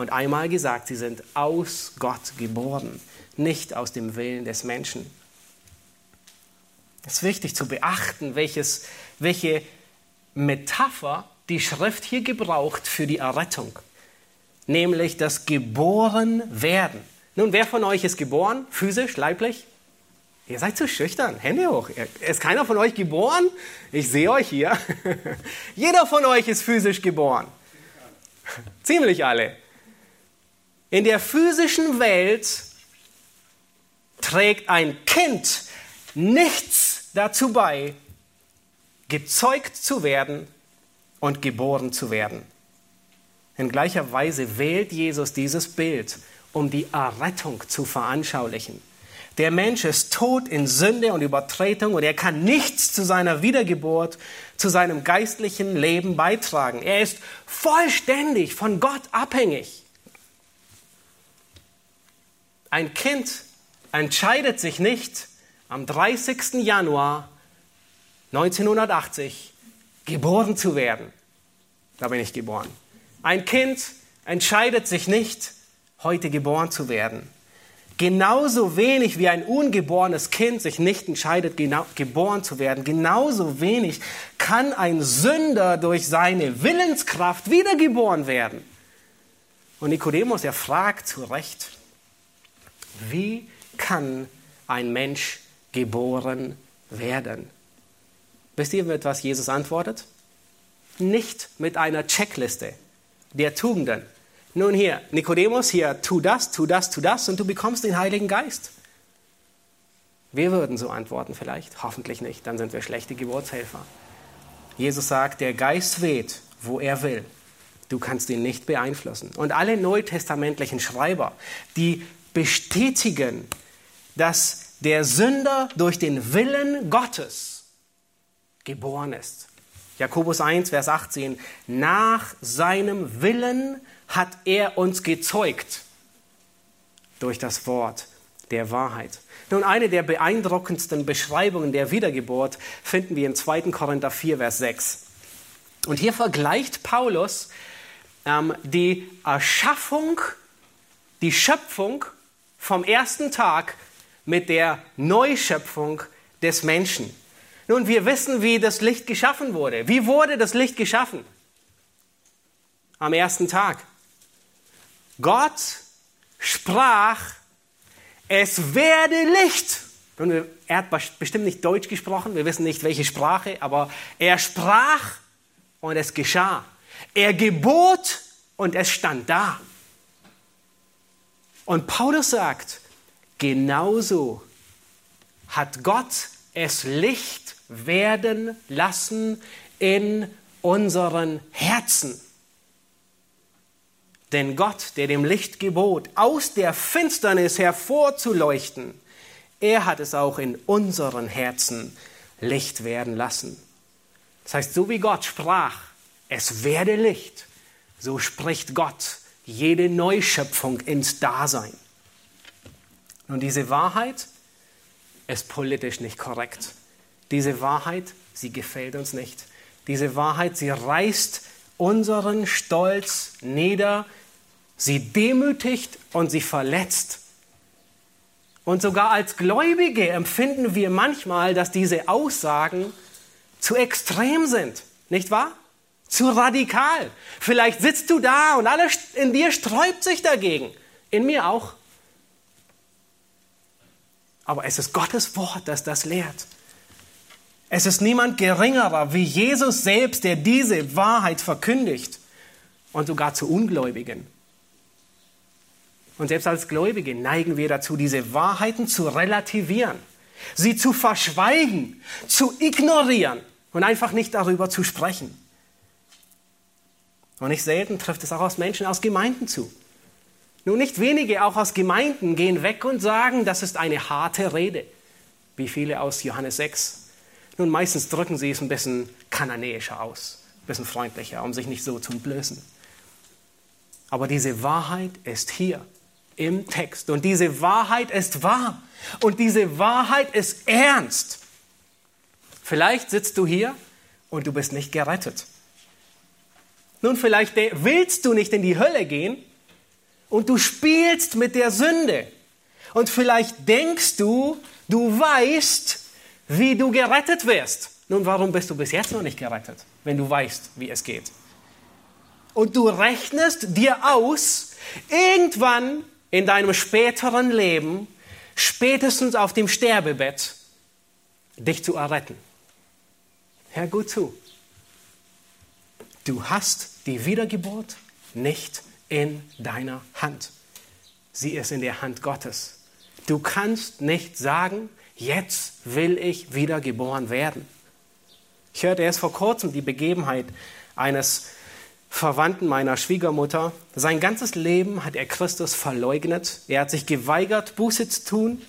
und 0.00 0.10
einmal 0.10 0.48
gesagt, 0.48 0.88
sie 0.88 0.96
sind 0.96 1.22
aus 1.34 1.92
Gott 1.98 2.38
geboren, 2.38 3.00
nicht 3.36 3.74
aus 3.74 3.92
dem 3.92 4.16
Willen 4.16 4.44
des 4.44 4.64
Menschen. 4.64 5.08
Es 7.06 7.14
ist 7.14 7.22
wichtig 7.22 7.54
zu 7.54 7.68
beachten, 7.68 8.34
welches, 8.34 8.86
welche 9.18 9.62
Metapher 10.34 11.28
die 11.48 11.60
Schrift 11.60 12.04
hier 12.04 12.22
gebraucht 12.22 12.86
für 12.88 13.06
die 13.06 13.18
Errettung, 13.18 13.78
nämlich 14.66 15.16
das 15.16 15.44
Geborenwerden. 15.44 17.00
Nun, 17.36 17.52
wer 17.52 17.66
von 17.66 17.84
euch 17.84 18.04
ist 18.04 18.16
geboren, 18.16 18.66
physisch, 18.70 19.16
leiblich? 19.16 19.66
Ihr 20.46 20.58
seid 20.58 20.76
zu 20.76 20.88
schüchtern. 20.88 21.38
Hände 21.38 21.68
hoch. 21.68 21.90
Ist 22.20 22.40
keiner 22.40 22.64
von 22.64 22.76
euch 22.76 22.94
geboren? 22.94 23.48
Ich 23.92 24.10
sehe 24.10 24.30
euch 24.30 24.48
hier. 24.48 24.76
Jeder 25.76 26.06
von 26.06 26.24
euch 26.24 26.48
ist 26.48 26.62
physisch 26.62 27.02
geboren. 27.02 27.46
Ziemlich 28.82 29.24
alle. 29.24 29.56
In 30.90 31.04
der 31.04 31.20
physischen 31.20 32.00
Welt 32.00 32.64
trägt 34.20 34.68
ein 34.68 34.96
Kind 35.06 35.64
nichts 36.14 37.10
dazu 37.14 37.52
bei, 37.52 37.94
gezeugt 39.08 39.76
zu 39.76 40.02
werden 40.02 40.48
und 41.20 41.42
geboren 41.42 41.92
zu 41.92 42.10
werden. 42.10 42.42
In 43.56 43.70
gleicher 43.70 44.10
Weise 44.10 44.58
wählt 44.58 44.92
Jesus 44.92 45.32
dieses 45.32 45.68
Bild, 45.68 46.18
um 46.52 46.70
die 46.70 46.86
Errettung 46.92 47.62
zu 47.68 47.84
veranschaulichen. 47.84 48.82
Der 49.38 49.50
Mensch 49.50 49.84
ist 49.84 50.12
tot 50.12 50.48
in 50.48 50.66
Sünde 50.66 51.12
und 51.12 51.22
Übertretung 51.22 51.94
und 51.94 52.02
er 52.02 52.14
kann 52.14 52.42
nichts 52.42 52.92
zu 52.92 53.04
seiner 53.04 53.42
Wiedergeburt, 53.42 54.18
zu 54.56 54.68
seinem 54.68 55.04
geistlichen 55.04 55.76
Leben 55.76 56.16
beitragen. 56.16 56.82
Er 56.82 57.00
ist 57.00 57.18
vollständig 57.46 58.54
von 58.54 58.80
Gott 58.80 59.02
abhängig. 59.12 59.84
Ein 62.70 62.94
Kind 62.94 63.42
entscheidet 63.90 64.60
sich 64.60 64.78
nicht 64.78 65.26
am 65.68 65.86
30. 65.86 66.54
Januar 66.62 67.28
1980 68.32 69.52
geboren 70.04 70.56
zu 70.56 70.76
werden. 70.76 71.12
Da 71.98 72.08
bin 72.08 72.20
ich 72.20 72.32
geboren. 72.32 72.68
Ein 73.22 73.44
Kind 73.44 73.80
entscheidet 74.24 74.86
sich 74.86 75.08
nicht, 75.08 75.52
heute 76.04 76.30
geboren 76.30 76.70
zu 76.70 76.88
werden. 76.88 77.28
Genauso 77.98 78.76
wenig 78.76 79.18
wie 79.18 79.28
ein 79.28 79.42
ungeborenes 79.42 80.30
Kind 80.30 80.62
sich 80.62 80.78
nicht 80.78 81.08
entscheidet, 81.08 81.58
geboren 81.96 82.42
zu 82.44 82.58
werden, 82.58 82.84
genauso 82.84 83.60
wenig 83.60 84.00
kann 84.38 84.72
ein 84.72 85.02
Sünder 85.02 85.76
durch 85.76 86.06
seine 86.06 86.62
Willenskraft 86.62 87.50
wiedergeboren 87.50 88.26
werden. 88.26 88.64
Und 89.80 89.90
Nikodemus, 89.90 90.44
er 90.44 90.54
fragt 90.54 91.08
zu 91.08 91.24
Recht, 91.24 91.79
wie 93.08 93.48
kann 93.76 94.28
ein 94.66 94.92
Mensch 94.92 95.40
geboren 95.72 96.56
werden? 96.90 97.48
Wisst 98.56 98.72
ihr, 98.74 98.84
mit 98.84 99.04
was 99.04 99.22
Jesus 99.22 99.48
antwortet? 99.48 100.04
Nicht 100.98 101.48
mit 101.58 101.76
einer 101.76 102.06
Checkliste 102.06 102.74
der 103.32 103.54
Tugenden, 103.54 104.02
nun 104.52 104.74
hier, 104.74 105.00
Nikodemus, 105.12 105.70
hier, 105.70 106.02
tu 106.02 106.20
das, 106.20 106.50
tu 106.50 106.66
das, 106.66 106.90
tu 106.90 107.00
das 107.00 107.28
und 107.28 107.38
du 107.38 107.44
bekommst 107.44 107.84
den 107.84 107.96
Heiligen 107.96 108.26
Geist. 108.26 108.72
Wir 110.32 110.50
würden 110.50 110.76
so 110.76 110.90
antworten 110.90 111.34
vielleicht, 111.34 111.82
hoffentlich 111.82 112.20
nicht, 112.20 112.46
dann 112.46 112.58
sind 112.58 112.72
wir 112.72 112.82
schlechte 112.82 113.14
Geburtshelfer. 113.14 113.84
Jesus 114.76 115.08
sagt, 115.08 115.40
der 115.40 115.54
Geist 115.54 116.02
weht, 116.02 116.40
wo 116.62 116.80
er 116.80 117.02
will. 117.02 117.24
Du 117.88 117.98
kannst 117.98 118.30
ihn 118.30 118.42
nicht 118.42 118.66
beeinflussen. 118.66 119.30
Und 119.36 119.52
alle 119.52 119.76
neutestamentlichen 119.76 120.80
Schreiber, 120.80 121.32
die 121.76 122.04
bestätigen, 122.34 123.48
dass 124.16 124.74
der 124.80 125.04
Sünder 125.04 125.68
durch 125.76 125.98
den 125.98 126.32
Willen 126.32 126.90
Gottes 126.90 127.64
geboren 128.64 129.12
ist. 129.12 129.48
Jakobus 129.98 130.40
1, 130.40 130.70
Vers 130.70 130.88
18, 130.88 131.38
nach 131.66 132.34
seinem 132.40 133.20
Willen 133.20 133.80
hat 134.08 134.30
er 134.46 134.78
uns 134.78 135.02
gezeugt 135.02 135.82
durch 137.18 137.38
das 137.38 137.66
Wort 137.66 138.06
der 138.50 138.70
Wahrheit. 138.70 139.20
Nun, 139.50 139.62
eine 139.62 139.88
der 139.88 140.02
beeindruckendsten 140.02 141.04
Beschreibungen 141.04 141.72
der 141.72 141.90
Wiedergeburt 141.90 142.58
finden 142.82 143.14
wir 143.14 143.26
in 143.26 143.34
2. 143.34 143.62
Korinther 143.70 144.10
4, 144.10 144.38
Vers 144.38 144.58
6. 144.58 145.06
Und 145.86 145.98
hier 145.98 146.12
vergleicht 146.12 146.82
Paulus 146.82 147.50
ähm, 148.24 148.54
die 148.62 149.08
Erschaffung, 149.24 150.20
die 151.20 151.32
Schöpfung 151.32 152.04
vom 152.60 152.84
ersten 152.84 153.32
Tag 153.32 153.74
mit 154.26 154.48
der 154.48 154.80
Neuschöpfung 154.96 156.02
des 156.42 156.62
Menschen. 156.62 157.12
Nun, 157.66 157.88
wir 157.88 158.04
wissen, 158.04 158.42
wie 158.42 158.60
das 158.60 158.80
Licht 158.80 159.06
geschaffen 159.06 159.54
wurde. 159.54 159.88
Wie 159.88 160.06
wurde 160.06 160.38
das 160.38 160.54
Licht 160.54 160.76
geschaffen? 160.76 161.24
Am 162.98 163.12
ersten 163.12 163.48
Tag. 163.48 163.78
Gott 165.20 165.78
sprach, 166.38 167.20
es 168.28 168.74
werde 168.74 169.16
Licht. 169.42 169.80
Und 170.18 170.46
er 170.66 170.76
hat 170.76 170.90
bestimmt 171.18 171.46
nicht 171.46 171.64
Deutsch 171.64 171.88
gesprochen, 171.88 172.36
wir 172.36 172.44
wissen 172.44 172.62
nicht 172.62 172.82
welche 172.82 173.04
Sprache, 173.04 173.56
aber 173.60 173.90
er 174.18 174.38
sprach 174.38 175.16
und 175.80 175.96
es 175.96 176.12
geschah. 176.12 176.64
Er 177.14 177.32
gebot 177.32 178.20
und 178.56 178.74
es 178.74 178.90
stand 178.90 179.30
da. 179.30 179.58
Und 181.70 181.86
Paulus 181.86 182.30
sagt, 182.30 182.80
genauso 183.38 184.42
hat 185.46 185.84
Gott 185.84 186.30
es 186.52 186.82
Licht 186.82 187.54
werden 187.68 188.56
lassen 188.68 189.40
in 189.78 190.28
unseren 190.62 191.38
Herzen. 191.52 192.20
Denn 194.32 194.56
Gott, 194.56 194.94
der 194.96 195.06
dem 195.06 195.24
Licht 195.24 195.60
gebot, 195.60 196.10
aus 196.16 196.54
der 196.54 196.74
Finsternis 196.74 197.60
hervorzuleuchten, 197.60 199.00
er 199.60 199.84
hat 199.84 200.00
es 200.00 200.12
auch 200.12 200.40
in 200.40 200.56
unseren 200.66 201.28
Herzen 201.28 201.96
Licht 202.40 202.82
werden 202.82 203.16
lassen. 203.16 203.56
Das 204.42 204.54
heißt, 204.54 204.74
so 204.74 204.88
wie 204.88 204.98
Gott 204.98 205.24
sprach, 205.24 205.78
es 206.28 206.64
werde 206.64 206.96
Licht, 206.96 207.46
so 208.00 208.18
spricht 208.18 208.74
Gott 208.74 209.19
jede 209.50 209.88
Neuschöpfung 209.88 210.80
ins 210.80 211.18
Dasein. 211.18 211.72
Und 213.28 213.40
diese 213.40 213.68
Wahrheit 213.68 214.28
ist 215.26 215.48
politisch 215.48 216.00
nicht 216.00 216.18
korrekt. 216.18 216.72
Diese 217.30 217.60
Wahrheit, 217.60 218.14
sie 218.34 218.52
gefällt 218.52 218.96
uns 218.96 219.12
nicht. 219.12 219.44
Diese 219.86 220.16
Wahrheit, 220.16 220.56
sie 220.56 220.70
reißt 220.70 221.42
unseren 221.76 222.46
Stolz 222.46 223.34
nieder, 223.40 224.06
sie 224.76 225.00
demütigt 225.00 225.98
und 226.12 226.30
sie 226.30 226.40
verletzt. 226.40 227.20
Und 228.64 228.82
sogar 228.82 229.10
als 229.10 229.36
Gläubige 229.36 230.08
empfinden 230.10 230.74
wir 230.74 230.90
manchmal, 230.90 231.54
dass 231.54 231.70
diese 231.70 232.08
Aussagen 232.08 232.92
zu 233.58 233.74
extrem 233.74 234.46
sind, 234.46 234.82
nicht 235.08 235.30
wahr? 235.30 235.52
Zu 236.10 236.28
radikal. 236.28 237.10
Vielleicht 237.40 237.80
sitzt 237.80 238.10
du 238.10 238.18
da 238.18 238.56
und 238.56 238.66
alles 238.66 238.98
in 239.14 239.32
dir 239.32 239.50
sträubt 239.50 240.04
sich 240.04 240.20
dagegen. 240.20 240.70
In 241.10 241.24
mir 241.24 241.46
auch. 241.46 241.72
Aber 244.44 244.66
es 244.66 244.78
ist 244.78 244.92
Gottes 244.92 245.34
Wort, 245.36 245.66
das 245.66 245.84
das 245.84 246.04
lehrt. 246.04 246.46
Es 247.70 247.86
ist 247.86 248.02
niemand 248.02 248.36
geringerer 248.36 249.14
wie 249.14 249.22
Jesus 249.22 249.82
selbst, 249.82 250.24
der 250.24 250.36
diese 250.36 250.94
Wahrheit 250.94 251.40
verkündigt 251.40 252.18
und 252.92 253.06
sogar 253.06 253.32
zu 253.32 253.48
Ungläubigen. 253.48 254.26
Und 256.18 256.28
selbst 256.28 256.46
als 256.46 256.68
Gläubige 256.68 257.14
neigen 257.14 257.56
wir 257.56 257.68
dazu, 257.68 257.96
diese 257.96 258.34
Wahrheiten 258.34 258.88
zu 258.88 259.08
relativieren. 259.08 259.96
sie 260.54 260.76
zu 260.76 260.92
verschweigen, 260.92 262.02
zu 262.26 262.54
ignorieren 262.58 263.40
und 263.72 263.84
einfach 263.84 264.12
nicht 264.12 264.34
darüber 264.34 264.70
zu 264.70 264.82
sprechen. 264.84 265.36
Und 267.40 267.48
nicht 267.48 267.64
selten 267.64 267.98
trifft 267.98 268.22
es 268.22 268.32
auch 268.32 268.40
aus 268.40 268.58
Menschen 268.58 268.86
aus 268.86 269.00
Gemeinden 269.00 269.48
zu. 269.48 269.72
Nun, 270.66 270.78
nicht 270.78 271.00
wenige 271.00 271.42
auch 271.42 271.56
aus 271.56 271.72
Gemeinden 271.72 272.36
gehen 272.36 272.62
weg 272.62 272.84
und 272.84 273.00
sagen, 273.00 273.46
das 273.46 273.62
ist 273.62 273.78
eine 273.78 274.10
harte 274.10 274.52
Rede, 274.52 274.84
wie 275.56 275.68
viele 275.68 276.00
aus 276.00 276.22
Johannes 276.22 276.56
6. 276.56 277.08
Nun, 277.56 277.70
meistens 277.70 278.10
drücken 278.10 278.36
sie 278.36 278.50
es 278.50 278.60
ein 278.60 278.68
bisschen 278.68 279.08
kananäischer 279.30 280.02
aus, 280.02 280.40
ein 280.62 280.66
bisschen 280.66 280.84
freundlicher, 280.84 281.42
um 281.42 281.54
sich 281.54 281.66
nicht 281.66 281.82
so 281.82 281.98
zu 281.98 282.12
entblößen. 282.12 282.62
Aber 284.10 284.28
diese 284.28 284.62
Wahrheit 284.62 285.12
ist 285.24 285.50
hier 285.50 285.84
im 286.36 286.66
Text 286.66 287.08
und 287.08 287.24
diese 287.24 287.60
Wahrheit 287.62 288.10
ist 288.10 288.42
wahr 288.42 288.82
und 289.22 289.38
diese 289.38 289.78
Wahrheit 289.78 290.34
ist 290.34 290.68
ernst. 290.68 291.38
Vielleicht 292.62 293.10
sitzt 293.10 293.38
du 293.38 293.46
hier 293.46 293.74
und 294.28 294.46
du 294.46 294.52
bist 294.52 294.72
nicht 294.72 294.92
gerettet. 294.92 295.46
Nun, 297.02 297.16
vielleicht 297.16 297.54
willst 297.56 298.24
du 298.24 298.34
nicht 298.34 298.52
in 298.52 298.62
die 298.62 298.78
Hölle 298.78 299.06
gehen 299.06 299.36
und 300.28 300.48
du 300.48 300.58
spielst 300.58 301.34
mit 301.34 301.54
der 301.54 301.70
Sünde. 301.70 302.26
Und 302.94 303.08
vielleicht 303.08 303.68
denkst 303.68 304.16
du, 304.16 304.58
du 304.88 305.18
weißt, 305.18 306.00
wie 306.48 306.74
du 306.76 306.90
gerettet 306.90 307.46
wirst. 307.46 307.90
Nun, 308.08 308.26
warum 308.26 308.50
bist 308.50 308.68
du 308.68 308.74
bis 308.74 308.90
jetzt 308.90 309.12
noch 309.12 309.22
nicht 309.22 309.38
gerettet, 309.38 309.78
wenn 310.04 310.16
du 310.16 310.28
weißt, 310.28 310.70
wie 310.76 310.90
es 310.90 311.04
geht? 311.04 311.30
Und 312.54 312.74
du 312.74 312.88
rechnest 312.88 313.76
dir 313.76 313.96
aus, 314.02 314.72
irgendwann 315.08 316.04
in 316.32 316.46
deinem 316.46 316.74
späteren 316.74 317.50
Leben, 317.50 318.08
spätestens 318.56 319.36
auf 319.36 319.52
dem 319.52 319.68
Sterbebett, 319.68 320.54
dich 321.56 321.84
zu 321.84 321.94
erretten. 321.94 322.36
Hör 323.70 323.86
gut 323.86 324.10
zu. 324.10 324.34
Du 326.24 326.44
hast 326.44 327.06
die 327.06 327.24
Wiedergeburt 327.24 327.96
nicht 328.34 328.82
in 329.08 329.42
deiner 329.58 330.02
Hand. 330.14 330.50
Sie 331.32 331.56
ist 331.56 331.72
in 331.72 331.80
der 331.80 332.02
Hand 332.02 332.22
Gottes. 332.22 332.80
Du 333.26 333.38
kannst 333.38 334.00
nicht 334.00 334.36
sagen, 334.36 334.90
jetzt 335.16 335.74
will 335.84 336.18
ich 336.18 336.54
wiedergeboren 336.54 337.30
werden. 337.30 337.66
Ich 338.74 338.82
hörte 338.82 339.02
erst 339.02 339.20
vor 339.20 339.32
kurzem 339.32 339.72
die 339.72 339.80
Begebenheit 339.80 340.46
eines 340.94 341.46
Verwandten 342.10 342.66
meiner 342.66 342.96
Schwiegermutter. 342.96 343.72
Sein 343.94 344.20
ganzes 344.20 344.54
Leben 344.54 345.04
hat 345.04 345.16
er 345.16 345.26
Christus 345.26 345.74
verleugnet. 345.74 346.60
Er 346.68 346.82
hat 346.82 346.90
sich 346.90 347.06
geweigert, 347.06 347.76
Buße 347.76 348.08
zu 348.08 348.24
tun 348.24 348.62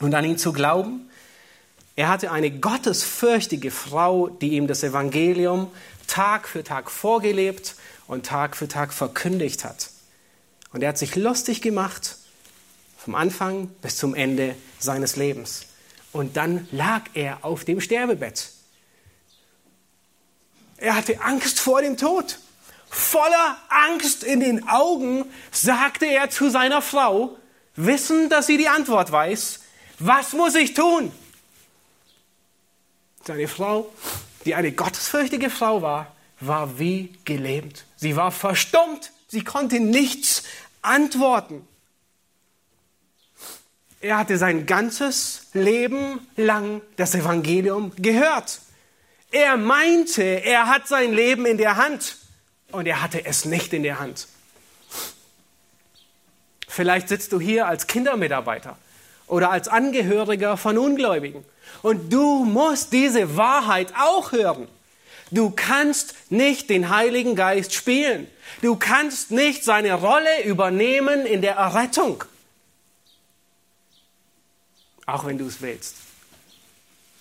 und 0.00 0.14
an 0.14 0.24
ihn 0.24 0.38
zu 0.38 0.52
glauben. 0.52 1.08
Er 1.96 2.08
hatte 2.08 2.32
eine 2.32 2.50
gottesfürchtige 2.50 3.70
Frau, 3.70 4.28
die 4.28 4.50
ihm 4.50 4.66
das 4.66 4.82
Evangelium 4.82 5.70
Tag 6.06 6.48
für 6.48 6.64
Tag 6.64 6.90
vorgelebt 6.90 7.74
und 8.06 8.26
Tag 8.26 8.56
für 8.56 8.68
Tag 8.68 8.92
verkündigt 8.92 9.64
hat. 9.64 9.90
Und 10.72 10.82
er 10.82 10.90
hat 10.90 10.98
sich 10.98 11.14
lustig 11.16 11.62
gemacht 11.62 12.16
vom 12.98 13.14
Anfang 13.14 13.68
bis 13.82 13.96
zum 13.96 14.14
Ende 14.14 14.56
seines 14.78 15.16
Lebens. 15.16 15.66
Und 16.12 16.36
dann 16.36 16.68
lag 16.70 17.02
er 17.14 17.44
auf 17.44 17.64
dem 17.64 17.80
Sterbebett. 17.80 18.50
Er 20.76 20.96
hatte 20.96 21.20
Angst 21.20 21.60
vor 21.60 21.82
dem 21.82 21.96
Tod. 21.96 22.38
Voller 22.88 23.56
Angst 23.68 24.22
in 24.22 24.40
den 24.40 24.68
Augen 24.68 25.24
sagte 25.50 26.06
er 26.06 26.30
zu 26.30 26.50
seiner 26.50 26.82
Frau, 26.82 27.36
wissen, 27.76 28.28
dass 28.28 28.46
sie 28.46 28.56
die 28.56 28.68
Antwort 28.68 29.10
weiß, 29.10 29.60
was 29.98 30.32
muss 30.32 30.54
ich 30.54 30.74
tun? 30.74 31.12
Seine 33.26 33.48
Frau, 33.48 33.92
die 34.44 34.54
eine 34.54 34.72
gottesfürchtige 34.72 35.50
Frau 35.50 35.82
war, 35.82 36.14
war 36.40 36.78
wie 36.78 37.14
gelähmt. 37.24 37.84
Sie 37.96 38.16
war 38.16 38.30
verstummt. 38.30 39.12
Sie 39.28 39.42
konnte 39.42 39.80
nichts 39.80 40.44
antworten. 40.82 41.66
Er 44.00 44.18
hatte 44.18 44.36
sein 44.36 44.66
ganzes 44.66 45.46
Leben 45.54 46.26
lang 46.36 46.82
das 46.96 47.14
Evangelium 47.14 47.92
gehört. 47.96 48.60
Er 49.30 49.56
meinte, 49.56 50.22
er 50.22 50.68
hat 50.68 50.86
sein 50.86 51.12
Leben 51.12 51.46
in 51.46 51.56
der 51.56 51.76
Hand 51.76 52.18
und 52.70 52.86
er 52.86 53.02
hatte 53.02 53.24
es 53.24 53.46
nicht 53.46 53.72
in 53.72 53.82
der 53.82 53.98
Hand. 53.98 54.28
Vielleicht 56.68 57.08
sitzt 57.08 57.32
du 57.32 57.40
hier 57.40 57.66
als 57.66 57.86
Kindermitarbeiter 57.86 58.76
oder 59.26 59.50
als 59.50 59.68
Angehöriger 59.68 60.56
von 60.56 60.76
Ungläubigen 60.76 61.44
und 61.82 62.12
du 62.12 62.44
musst 62.44 62.92
diese 62.92 63.36
Wahrheit 63.36 63.92
auch 63.96 64.32
hören. 64.32 64.68
Du 65.30 65.50
kannst 65.50 66.14
nicht 66.30 66.70
den 66.70 66.90
Heiligen 66.90 67.34
Geist 67.34 67.74
spielen. 67.74 68.28
Du 68.62 68.76
kannst 68.76 69.30
nicht 69.30 69.64
seine 69.64 69.94
Rolle 69.94 70.44
übernehmen 70.44 71.26
in 71.26 71.42
der 71.42 71.56
Errettung. 71.56 72.24
Auch 75.06 75.26
wenn 75.26 75.38
du 75.38 75.46
es 75.46 75.60
willst. 75.60 75.96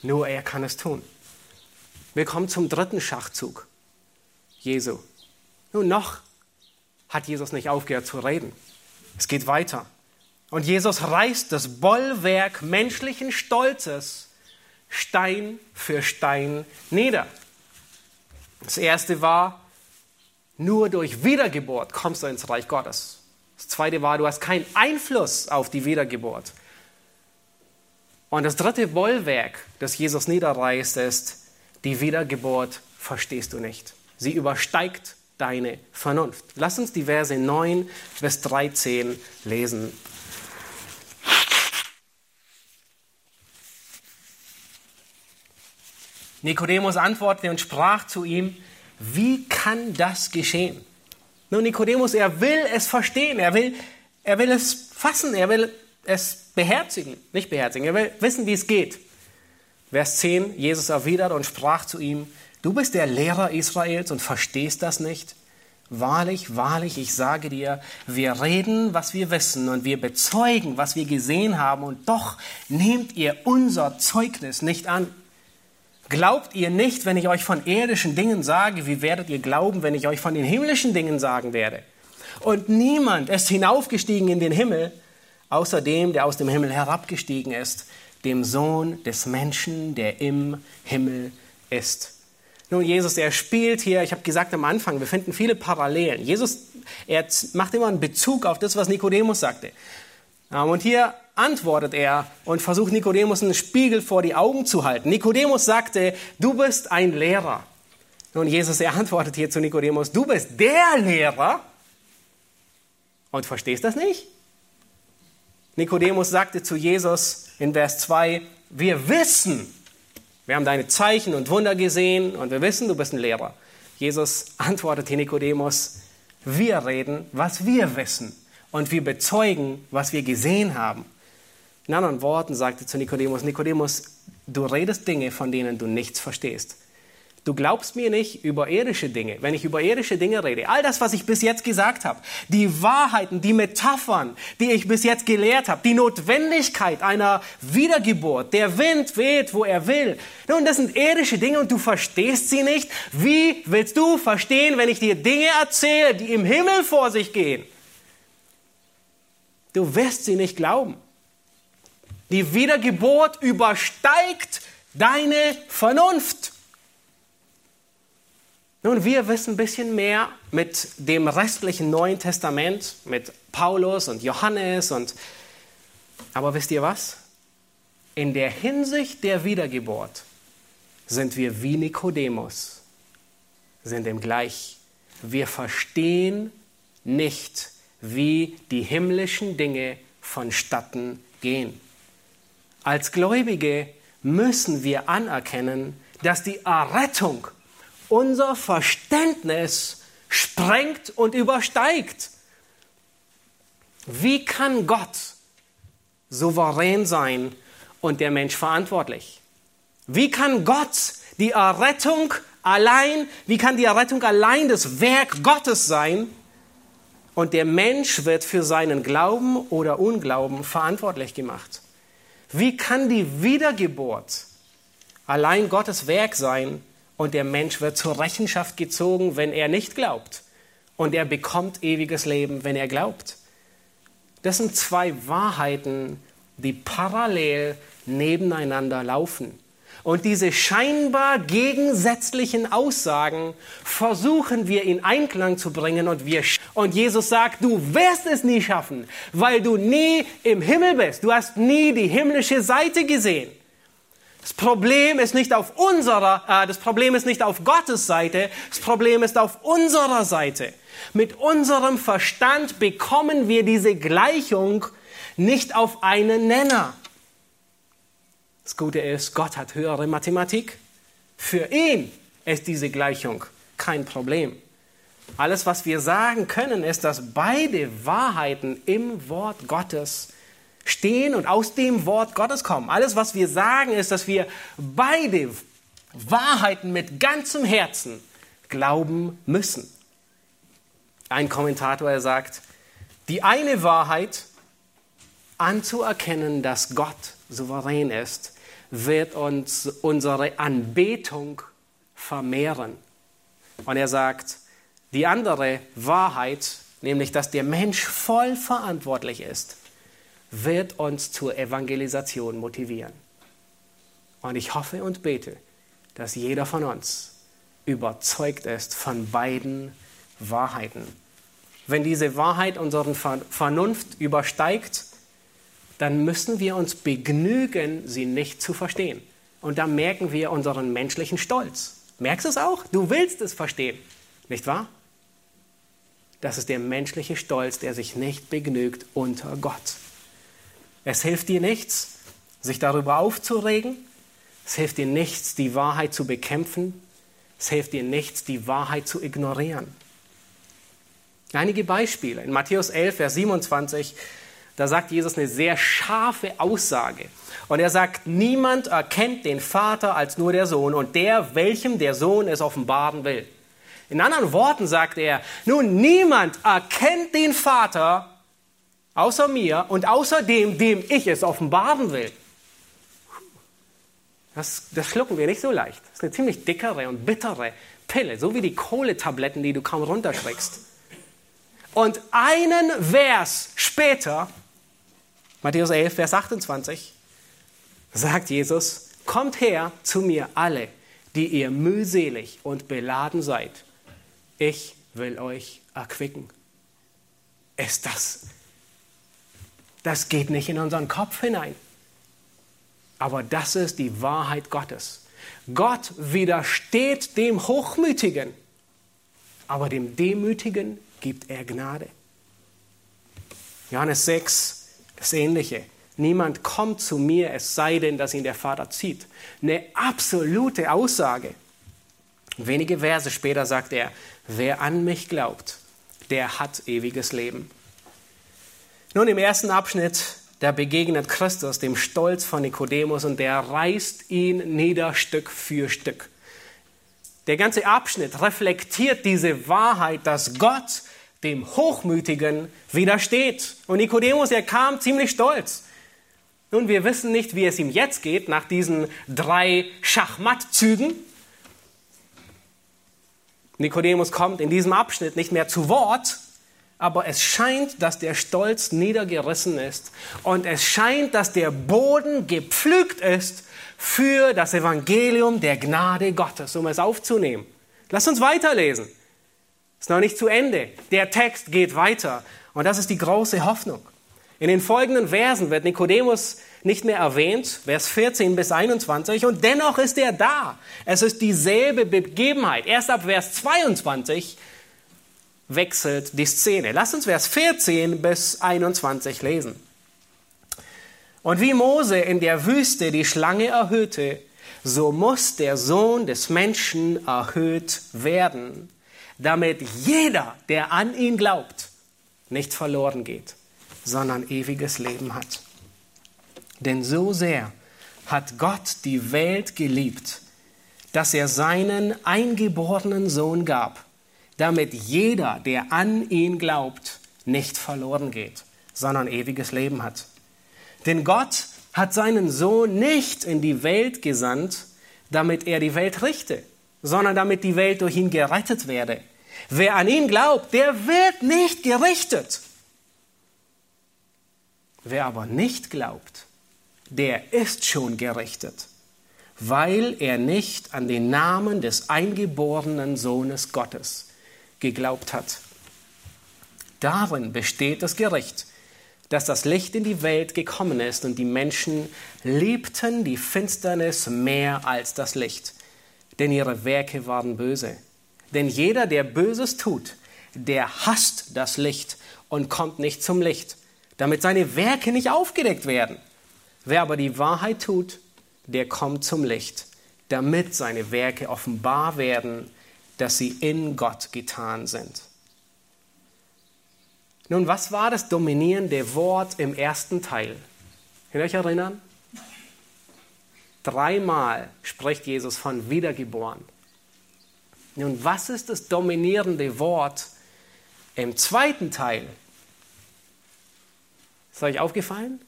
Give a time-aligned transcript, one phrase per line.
[0.02, 1.02] Nur er kann es tun.
[2.14, 3.68] Wir kommen zum dritten Schachzug.
[4.60, 5.00] Jesu.
[5.72, 6.20] Nun noch
[7.10, 8.54] hat Jesus nicht aufgehört zu reden.
[9.18, 9.86] Es geht weiter.
[10.50, 14.30] Und Jesus reißt das Bollwerk menschlichen Stolzes
[14.94, 17.26] Stein für Stein nieder.
[18.62, 19.60] Das erste war,
[20.58, 23.20] nur durch Wiedergeburt kommst du ins Reich Gottes.
[23.58, 26.54] Das zweite war, du hast keinen Einfluss auf die Wiedergeburt.
[28.30, 31.48] Und das dritte Bollwerk, das Jesus niederreißt, ist,
[31.84, 33.96] die Wiedergeburt verstehst du nicht.
[34.18, 36.46] Sie übersteigt deine Vernunft.
[36.56, 37.90] Lass uns die Verse 9
[38.22, 39.92] bis 13 lesen.
[46.44, 48.56] Nikodemus antwortete und sprach zu ihm,
[49.00, 50.80] wie kann das geschehen?
[51.50, 53.74] Nun, Nikodemus, er will es verstehen, er will,
[54.24, 55.72] er will es fassen, er will
[56.06, 59.00] es beherzigen, nicht beherzigen, er will wissen, wie es geht.
[59.92, 62.28] Vers 10, Jesus erwidert und sprach zu ihm,
[62.62, 65.36] du bist der Lehrer Israels und verstehst das nicht?
[65.90, 71.06] Wahrlich, wahrlich, ich sage dir, wir reden, was wir wissen und wir bezeugen, was wir
[71.06, 72.38] gesehen haben und doch
[72.68, 75.14] nehmt ihr unser Zeugnis nicht an.
[76.14, 79.96] Glaubt ihr nicht, wenn ich euch von irdischen Dingen sage, wie werdet ihr glauben, wenn
[79.96, 81.80] ich euch von den himmlischen Dingen sagen werde?
[82.42, 84.92] Und niemand ist hinaufgestiegen in den Himmel,
[85.50, 87.88] außer dem, der aus dem Himmel herabgestiegen ist,
[88.26, 91.32] dem Sohn des Menschen, der im Himmel
[91.72, 92.14] ist.
[92.70, 96.24] Nun, Jesus, er spielt hier, ich habe gesagt am Anfang, wir finden viele Parallelen.
[96.24, 96.60] Jesus,
[97.08, 99.72] er macht immer einen Bezug auf das, was Nikodemus sagte.
[100.52, 105.10] Und hier antwortet er und versucht Nikodemus einen Spiegel vor die Augen zu halten.
[105.10, 107.64] Nikodemus sagte, du bist ein Lehrer.
[108.34, 111.62] Und Jesus, er antwortet hier zu Nikodemus, du bist der Lehrer
[113.32, 114.28] und verstehst das nicht?
[115.76, 119.72] Nikodemus sagte zu Jesus in Vers 2, wir wissen,
[120.46, 123.54] wir haben deine Zeichen und Wunder gesehen und wir wissen, du bist ein Lehrer.
[123.98, 126.02] Jesus antwortete Nikodemus,
[126.46, 128.36] wir reden, was wir wissen
[128.72, 131.06] und wir bezeugen, was wir gesehen haben
[131.88, 134.04] In anderen Worten sagte zu Nikodemus, Nikodemus,
[134.48, 136.78] du redest Dinge, von denen du nichts verstehst.
[137.46, 140.70] Du glaubst mir nicht über irdische Dinge, wenn ich über irdische Dinge rede.
[140.70, 145.04] All das, was ich bis jetzt gesagt habe, die Wahrheiten, die Metaphern, die ich bis
[145.04, 150.18] jetzt gelehrt habe, die Notwendigkeit einer Wiedergeburt, der Wind weht, wo er will.
[150.48, 152.90] Nun, das sind irdische Dinge und du verstehst sie nicht.
[153.12, 157.66] Wie willst du verstehen, wenn ich dir Dinge erzähle, die im Himmel vor sich gehen?
[159.74, 160.96] Du wirst sie nicht glauben.
[162.34, 164.62] Die Wiedergeburt übersteigt
[164.96, 166.52] deine Vernunft.
[168.82, 174.92] Nun, wir wissen ein bisschen mehr mit dem restlichen Neuen Testament, mit Paulus und Johannes
[174.92, 175.14] und
[176.34, 177.18] aber wisst ihr was?
[178.16, 180.24] In der Hinsicht der Wiedergeburt
[181.06, 182.82] sind wir wie Nikodemus,
[183.84, 184.80] sind ihm gleich.
[185.22, 186.52] Wir verstehen
[187.04, 187.70] nicht,
[188.02, 191.80] wie die himmlischen Dinge vonstatten gehen.
[192.84, 193.88] Als Gläubige
[194.22, 197.48] müssen wir anerkennen, dass die Errettung
[198.10, 202.32] unser Verständnis sprengt und übersteigt.
[204.06, 205.18] Wie kann Gott
[206.30, 207.56] souverän sein
[208.02, 209.40] und der Mensch verantwortlich?
[210.08, 216.28] Wie kann Gott die Errettung allein, wie kann die Errettung allein das Werk Gottes sein
[217.36, 221.83] und der Mensch wird für seinen Glauben oder Unglauben verantwortlich gemacht?
[222.54, 224.46] Wie kann die Wiedergeburt
[225.26, 226.82] allein Gottes Werk sein
[227.18, 230.44] und der Mensch wird zur Rechenschaft gezogen, wenn er nicht glaubt.
[230.96, 233.38] Und er bekommt ewiges Leben, wenn er glaubt.
[234.42, 236.20] Das sind zwei Wahrheiten,
[236.58, 239.60] die parallel nebeneinander laufen.
[240.04, 243.54] Und diese scheinbar gegensätzlichen Aussagen
[243.86, 246.44] versuchen wir in Einklang zu bringen und wir
[246.74, 251.24] und Jesus sagt, du wirst es nie schaffen, weil du nie im Himmel bist.
[251.24, 253.50] Du hast nie die himmlische Seite gesehen.
[254.42, 258.80] Das Problem ist nicht auf unserer, äh, das Problem ist nicht auf Gottes Seite, das
[258.80, 260.74] Problem ist auf unserer Seite.
[261.14, 264.86] Mit unserem Verstand bekommen wir diese Gleichung
[265.38, 266.94] nicht auf einen Nenner.
[268.64, 270.78] Das Gute ist, Gott hat höhere Mathematik.
[271.38, 272.12] Für ihn
[272.46, 273.44] ist diese Gleichung
[273.78, 274.56] kein Problem.
[275.38, 280.30] Alles, was wir sagen können, ist, dass beide Wahrheiten im Wort Gottes
[280.86, 282.90] stehen und aus dem Wort Gottes kommen.
[282.90, 284.48] Alles, was wir sagen, ist, dass wir
[284.78, 285.50] beide
[286.14, 288.22] Wahrheiten mit ganzem Herzen
[288.70, 289.92] glauben müssen.
[291.30, 292.62] Ein Kommentator, er sagt,
[293.28, 294.46] die eine Wahrheit
[295.58, 297.16] anzuerkennen, dass Gott
[297.50, 298.53] souverän ist,
[298.96, 301.64] wird uns unsere Anbetung
[302.14, 302.96] vermehren.
[303.86, 304.58] Und er sagt,
[305.14, 309.78] die andere Wahrheit, nämlich dass der Mensch voll verantwortlich ist,
[310.52, 313.14] wird uns zur Evangelisation motivieren.
[314.42, 315.58] Und ich hoffe und bete,
[316.14, 317.32] dass jeder von uns
[317.88, 319.92] überzeugt ist von beiden
[320.38, 321.08] Wahrheiten.
[321.88, 325.06] Wenn diese Wahrheit unseren Vernunft übersteigt,
[325.98, 329.22] dann müssen wir uns begnügen, sie nicht zu verstehen.
[329.62, 332.02] Und dann merken wir unseren menschlichen Stolz.
[332.20, 332.86] Merkst du es auch?
[332.92, 333.98] Du willst es verstehen,
[334.50, 334.88] nicht wahr?
[336.42, 339.96] Das ist der menschliche Stolz, der sich nicht begnügt unter Gott.
[341.06, 342.20] Es hilft dir nichts,
[342.62, 343.96] sich darüber aufzuregen.
[344.66, 347.02] Es hilft dir nichts, die Wahrheit zu bekämpfen.
[347.60, 349.88] Es hilft dir nichts, die Wahrheit zu ignorieren.
[351.54, 352.42] Einige Beispiele.
[352.42, 354.16] In Matthäus 11, Vers 27,
[354.76, 357.26] da sagt Jesus eine sehr scharfe Aussage.
[357.68, 362.14] Und er sagt, niemand erkennt den Vater als nur der Sohn und der, welchem der
[362.14, 363.48] Sohn es offenbaren will.
[364.10, 368.30] In anderen Worten sagt er, nun niemand erkennt den Vater
[369.16, 372.32] außer mir und außer dem, dem ich es offenbaren will.
[374.56, 376.02] Das, das schlucken wir nicht so leicht.
[376.04, 377.74] Das ist eine ziemlich dickere und bittere
[378.08, 380.80] Pille, so wie die Kohletabletten, die du kaum runterschreckst.
[381.94, 384.50] Und einen Vers später,
[385.64, 387.14] Matthäus 11, Vers 28,
[388.14, 390.90] sagt Jesus, kommt her zu mir alle,
[391.36, 393.72] die ihr mühselig und beladen seid.
[394.60, 396.50] Ich will euch erquicken.
[397.76, 398.42] Ist das
[400.04, 401.74] das geht nicht in unseren Kopf hinein.
[403.18, 405.22] Aber das ist die Wahrheit Gottes.
[405.74, 408.54] Gott widersteht dem Hochmütigen,
[409.68, 412.10] aber dem Demütigen gibt er Gnade.
[413.92, 414.83] Johannes 6,
[415.24, 415.84] das Ähnliche.
[416.18, 419.26] Niemand kommt zu mir, es sei denn, dass ihn der Vater zieht.
[419.62, 421.56] Eine absolute Aussage.
[422.58, 424.12] Wenige Verse später sagt er,
[424.48, 425.78] wer an mich glaubt,
[426.30, 427.72] der hat ewiges Leben.
[429.16, 434.76] Nun, im ersten Abschnitt da begegnet Christus dem Stolz von Nikodemus und der reißt ihn
[434.76, 436.30] nieder Stück für Stück.
[437.48, 441.02] Der ganze Abschnitt reflektiert diese Wahrheit, dass Gott
[441.44, 443.76] dem Hochmütigen widersteht.
[443.88, 445.84] Und Nikodemus, er kam ziemlich stolz.
[446.72, 451.14] Nun, wir wissen nicht, wie es ihm jetzt geht nach diesen drei Schachmattzügen.
[453.78, 456.40] Nikodemus kommt in diesem Abschnitt nicht mehr zu Wort,
[456.98, 460.12] aber es scheint, dass der Stolz niedergerissen ist
[460.44, 463.66] und es scheint, dass der Boden gepflügt ist
[463.98, 467.66] für das Evangelium der Gnade Gottes, um es aufzunehmen.
[468.10, 469.08] Lass uns weiterlesen.
[470.04, 470.90] Ist noch nicht zu Ende.
[471.12, 472.44] Der Text geht weiter
[472.74, 474.06] und das ist die große Hoffnung.
[474.60, 479.98] In den folgenden Versen wird Nikodemus nicht mehr erwähnt, Vers 14 bis 21, und dennoch
[480.00, 480.78] ist er da.
[481.06, 482.86] Es ist dieselbe Begebenheit.
[482.86, 484.58] Erst ab Vers 22
[485.70, 486.92] wechselt die Szene.
[486.92, 489.74] Lass uns Vers 14 bis 21 lesen.
[491.44, 494.42] Und wie Mose in der Wüste die Schlange erhöhte,
[494.84, 498.90] so muss der Sohn des Menschen erhöht werden,
[499.44, 501.90] damit jeder, der an ihn glaubt,
[502.50, 503.56] nicht verloren geht,
[504.04, 505.62] sondern ewiges Leben hat.
[506.80, 507.72] Denn so sehr
[508.26, 510.42] hat Gott die Welt geliebt,
[511.12, 514.04] dass er seinen eingeborenen Sohn gab,
[514.58, 518.64] damit jeder, der an ihn glaubt, nicht verloren geht,
[518.94, 520.26] sondern ewiges Leben hat.
[521.06, 524.86] Denn Gott hat seinen Sohn nicht in die Welt gesandt,
[525.30, 526.64] damit er die Welt richte,
[527.02, 529.22] sondern damit die Welt durch ihn gerettet werde.
[529.70, 532.62] Wer an ihn glaubt, der wird nicht gerichtet.
[535.04, 536.46] Wer aber nicht glaubt,
[537.10, 538.88] der ist schon gerichtet,
[539.60, 544.30] weil er nicht an den Namen des eingeborenen Sohnes Gottes
[544.80, 545.60] geglaubt hat.
[547.00, 548.66] Darin besteht das Gericht,
[549.28, 552.08] dass das Licht in die Welt gekommen ist und die Menschen
[552.44, 555.74] liebten die Finsternis mehr als das Licht,
[556.40, 557.98] denn ihre Werke waren böse.
[558.54, 560.16] Denn jeder, der Böses tut,
[560.54, 562.18] der hasst das Licht
[562.50, 563.78] und kommt nicht zum Licht,
[564.18, 566.18] damit seine Werke nicht aufgedeckt werden.
[566.86, 568.20] Wer aber die Wahrheit tut,
[568.68, 569.88] der kommt zum Licht,
[570.30, 572.70] damit seine Werke offenbar werden,
[573.18, 575.24] dass sie in Gott getan sind.
[577.50, 580.56] Nun, was war das dominierende Wort im ersten Teil?
[581.32, 582.02] Könnt ihr euch erinnern?
[583.84, 586.64] Dreimal spricht Jesus von wiedergeboren.
[587.96, 590.28] Nun, was ist das dominierende Wort
[591.16, 592.28] im zweiten Teil?
[594.52, 595.40] Ist euch aufgefallen?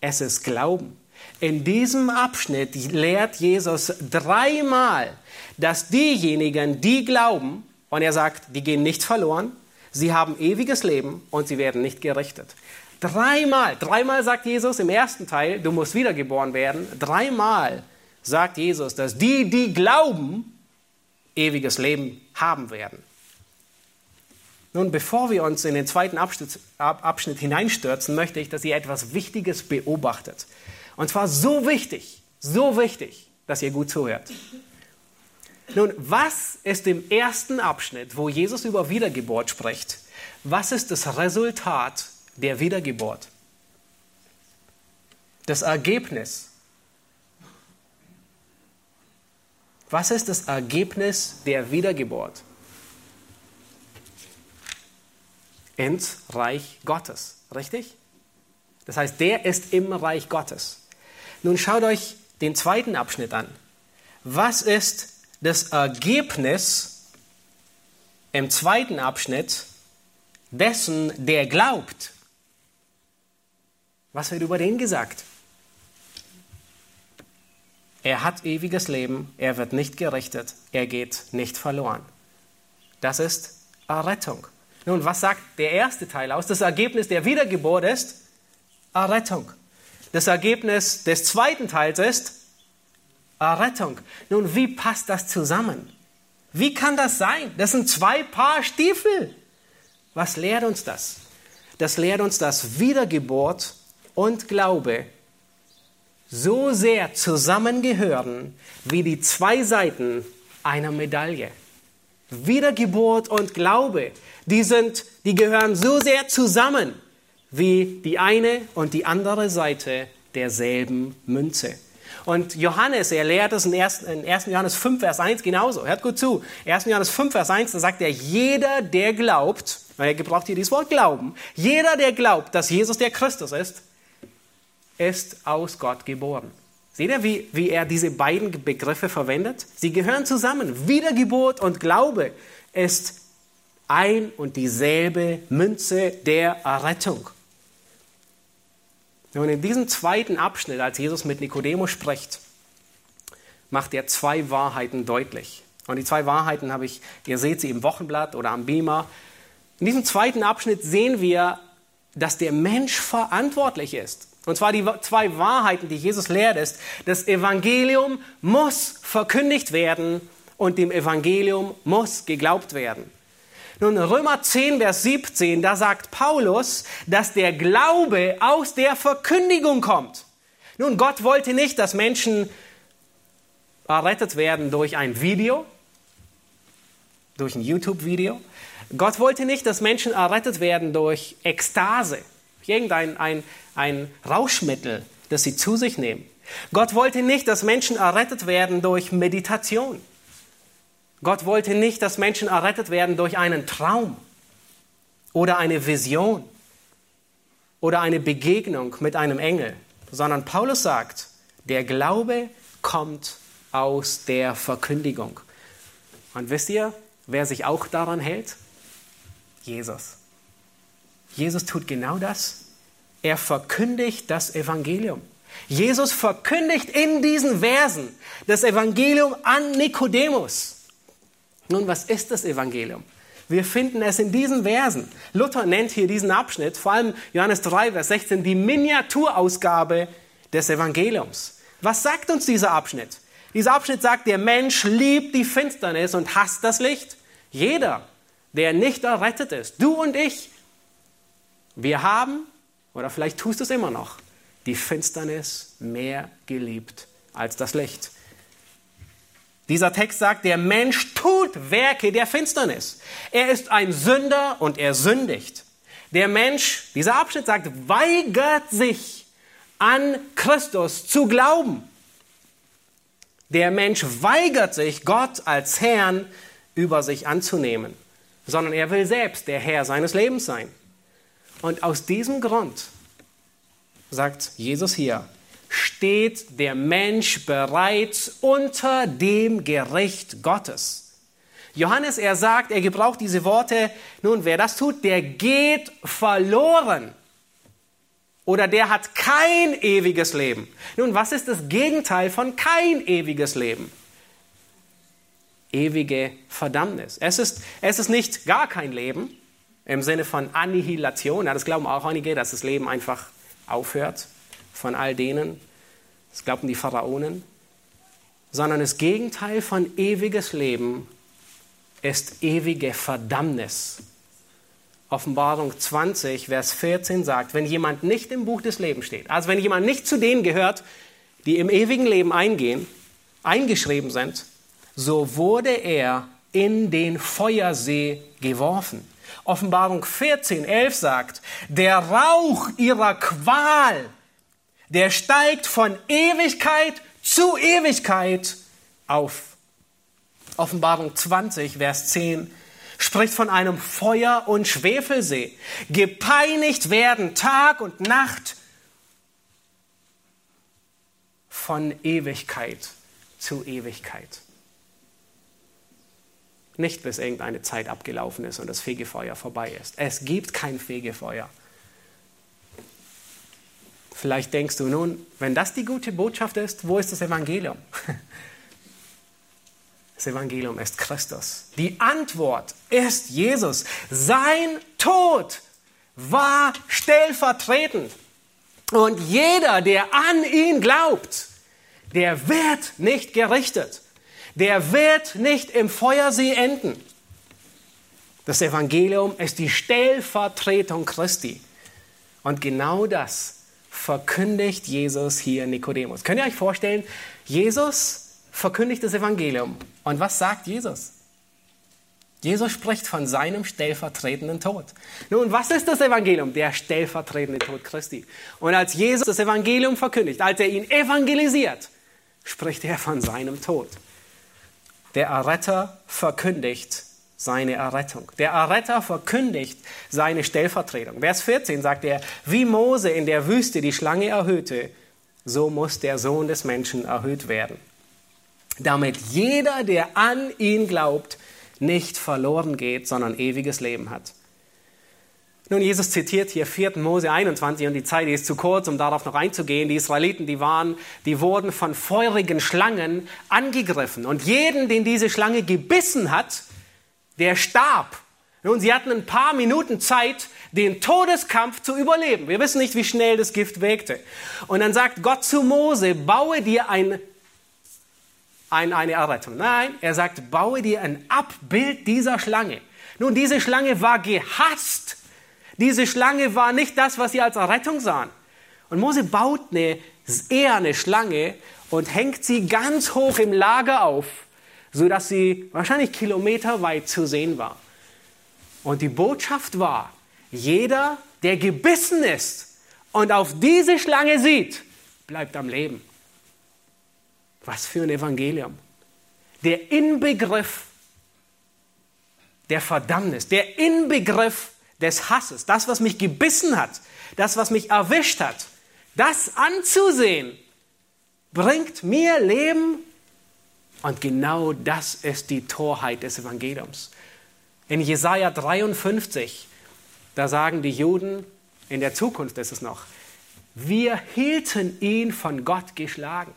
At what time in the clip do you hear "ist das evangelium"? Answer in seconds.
166.56-168.20, 232.04-233.04, 376.98-377.76, 415.70-416.52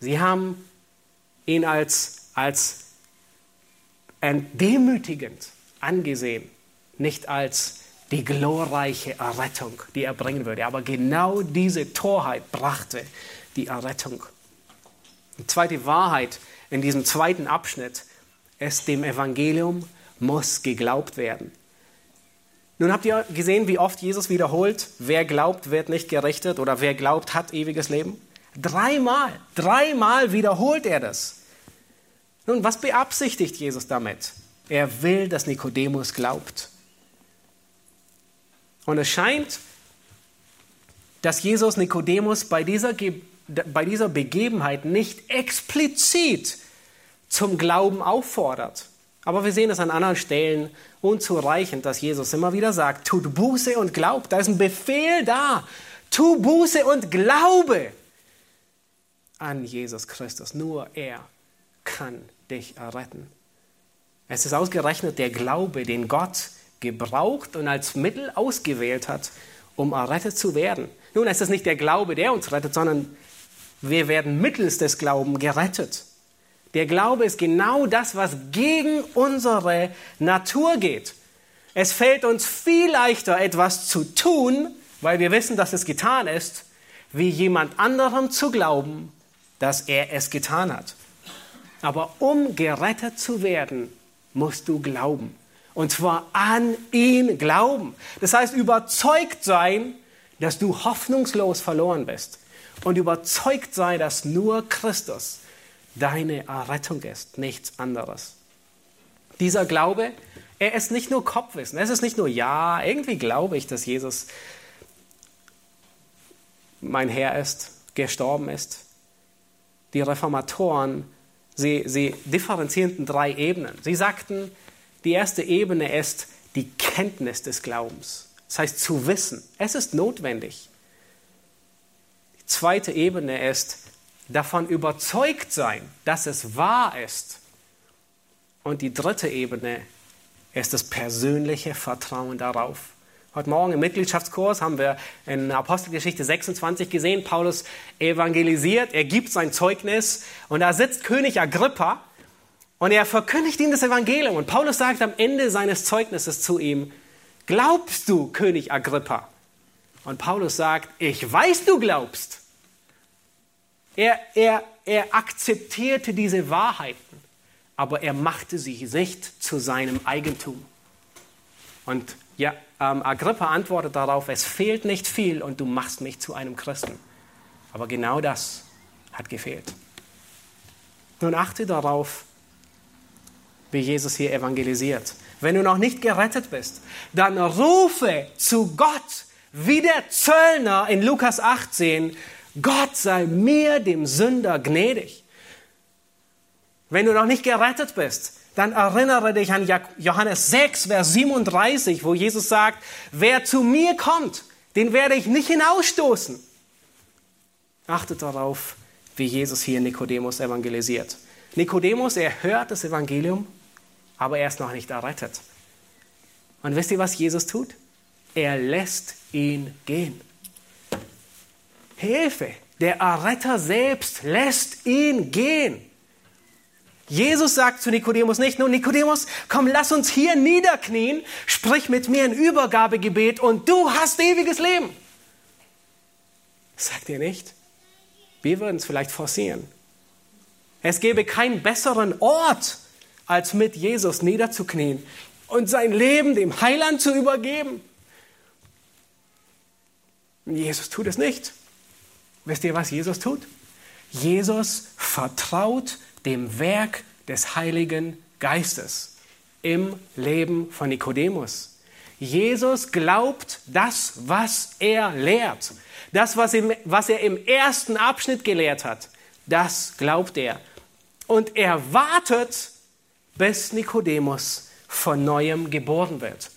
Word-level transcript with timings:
Sie 0.00 0.20
haben 0.20 0.62
ihn 1.46 1.64
als, 1.64 2.30
als 2.34 2.84
entdemütigend 4.20 5.48
angesehen 5.80 6.50
nicht 6.98 7.28
als 7.28 7.80
die 8.10 8.24
glorreiche 8.24 9.18
Errettung, 9.18 9.82
die 9.94 10.04
er 10.04 10.14
bringen 10.14 10.46
würde. 10.46 10.64
Aber 10.66 10.82
genau 10.82 11.42
diese 11.42 11.92
Torheit 11.92 12.50
brachte 12.52 13.02
die 13.56 13.66
Errettung. 13.66 14.22
Die 15.38 15.46
zweite 15.46 15.84
Wahrheit 15.86 16.38
in 16.70 16.82
diesem 16.82 17.04
zweiten 17.04 17.46
Abschnitt 17.46 18.04
ist, 18.58 18.88
dem 18.88 19.04
Evangelium 19.04 19.88
muss 20.18 20.62
geglaubt 20.62 21.16
werden. 21.16 21.52
Nun 22.78 22.92
habt 22.92 23.04
ihr 23.04 23.24
gesehen, 23.34 23.68
wie 23.68 23.78
oft 23.78 24.00
Jesus 24.02 24.28
wiederholt, 24.28 24.88
wer 24.98 25.24
glaubt, 25.24 25.70
wird 25.70 25.88
nicht 25.88 26.08
gerichtet 26.08 26.58
oder 26.58 26.80
wer 26.80 26.94
glaubt, 26.94 27.34
hat 27.34 27.54
ewiges 27.54 27.88
Leben. 27.88 28.20
Dreimal, 28.56 29.32
dreimal 29.54 30.32
wiederholt 30.32 30.86
er 30.86 31.00
das. 31.00 31.36
Nun, 32.46 32.64
was 32.64 32.80
beabsichtigt 32.80 33.56
Jesus 33.56 33.86
damit? 33.86 34.32
Er 34.68 35.02
will, 35.02 35.28
dass 35.28 35.46
Nikodemus 35.46 36.14
glaubt. 36.14 36.70
Und 38.86 38.98
es 38.98 39.08
scheint, 39.08 39.58
dass 41.22 41.42
Jesus 41.42 41.76
Nikodemus 41.76 42.44
bei 42.44 42.62
dieser, 42.62 42.94
bei 43.72 43.84
dieser 43.84 44.08
Begebenheit 44.08 44.84
nicht 44.84 45.28
explizit 45.28 46.58
zum 47.28 47.58
Glauben 47.58 48.00
auffordert. 48.00 48.86
Aber 49.24 49.44
wir 49.44 49.52
sehen 49.52 49.70
es 49.70 49.80
an 49.80 49.90
anderen 49.90 50.14
Stellen 50.14 50.70
unzureichend, 51.02 51.84
dass 51.84 52.00
Jesus 52.00 52.32
immer 52.32 52.52
wieder 52.52 52.72
sagt, 52.72 53.08
tut 53.08 53.34
Buße 53.34 53.76
und 53.76 53.92
glaubt. 53.92 54.32
Da 54.32 54.38
ist 54.38 54.46
ein 54.46 54.56
Befehl 54.56 55.24
da. 55.24 55.66
Tu 56.10 56.40
Buße 56.40 56.86
und 56.86 57.10
glaube 57.10 57.90
an 59.38 59.64
Jesus 59.64 60.06
Christus. 60.06 60.54
Nur 60.54 60.88
er 60.94 61.20
kann 61.82 62.22
dich 62.50 62.76
erretten. 62.76 63.26
Es 64.28 64.46
ist 64.46 64.52
ausgerechnet 64.52 65.18
der 65.18 65.30
Glaube, 65.30 65.82
den 65.82 66.06
Gott 66.06 66.50
gebraucht 66.80 67.56
und 67.56 67.68
als 67.68 67.94
Mittel 67.94 68.30
ausgewählt 68.34 69.08
hat, 69.08 69.30
um 69.76 69.92
errettet 69.92 70.36
zu 70.36 70.54
werden. 70.54 70.88
Nun, 71.14 71.26
es 71.26 71.40
ist 71.40 71.48
nicht 71.48 71.66
der 71.66 71.76
Glaube, 71.76 72.14
der 72.14 72.32
uns 72.32 72.52
rettet, 72.52 72.74
sondern 72.74 73.16
wir 73.80 74.08
werden 74.08 74.40
mittels 74.40 74.78
des 74.78 74.98
Glaubens 74.98 75.38
gerettet. 75.38 76.04
Der 76.74 76.86
Glaube 76.86 77.24
ist 77.24 77.38
genau 77.38 77.86
das, 77.86 78.16
was 78.16 78.36
gegen 78.52 79.00
unsere 79.14 79.90
Natur 80.18 80.76
geht. 80.76 81.14
Es 81.74 81.92
fällt 81.92 82.24
uns 82.24 82.44
viel 82.46 82.90
leichter, 82.90 83.38
etwas 83.38 83.88
zu 83.88 84.04
tun, 84.04 84.74
weil 85.00 85.18
wir 85.18 85.30
wissen, 85.30 85.56
dass 85.56 85.72
es 85.72 85.84
getan 85.84 86.26
ist, 86.26 86.64
wie 87.12 87.28
jemand 87.28 87.78
anderem 87.78 88.30
zu 88.30 88.50
glauben, 88.50 89.12
dass 89.58 89.82
er 89.82 90.12
es 90.12 90.30
getan 90.30 90.72
hat. 90.72 90.96
Aber 91.82 92.14
um 92.18 92.56
gerettet 92.56 93.18
zu 93.18 93.42
werden, 93.42 93.92
musst 94.34 94.68
du 94.68 94.80
glauben. 94.80 95.34
Und 95.76 95.92
zwar 95.92 96.26
an 96.32 96.74
ihn 96.90 97.36
glauben. 97.36 97.94
Das 98.22 98.32
heißt, 98.32 98.54
überzeugt 98.54 99.44
sein, 99.44 99.94
dass 100.40 100.58
du 100.58 100.84
hoffnungslos 100.84 101.60
verloren 101.60 102.06
bist. 102.06 102.38
Und 102.84 102.96
überzeugt 102.96 103.74
sein, 103.74 103.98
dass 103.98 104.24
nur 104.24 104.66
Christus 104.70 105.40
deine 105.94 106.46
Errettung 106.46 107.02
ist, 107.02 107.36
nichts 107.36 107.78
anderes. 107.78 108.36
Dieser 109.38 109.66
Glaube, 109.66 110.12
er 110.58 110.72
ist 110.74 110.92
nicht 110.92 111.10
nur 111.10 111.22
Kopfwissen. 111.26 111.78
Es 111.78 111.90
ist 111.90 112.00
nicht 112.00 112.16
nur, 112.16 112.26
ja, 112.26 112.82
irgendwie 112.82 113.18
glaube 113.18 113.58
ich, 113.58 113.66
dass 113.66 113.84
Jesus 113.84 114.28
mein 116.80 117.10
Herr 117.10 117.38
ist, 117.38 117.72
gestorben 117.94 118.48
ist. 118.48 118.80
Die 119.92 120.00
Reformatoren, 120.00 121.04
sie, 121.54 121.82
sie 121.84 122.14
differenzierten 122.24 123.04
drei 123.04 123.34
Ebenen. 123.34 123.76
Sie 123.82 123.94
sagten, 123.94 124.50
die 125.06 125.12
erste 125.12 125.44
Ebene 125.44 125.96
ist 125.96 126.26
die 126.56 126.68
Kenntnis 126.68 127.40
des 127.40 127.62
Glaubens. 127.62 128.26
Das 128.48 128.58
heißt 128.58 128.80
zu 128.80 129.06
wissen. 129.06 129.40
Es 129.56 129.76
ist 129.76 129.94
notwendig. 129.94 130.68
Die 132.40 132.46
zweite 132.46 132.90
Ebene 132.90 133.48
ist 133.48 133.78
davon 134.26 134.66
überzeugt 134.66 135.52
sein, 135.52 135.88
dass 136.04 136.26
es 136.26 136.56
wahr 136.56 137.00
ist. 137.00 137.38
Und 138.64 138.82
die 138.82 138.92
dritte 138.92 139.28
Ebene 139.28 139.80
ist 140.54 140.72
das 140.72 140.82
persönliche 140.82 141.76
Vertrauen 141.76 142.36
darauf. 142.36 142.88
Heute 143.36 143.50
Morgen 143.50 143.74
im 143.74 143.80
Mitgliedschaftskurs 143.80 144.60
haben 144.60 144.76
wir 144.76 144.96
in 145.24 145.52
Apostelgeschichte 145.52 146.24
26 146.24 146.90
gesehen, 146.90 147.22
Paulus 147.22 147.62
evangelisiert, 148.00 148.92
er 148.92 149.04
gibt 149.04 149.30
sein 149.30 149.52
Zeugnis 149.52 150.24
und 150.48 150.60
da 150.60 150.72
sitzt 150.72 151.04
König 151.04 151.40
Agrippa 151.40 152.02
und 152.78 152.92
er 152.92 153.06
verkündigt 153.06 153.60
ihm 153.60 153.70
das 153.70 153.82
Evangelium. 153.82 154.36
Und 154.36 154.46
Paulus 154.46 154.78
sagt 154.78 155.02
am 155.02 155.12
Ende 155.16 155.50
seines 155.50 155.84
Zeugnisses 155.84 156.42
zu 156.42 156.58
ihm, 156.58 156.92
glaubst 157.46 158.08
du, 158.08 158.28
König 158.28 158.72
Agrippa? 158.72 159.28
Und 160.04 160.18
Paulus 160.18 160.56
sagt, 160.56 160.88
ich 160.98 161.30
weiß, 161.30 161.64
du 161.64 161.80
glaubst. 161.80 162.40
Er, 163.96 164.18
er, 164.34 164.62
er 164.84 165.14
akzeptierte 165.14 166.12
diese 166.12 166.50
Wahrheiten, 166.50 167.20
aber 167.76 168.02
er 168.02 168.12
machte 168.12 168.58
sie 168.58 168.86
nicht 168.92 169.42
zu 169.42 169.58
seinem 169.58 170.00
Eigentum. 170.04 170.64
Und 171.86 172.16
ja, 172.36 172.52
ähm, 172.78 173.02
Agrippa 173.02 173.46
antwortet 173.46 173.96
darauf, 173.96 174.28
es 174.28 174.44
fehlt 174.44 174.84
nicht 174.84 175.08
viel 175.08 175.42
und 175.42 175.60
du 175.60 175.64
machst 175.64 176.02
mich 176.02 176.18
zu 176.18 176.34
einem 176.34 176.56
Christen. 176.56 176.98
Aber 177.72 177.86
genau 177.86 178.20
das 178.20 178.64
hat 179.12 179.30
gefehlt. 179.30 179.72
Nun 181.20 181.34
achte 181.34 181.64
darauf, 181.64 182.24
wie 183.70 183.80
Jesus 183.80 184.16
hier 184.16 184.32
evangelisiert. 184.32 185.14
Wenn 185.40 185.54
du 185.54 185.62
noch 185.62 185.78
nicht 185.78 186.00
gerettet 186.00 186.50
bist, 186.50 186.80
dann 187.12 187.38
rufe 187.38 188.26
zu 188.36 188.74
Gott, 188.76 189.26
wie 189.52 189.82
der 189.82 190.08
Zöllner 190.08 190.88
in 190.88 191.02
Lukas 191.02 191.40
18, 191.40 192.16
Gott 192.60 192.96
sei 192.96 193.26
mir, 193.26 193.80
dem 193.80 194.06
Sünder, 194.06 194.58
gnädig. 194.58 195.24
Wenn 196.88 197.06
du 197.06 197.12
noch 197.12 197.26
nicht 197.26 197.42
gerettet 197.42 197.94
bist, 197.94 198.34
dann 198.54 198.72
erinnere 198.72 199.34
dich 199.34 199.52
an 199.52 199.68
Johannes 199.98 200.46
6, 200.48 200.86
Vers 200.86 201.12
37, 201.12 202.04
wo 202.04 202.14
Jesus 202.14 202.48
sagt, 202.48 202.82
wer 203.12 203.44
zu 203.44 203.62
mir 203.62 203.96
kommt, 203.96 204.44
den 204.76 204.92
werde 204.92 205.14
ich 205.14 205.26
nicht 205.26 205.48
hinausstoßen. 205.48 206.40
Achtet 207.86 208.22
darauf, 208.22 208.76
wie 209.16 209.26
Jesus 209.26 209.62
hier 209.62 209.80
Nikodemus 209.80 210.40
evangelisiert. 210.40 211.16
Nikodemus, 211.54 212.16
er 212.16 212.42
hört 212.42 212.70
das 212.70 212.84
Evangelium, 212.84 213.46
aber 214.18 214.38
er 214.38 214.48
ist 214.48 214.60
noch 214.60 214.72
nicht 214.72 214.90
errettet. 214.90 215.40
Und 216.62 216.76
wisst 216.76 216.90
ihr, 216.90 216.98
was 216.98 217.16
Jesus 217.16 217.46
tut? 217.46 217.74
Er 218.34 218.58
lässt 218.58 219.14
ihn 219.32 219.74
gehen. 219.86 220.20
Hilfe, 221.96 222.50
der 222.80 222.96
Erretter 222.96 223.58
selbst 223.58 224.22
lässt 224.22 224.86
ihn 224.86 225.30
gehen. 225.30 225.80
Jesus 227.08 227.54
sagt 227.54 227.82
zu 227.82 227.90
Nikodemus 227.90 228.38
nicht 228.38 228.58
nur, 228.58 228.68
Nikodemus, 228.68 229.26
komm, 229.48 229.68
lass 229.68 229.92
uns 229.92 230.10
hier 230.10 230.34
niederknien, 230.34 231.22
sprich 231.46 231.88
mit 231.88 232.08
mir 232.08 232.24
ein 232.24 232.32
Übergabegebet 232.32 233.38
und 233.38 233.68
du 233.68 233.90
hast 233.90 234.18
ewiges 234.20 234.58
Leben. 234.58 234.90
sagt 236.76 237.08
er 237.08 237.18
nicht. 237.18 237.54
Wir 238.42 238.60
würden 238.60 238.76
es 238.76 238.84
vielleicht 238.84 239.10
forcieren. 239.10 239.66
Es 240.82 241.00
gäbe 241.00 241.24
keinen 241.24 241.62
besseren 241.62 242.14
Ort, 242.20 242.78
als 243.26 243.54
mit 243.54 243.76
Jesus 243.76 244.22
niederzuknien 244.22 245.04
und 245.48 245.68
sein 245.68 245.92
Leben 245.92 246.34
dem 246.34 246.60
Heiland 246.60 247.00
zu 247.00 247.14
übergeben. 247.14 247.80
Jesus 250.46 250.88
tut 250.90 251.06
es 251.06 251.18
nicht. 251.18 251.52
Wisst 252.44 252.62
ihr, 252.64 252.74
was 252.74 252.90
Jesus 252.90 253.18
tut? 253.18 253.42
Jesus 254.12 254.88
vertraut 254.96 255.98
dem 256.24 256.58
Werk 256.58 257.02
des 257.26 257.56
Heiligen 257.56 258.22
Geistes 258.38 259.16
im 259.62 259.98
Leben 260.14 260.70
von 260.70 260.88
Nikodemus. 260.88 261.76
Jesus 262.18 262.92
glaubt 262.92 263.60
das, 263.66 264.12
was 264.26 264.76
er 264.78 265.10
lehrt. 265.10 265.72
Das, 266.12 266.36
was, 266.36 266.54
ihm, 266.54 266.72
was 266.84 267.08
er 267.08 267.20
im 267.20 267.44
ersten 267.46 267.96
Abschnitt 267.96 268.44
gelehrt 268.44 268.84
hat, 268.84 269.10
das 269.46 269.94
glaubt 269.98 270.38
er. 270.38 270.60
Und 271.26 271.56
er 271.56 271.92
wartet, 271.92 272.70
bis 273.38 273.72
Nikodemus 273.72 274.68
von 274.88 275.24
neuem 275.24 275.70
geboren 275.70 276.20
wird. 276.20 276.50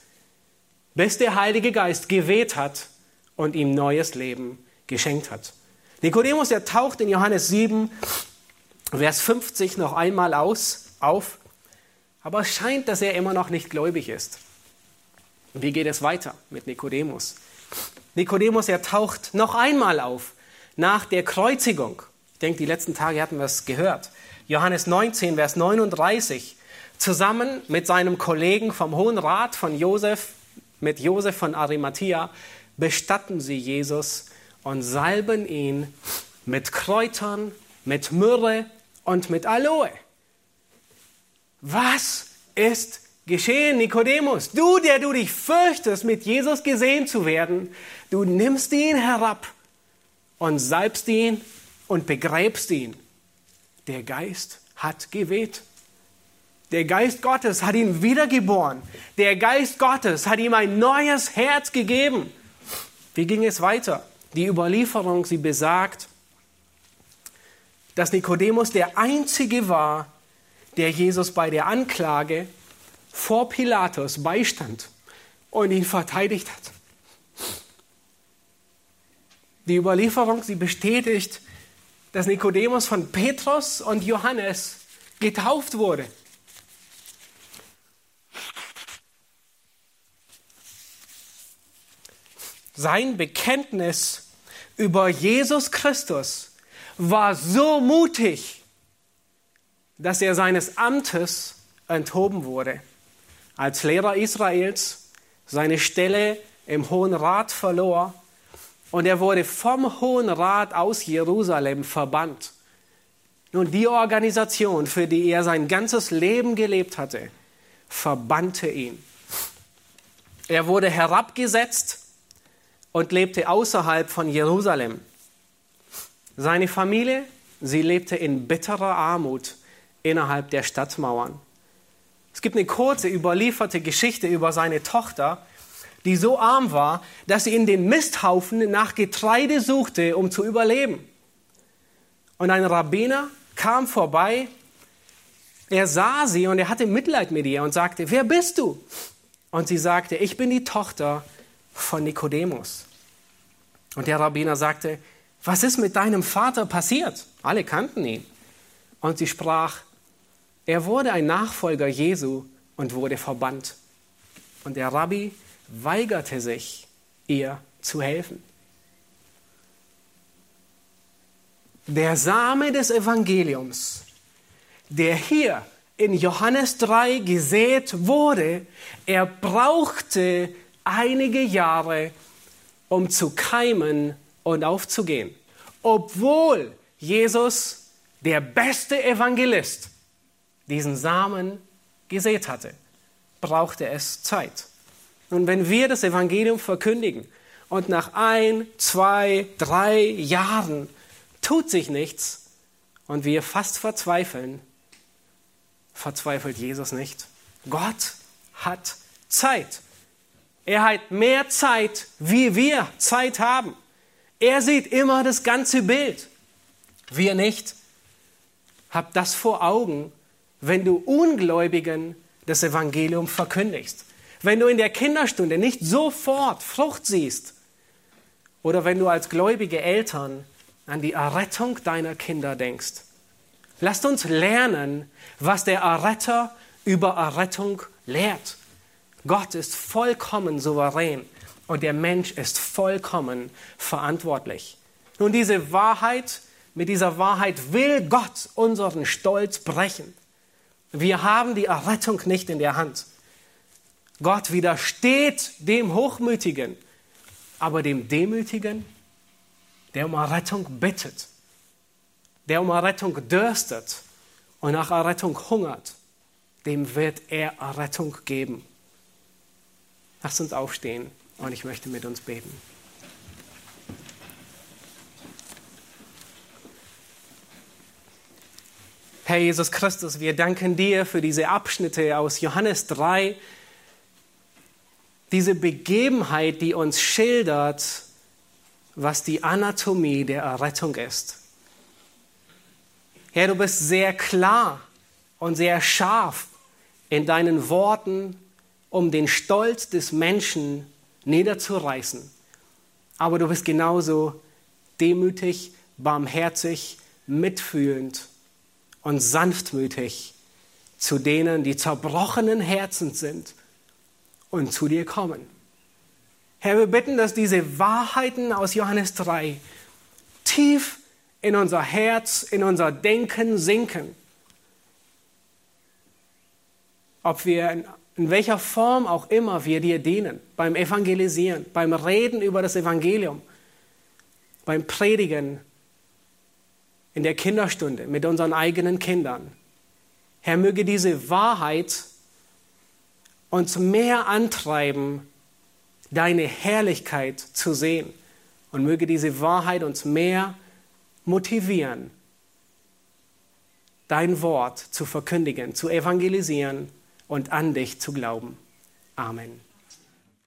Bis 0.96 1.18
der 1.18 1.36
Heilige 1.36 1.72
Geist 1.72 2.10
geweht 2.10 2.56
hat 2.56 2.88
und 3.36 3.56
ihm 3.56 3.74
neues 3.74 4.16
Leben 4.16 4.64
geschenkt 4.88 5.32
hat. 5.32 5.54
Nikodemus, 6.02 6.52
er 6.52 6.66
taucht 6.66 7.02
in 7.02 7.10
Johannes 7.10 7.48
7, 7.50 7.92
Vers 8.92 9.22
50 9.22 9.78
noch 9.78 9.94
einmal 9.94 10.34
aus, 10.34 10.86
auf, 11.00 11.38
aber 12.22 12.42
es 12.42 12.54
scheint, 12.54 12.88
dass 12.88 13.02
er 13.02 13.14
immer 13.14 13.34
noch 13.34 13.50
nicht 13.50 13.70
gläubig 13.70 14.10
ist. 14.10 14.40
Wie 15.54 15.72
geht 15.72 15.88
es 15.88 16.02
weiter 16.02 16.36
mit 16.50 16.68
Nikodemus? 16.68 17.36
Nikodemus, 18.16 18.68
er 18.68 18.82
taucht 18.82 19.34
noch 19.34 19.56
einmal 19.56 20.00
auf 20.00 20.34
nach 20.76 21.06
der 21.06 21.24
Kreuzigung. 21.24 22.02
Ich 22.34 22.40
denke, 22.40 22.58
die 22.58 22.66
letzten 22.66 22.94
Tage 22.94 23.22
hatten 23.22 23.38
wir 23.38 23.46
es 23.46 23.66
gehört. 23.66 24.12
Johannes 24.48 24.88
19, 24.88 25.36
Vers 25.36 25.56
39. 25.56 26.56
Zusammen 27.00 27.62
mit 27.70 27.88
seinem 27.88 28.18
Kollegen 28.18 28.74
vom 28.74 28.94
Hohen 28.94 29.18
Rat 29.18 29.56
von 29.56 29.80
Josef, 29.80 30.34
mit 30.82 31.00
Josef 31.00 31.36
von 31.36 31.56
Arimathea, 31.56 32.30
bestatten 32.76 33.40
sie 33.40 33.58
Jesus 33.58 34.26
und 34.64 34.82
salben 34.82 35.48
ihn 35.48 35.94
mit 36.46 36.74
Kräutern, 36.74 37.54
mit 37.86 38.12
Myrrhe 38.12 38.66
und 39.06 39.30
mit 39.30 39.46
Aloe. 39.46 39.90
Was 41.62 42.28
ist 42.54 43.00
geschehen, 43.26 43.78
Nikodemus? 43.78 44.52
Du, 44.52 44.80
der 44.80 45.00
du 45.00 45.14
dich 45.14 45.32
fürchtest, 45.32 46.04
mit 46.04 46.24
Jesus 46.24 46.64
gesehen 46.64 47.08
zu 47.08 47.26
werden, 47.26 47.74
du 48.10 48.26
nimmst 48.26 48.74
ihn 48.74 48.98
herab 48.98 49.48
und 50.38 50.60
salbst 50.60 51.08
ihn 51.08 51.40
und 51.88 52.08
begräbst 52.08 52.72
ihn. 52.72 52.98
Der 53.88 54.04
Geist 54.04 54.60
hat 54.76 55.12
geweht. 55.12 55.62
Der 56.72 56.86
Geist 56.86 57.22
Gottes 57.22 57.64
hat 57.64 57.76
ihn 57.76 58.02
wiedergeboren. 58.02 58.82
Der 59.18 59.36
Geist 59.36 59.80
Gottes 59.80 60.28
hat 60.28 60.40
ihm 60.40 60.54
ein 60.54 60.78
neues 60.78 61.36
Herz 61.36 61.72
gegeben. 61.72 62.32
Wie 63.16 63.26
ging 63.26 63.44
es 63.44 63.60
weiter? 63.60 64.06
Die 64.34 64.46
Überlieferung, 64.46 65.26
sie 65.26 65.38
besagt, 65.38 66.08
dass 67.96 68.12
Nikodemus 68.12 68.72
der 68.72 68.98
Einzige 68.98 69.68
war, 69.68 70.08
der 70.78 70.92
Jesus 70.92 71.34
bei 71.34 71.50
der 71.50 71.66
Anklage 71.66 72.48
vor 73.12 73.50
Pilatus 73.50 74.22
beistand 74.22 74.90
und 75.50 75.72
ihn 75.72 75.84
verteidigt 75.84 76.48
hat. 76.50 76.72
Die 79.66 79.76
Überlieferung, 79.76 80.44
sie 80.44 80.56
bestätigt, 80.56 81.42
dass 82.12 82.28
Nikodemus 82.28 82.86
von 82.88 83.12
Petrus 83.12 83.82
und 83.82 84.04
Johannes 84.04 84.78
getauft 85.20 85.78
wurde. 85.78 86.06
Sein 92.82 93.18
Bekenntnis 93.18 94.28
über 94.78 95.10
Jesus 95.10 95.70
Christus 95.70 96.52
war 96.98 97.36
so 97.36 97.82
mutig, 97.82 98.64
dass 99.98 100.22
er 100.22 100.34
seines 100.34 100.78
Amtes 100.78 101.56
enthoben 101.90 102.46
wurde. 102.46 102.80
Als 103.58 103.84
Lehrer 103.84 104.16
Israels 104.16 105.10
seine 105.46 105.78
Stelle 105.78 106.38
im 106.68 106.90
Hohen 106.90 107.14
Rat 107.14 107.52
verlor 107.52 108.14
und 108.92 109.06
er 109.06 109.20
wurde 109.20 109.44
vom 109.44 110.00
Hohen 110.00 110.30
Rat 110.30 110.74
aus 110.74 111.06
Jerusalem 111.06 111.84
verbannt. 111.84 112.54
Nun, 113.52 113.72
die 113.72 113.90
Organisation, 113.90 114.88
für 114.88 115.06
die 115.06 115.28
er 115.28 115.44
sein 115.44 115.68
ganzes 115.68 116.12
Leben 116.12 116.56
gelebt 116.56 116.98
hatte, 116.98 117.30
verbannte 117.90 118.70
ihn. 118.70 119.04
Er 120.48 120.66
wurde 120.68 120.90
herabgesetzt 120.90 122.06
und 123.00 123.14
lebte 123.14 123.48
außerhalb 123.48 124.10
von 124.10 124.28
Jerusalem. 124.28 125.00
Seine 126.36 126.68
Familie, 126.68 127.24
sie 127.62 127.82
lebte 127.82 128.18
in 128.18 128.46
bitterer 128.46 128.94
Armut 128.94 129.56
innerhalb 130.04 130.50
der 130.50 130.64
Stadtmauern. 130.64 131.40
Es 132.34 132.42
gibt 132.42 132.58
eine 132.58 132.66
kurze 132.66 133.08
überlieferte 133.08 133.80
Geschichte 133.80 134.28
über 134.28 134.52
seine 134.52 134.84
Tochter, 134.84 135.46
die 136.04 136.18
so 136.18 136.40
arm 136.40 136.74
war, 136.74 137.02
dass 137.26 137.46
sie 137.46 137.56
in 137.56 137.66
den 137.66 137.86
Misthaufen 137.86 138.70
nach 138.70 138.96
Getreide 138.96 139.62
suchte, 139.62 140.18
um 140.18 140.30
zu 140.30 140.44
überleben. 140.44 141.00
Und 142.38 142.50
ein 142.50 142.66
Rabbiner 142.66 143.30
kam 143.56 143.88
vorbei, 143.88 144.50
er 145.70 145.88
sah 145.88 146.28
sie 146.28 146.48
und 146.48 146.60
er 146.60 146.68
hatte 146.68 146.86
Mitleid 146.86 147.32
mit 147.32 147.46
ihr 147.46 147.64
und 147.64 147.74
sagte, 147.74 148.12
wer 148.12 148.26
bist 148.26 148.58
du? 148.58 148.78
Und 149.52 149.70
sie 149.70 149.78
sagte, 149.78 150.18
ich 150.18 150.36
bin 150.36 150.50
die 150.50 150.66
Tochter 150.66 151.24
von 151.74 152.04
Nikodemus. 152.04 152.89
Und 153.96 154.08
der 154.08 154.20
Rabbiner 154.20 154.56
sagte, 154.56 155.00
was 155.44 155.64
ist 155.64 155.78
mit 155.78 155.96
deinem 155.96 156.24
Vater 156.24 156.66
passiert? 156.66 157.26
Alle 157.42 157.64
kannten 157.64 158.06
ihn. 158.06 158.26
Und 159.02 159.18
sie 159.18 159.28
sprach, 159.28 159.82
er 160.66 160.86
wurde 160.86 161.12
ein 161.12 161.26
Nachfolger 161.26 161.88
Jesu 161.88 162.46
und 162.76 162.94
wurde 162.94 163.18
verbannt. 163.18 163.76
Und 164.64 164.76
der 164.76 164.90
Rabbi 164.90 165.34
weigerte 165.68 166.42
sich, 166.42 166.88
ihr 167.28 167.60
zu 167.82 168.02
helfen. 168.02 168.44
Der 171.88 172.16
Same 172.16 172.72
des 172.72 172.92
Evangeliums, 172.92 174.04
der 174.90 175.16
hier 175.16 175.66
in 175.98 176.14
Johannes 176.14 176.78
3 176.78 177.20
gesät 177.20 178.06
wurde, 178.06 178.66
er 179.06 179.26
brauchte 179.26 180.54
einige 180.84 181.42
Jahre, 181.42 182.12
um 182.90 183.10
zu 183.10 183.30
keimen 183.30 184.16
und 184.44 184.64
aufzugehen. 184.64 185.34
Obwohl 185.82 186.74
Jesus, 186.98 187.86
der 188.22 188.42
beste 188.42 189.02
Evangelist, 189.02 189.90
diesen 190.68 190.98
Samen 190.98 191.62
gesät 192.10 192.48
hatte, 192.48 192.74
brauchte 193.42 193.88
es 193.88 194.22
Zeit. 194.24 194.66
Und 195.30 195.48
wenn 195.48 195.70
wir 195.70 195.88
das 195.88 196.04
Evangelium 196.04 196.60
verkündigen 196.60 197.26
und 197.70 197.88
nach 197.88 198.14
ein, 198.14 198.68
zwei, 198.78 199.48
drei 199.58 200.02
Jahren 200.02 200.90
tut 201.42 201.70
sich 201.70 201.90
nichts 201.90 202.48
und 203.08 203.24
wir 203.24 203.42
fast 203.42 203.78
verzweifeln, 203.78 204.60
verzweifelt 205.94 206.58
Jesus 206.58 206.92
nicht. 206.92 207.28
Gott 207.70 208.14
hat 208.56 208.96
Zeit. 209.28 209.82
Er 210.70 210.84
hat 210.84 211.10
mehr 211.10 211.50
Zeit, 211.50 212.06
wie 212.20 212.54
wir 212.54 212.88
Zeit 213.00 213.40
haben. 213.40 213.74
Er 214.40 214.62
sieht 214.62 214.86
immer 214.86 215.24
das 215.24 215.42
ganze 215.42 215.82
Bild. 215.82 216.28
Wir 217.10 217.34
nicht. 217.34 217.74
Habt 218.92 219.16
das 219.16 219.34
vor 219.34 219.64
Augen, 219.64 220.12
wenn 220.62 220.86
du 220.86 220.98
Ungläubigen 220.98 222.16
das 222.46 222.62
Evangelium 222.62 223.28
verkündigst. 223.28 224.06
Wenn 224.44 224.60
du 224.60 224.68
in 224.68 224.78
der 224.78 224.92
Kinderstunde 224.92 225.58
nicht 225.58 225.80
sofort 225.82 226.62
Frucht 226.62 227.08
siehst 227.08 227.56
oder 228.62 228.86
wenn 228.86 229.00
du 229.00 229.08
als 229.08 229.30
gläubige 229.30 229.82
Eltern 229.82 230.44
an 230.86 231.02
die 231.02 231.14
Errettung 231.14 231.84
deiner 231.84 232.14
Kinder 232.14 232.56
denkst. 232.56 233.06
Lasst 233.82 234.06
uns 234.06 234.24
lernen, 234.26 235.10
was 235.40 235.64
der 235.64 235.80
Erretter 235.80 236.56
über 236.86 237.16
Errettung 237.16 237.82
lehrt. 238.06 238.59
Gott 239.28 239.56
ist 239.56 239.76
vollkommen 239.76 240.60
souverän 240.60 241.26
und 241.68 241.84
der 241.84 241.94
Mensch 241.94 242.32
ist 242.32 242.58
vollkommen 242.58 243.52
verantwortlich. 243.78 244.78
Nun, 245.20 245.32
diese 245.32 245.72
Wahrheit, 245.72 246.42
mit 246.74 246.90
dieser 246.90 247.18
Wahrheit 247.18 247.74
will 247.74 248.08
Gott 248.08 248.50
unseren 248.56 249.06
Stolz 249.06 249.60
brechen. 249.60 250.14
Wir 250.92 251.22
haben 251.22 251.56
die 251.56 251.66
Errettung 251.66 252.22
nicht 252.26 252.50
in 252.50 252.60
der 252.60 252.76
Hand. 252.76 253.06
Gott 254.22 254.52
widersteht 254.52 255.52
dem 255.60 255.94
Hochmütigen, 255.94 256.78
aber 257.60 257.84
dem 257.84 258.08
Demütigen, 258.08 258.86
der 259.94 260.06
um 260.06 260.14
Errettung 260.14 260.80
bittet, 260.80 261.28
der 262.48 262.62
um 262.62 262.70
Errettung 262.70 263.28
dürstet 263.28 264.02
und 264.60 264.72
nach 264.72 264.92
Errettung 264.92 265.38
hungert, 265.50 265.94
dem 266.66 266.96
wird 266.96 267.22
er 267.30 267.54
Errettung 267.60 268.18
geben. 268.26 268.66
Lasst 270.22 270.42
uns 270.42 270.54
aufstehen 270.54 271.10
und 271.38 271.54
ich 271.54 271.64
möchte 271.64 271.90
mit 271.90 272.06
uns 272.06 272.20
beten. 272.22 272.52
Herr 279.24 279.38
Jesus 279.38 279.72
Christus, 279.72 280.20
wir 280.20 280.36
danken 280.36 280.76
dir 280.76 281.06
für 281.06 281.22
diese 281.22 281.50
Abschnitte 281.50 282.18
aus 282.18 282.42
Johannes 282.42 282.88
3, 282.88 283.36
diese 285.32 285.54
Begebenheit, 285.54 286.64
die 286.64 286.74
uns 286.74 287.00
schildert, 287.00 288.04
was 288.96 289.24
die 289.24 289.44
Anatomie 289.44 290.26
der 290.26 290.42
Errettung 290.42 290.96
ist. 290.96 291.38
Herr, 293.32 293.50
du 293.50 293.56
bist 293.56 293.88
sehr 293.88 294.14
klar 294.14 294.82
und 295.38 295.56
sehr 295.56 295.80
scharf 295.80 296.48
in 297.12 297.28
deinen 297.28 297.70
Worten, 297.70 298.36
um 298.90 299.12
den 299.12 299.28
Stolz 299.28 299.90
des 299.90 300.12
Menschen 300.12 300.86
niederzureißen. 301.26 302.30
Aber 303.18 303.40
du 303.40 303.48
bist 303.48 303.66
genauso 303.66 304.42
demütig, 305.00 305.72
barmherzig, 305.98 306.98
mitfühlend 307.28 308.28
und 309.02 309.20
sanftmütig 309.20 310.34
zu 310.98 311.20
denen, 311.20 311.64
die 311.64 311.76
zerbrochenen 311.76 312.60
Herzens 312.60 313.20
sind 313.20 313.54
und 314.50 314.74
zu 314.74 314.88
dir 314.88 315.06
kommen. 315.06 315.48
Herr, 316.60 316.78
wir 316.78 316.88
bitten, 316.88 317.16
dass 317.16 317.34
diese 317.34 317.80
Wahrheiten 317.80 318.52
aus 318.52 318.74
Johannes 318.74 319.14
3 319.14 319.60
tief 320.44 321.00
in 321.42 321.56
unser 321.56 321.82
Herz, 321.82 322.44
in 322.44 322.64
unser 322.64 322.92
Denken 322.92 323.58
sinken. 323.58 324.14
Ob 327.24 327.46
wir 327.46 327.86
in 328.20 328.30
welcher 328.30 328.60
Form 328.60 329.08
auch 329.08 329.30
immer 329.30 329.64
wir 329.64 329.80
dir 329.80 329.98
dienen, 329.98 330.42
beim 330.58 330.76
Evangelisieren, 330.76 331.66
beim 331.72 331.94
Reden 331.94 332.42
über 332.42 332.62
das 332.62 332.76
Evangelium, 332.76 333.42
beim 334.66 334.86
Predigen, 334.86 335.62
in 337.14 337.24
der 337.24 337.34
Kinderstunde 337.34 338.08
mit 338.08 338.26
unseren 338.26 338.52
eigenen 338.52 339.00
Kindern. 339.00 339.54
Herr, 340.42 340.58
möge 340.58 340.84
diese 340.84 341.30
Wahrheit 341.30 342.04
uns 343.52 343.80
mehr 343.80 344.28
antreiben, 344.28 345.26
deine 346.12 346.44
Herrlichkeit 346.44 347.40
zu 347.40 347.74
sehen. 347.74 348.14
Und 348.74 348.84
möge 348.84 349.08
diese 349.08 349.40
Wahrheit 349.40 349.82
uns 349.82 350.04
mehr 350.04 350.56
motivieren, 351.24 352.12
dein 354.10 354.42
Wort 354.42 354.78
zu 354.78 355.06
verkündigen, 355.06 355.74
zu 355.74 355.88
evangelisieren 355.88 356.90
und 357.30 357.54
an 357.54 357.74
dich 357.74 358.02
zu 358.02 358.12
glauben. 358.12 358.58
Amen. 359.16 359.62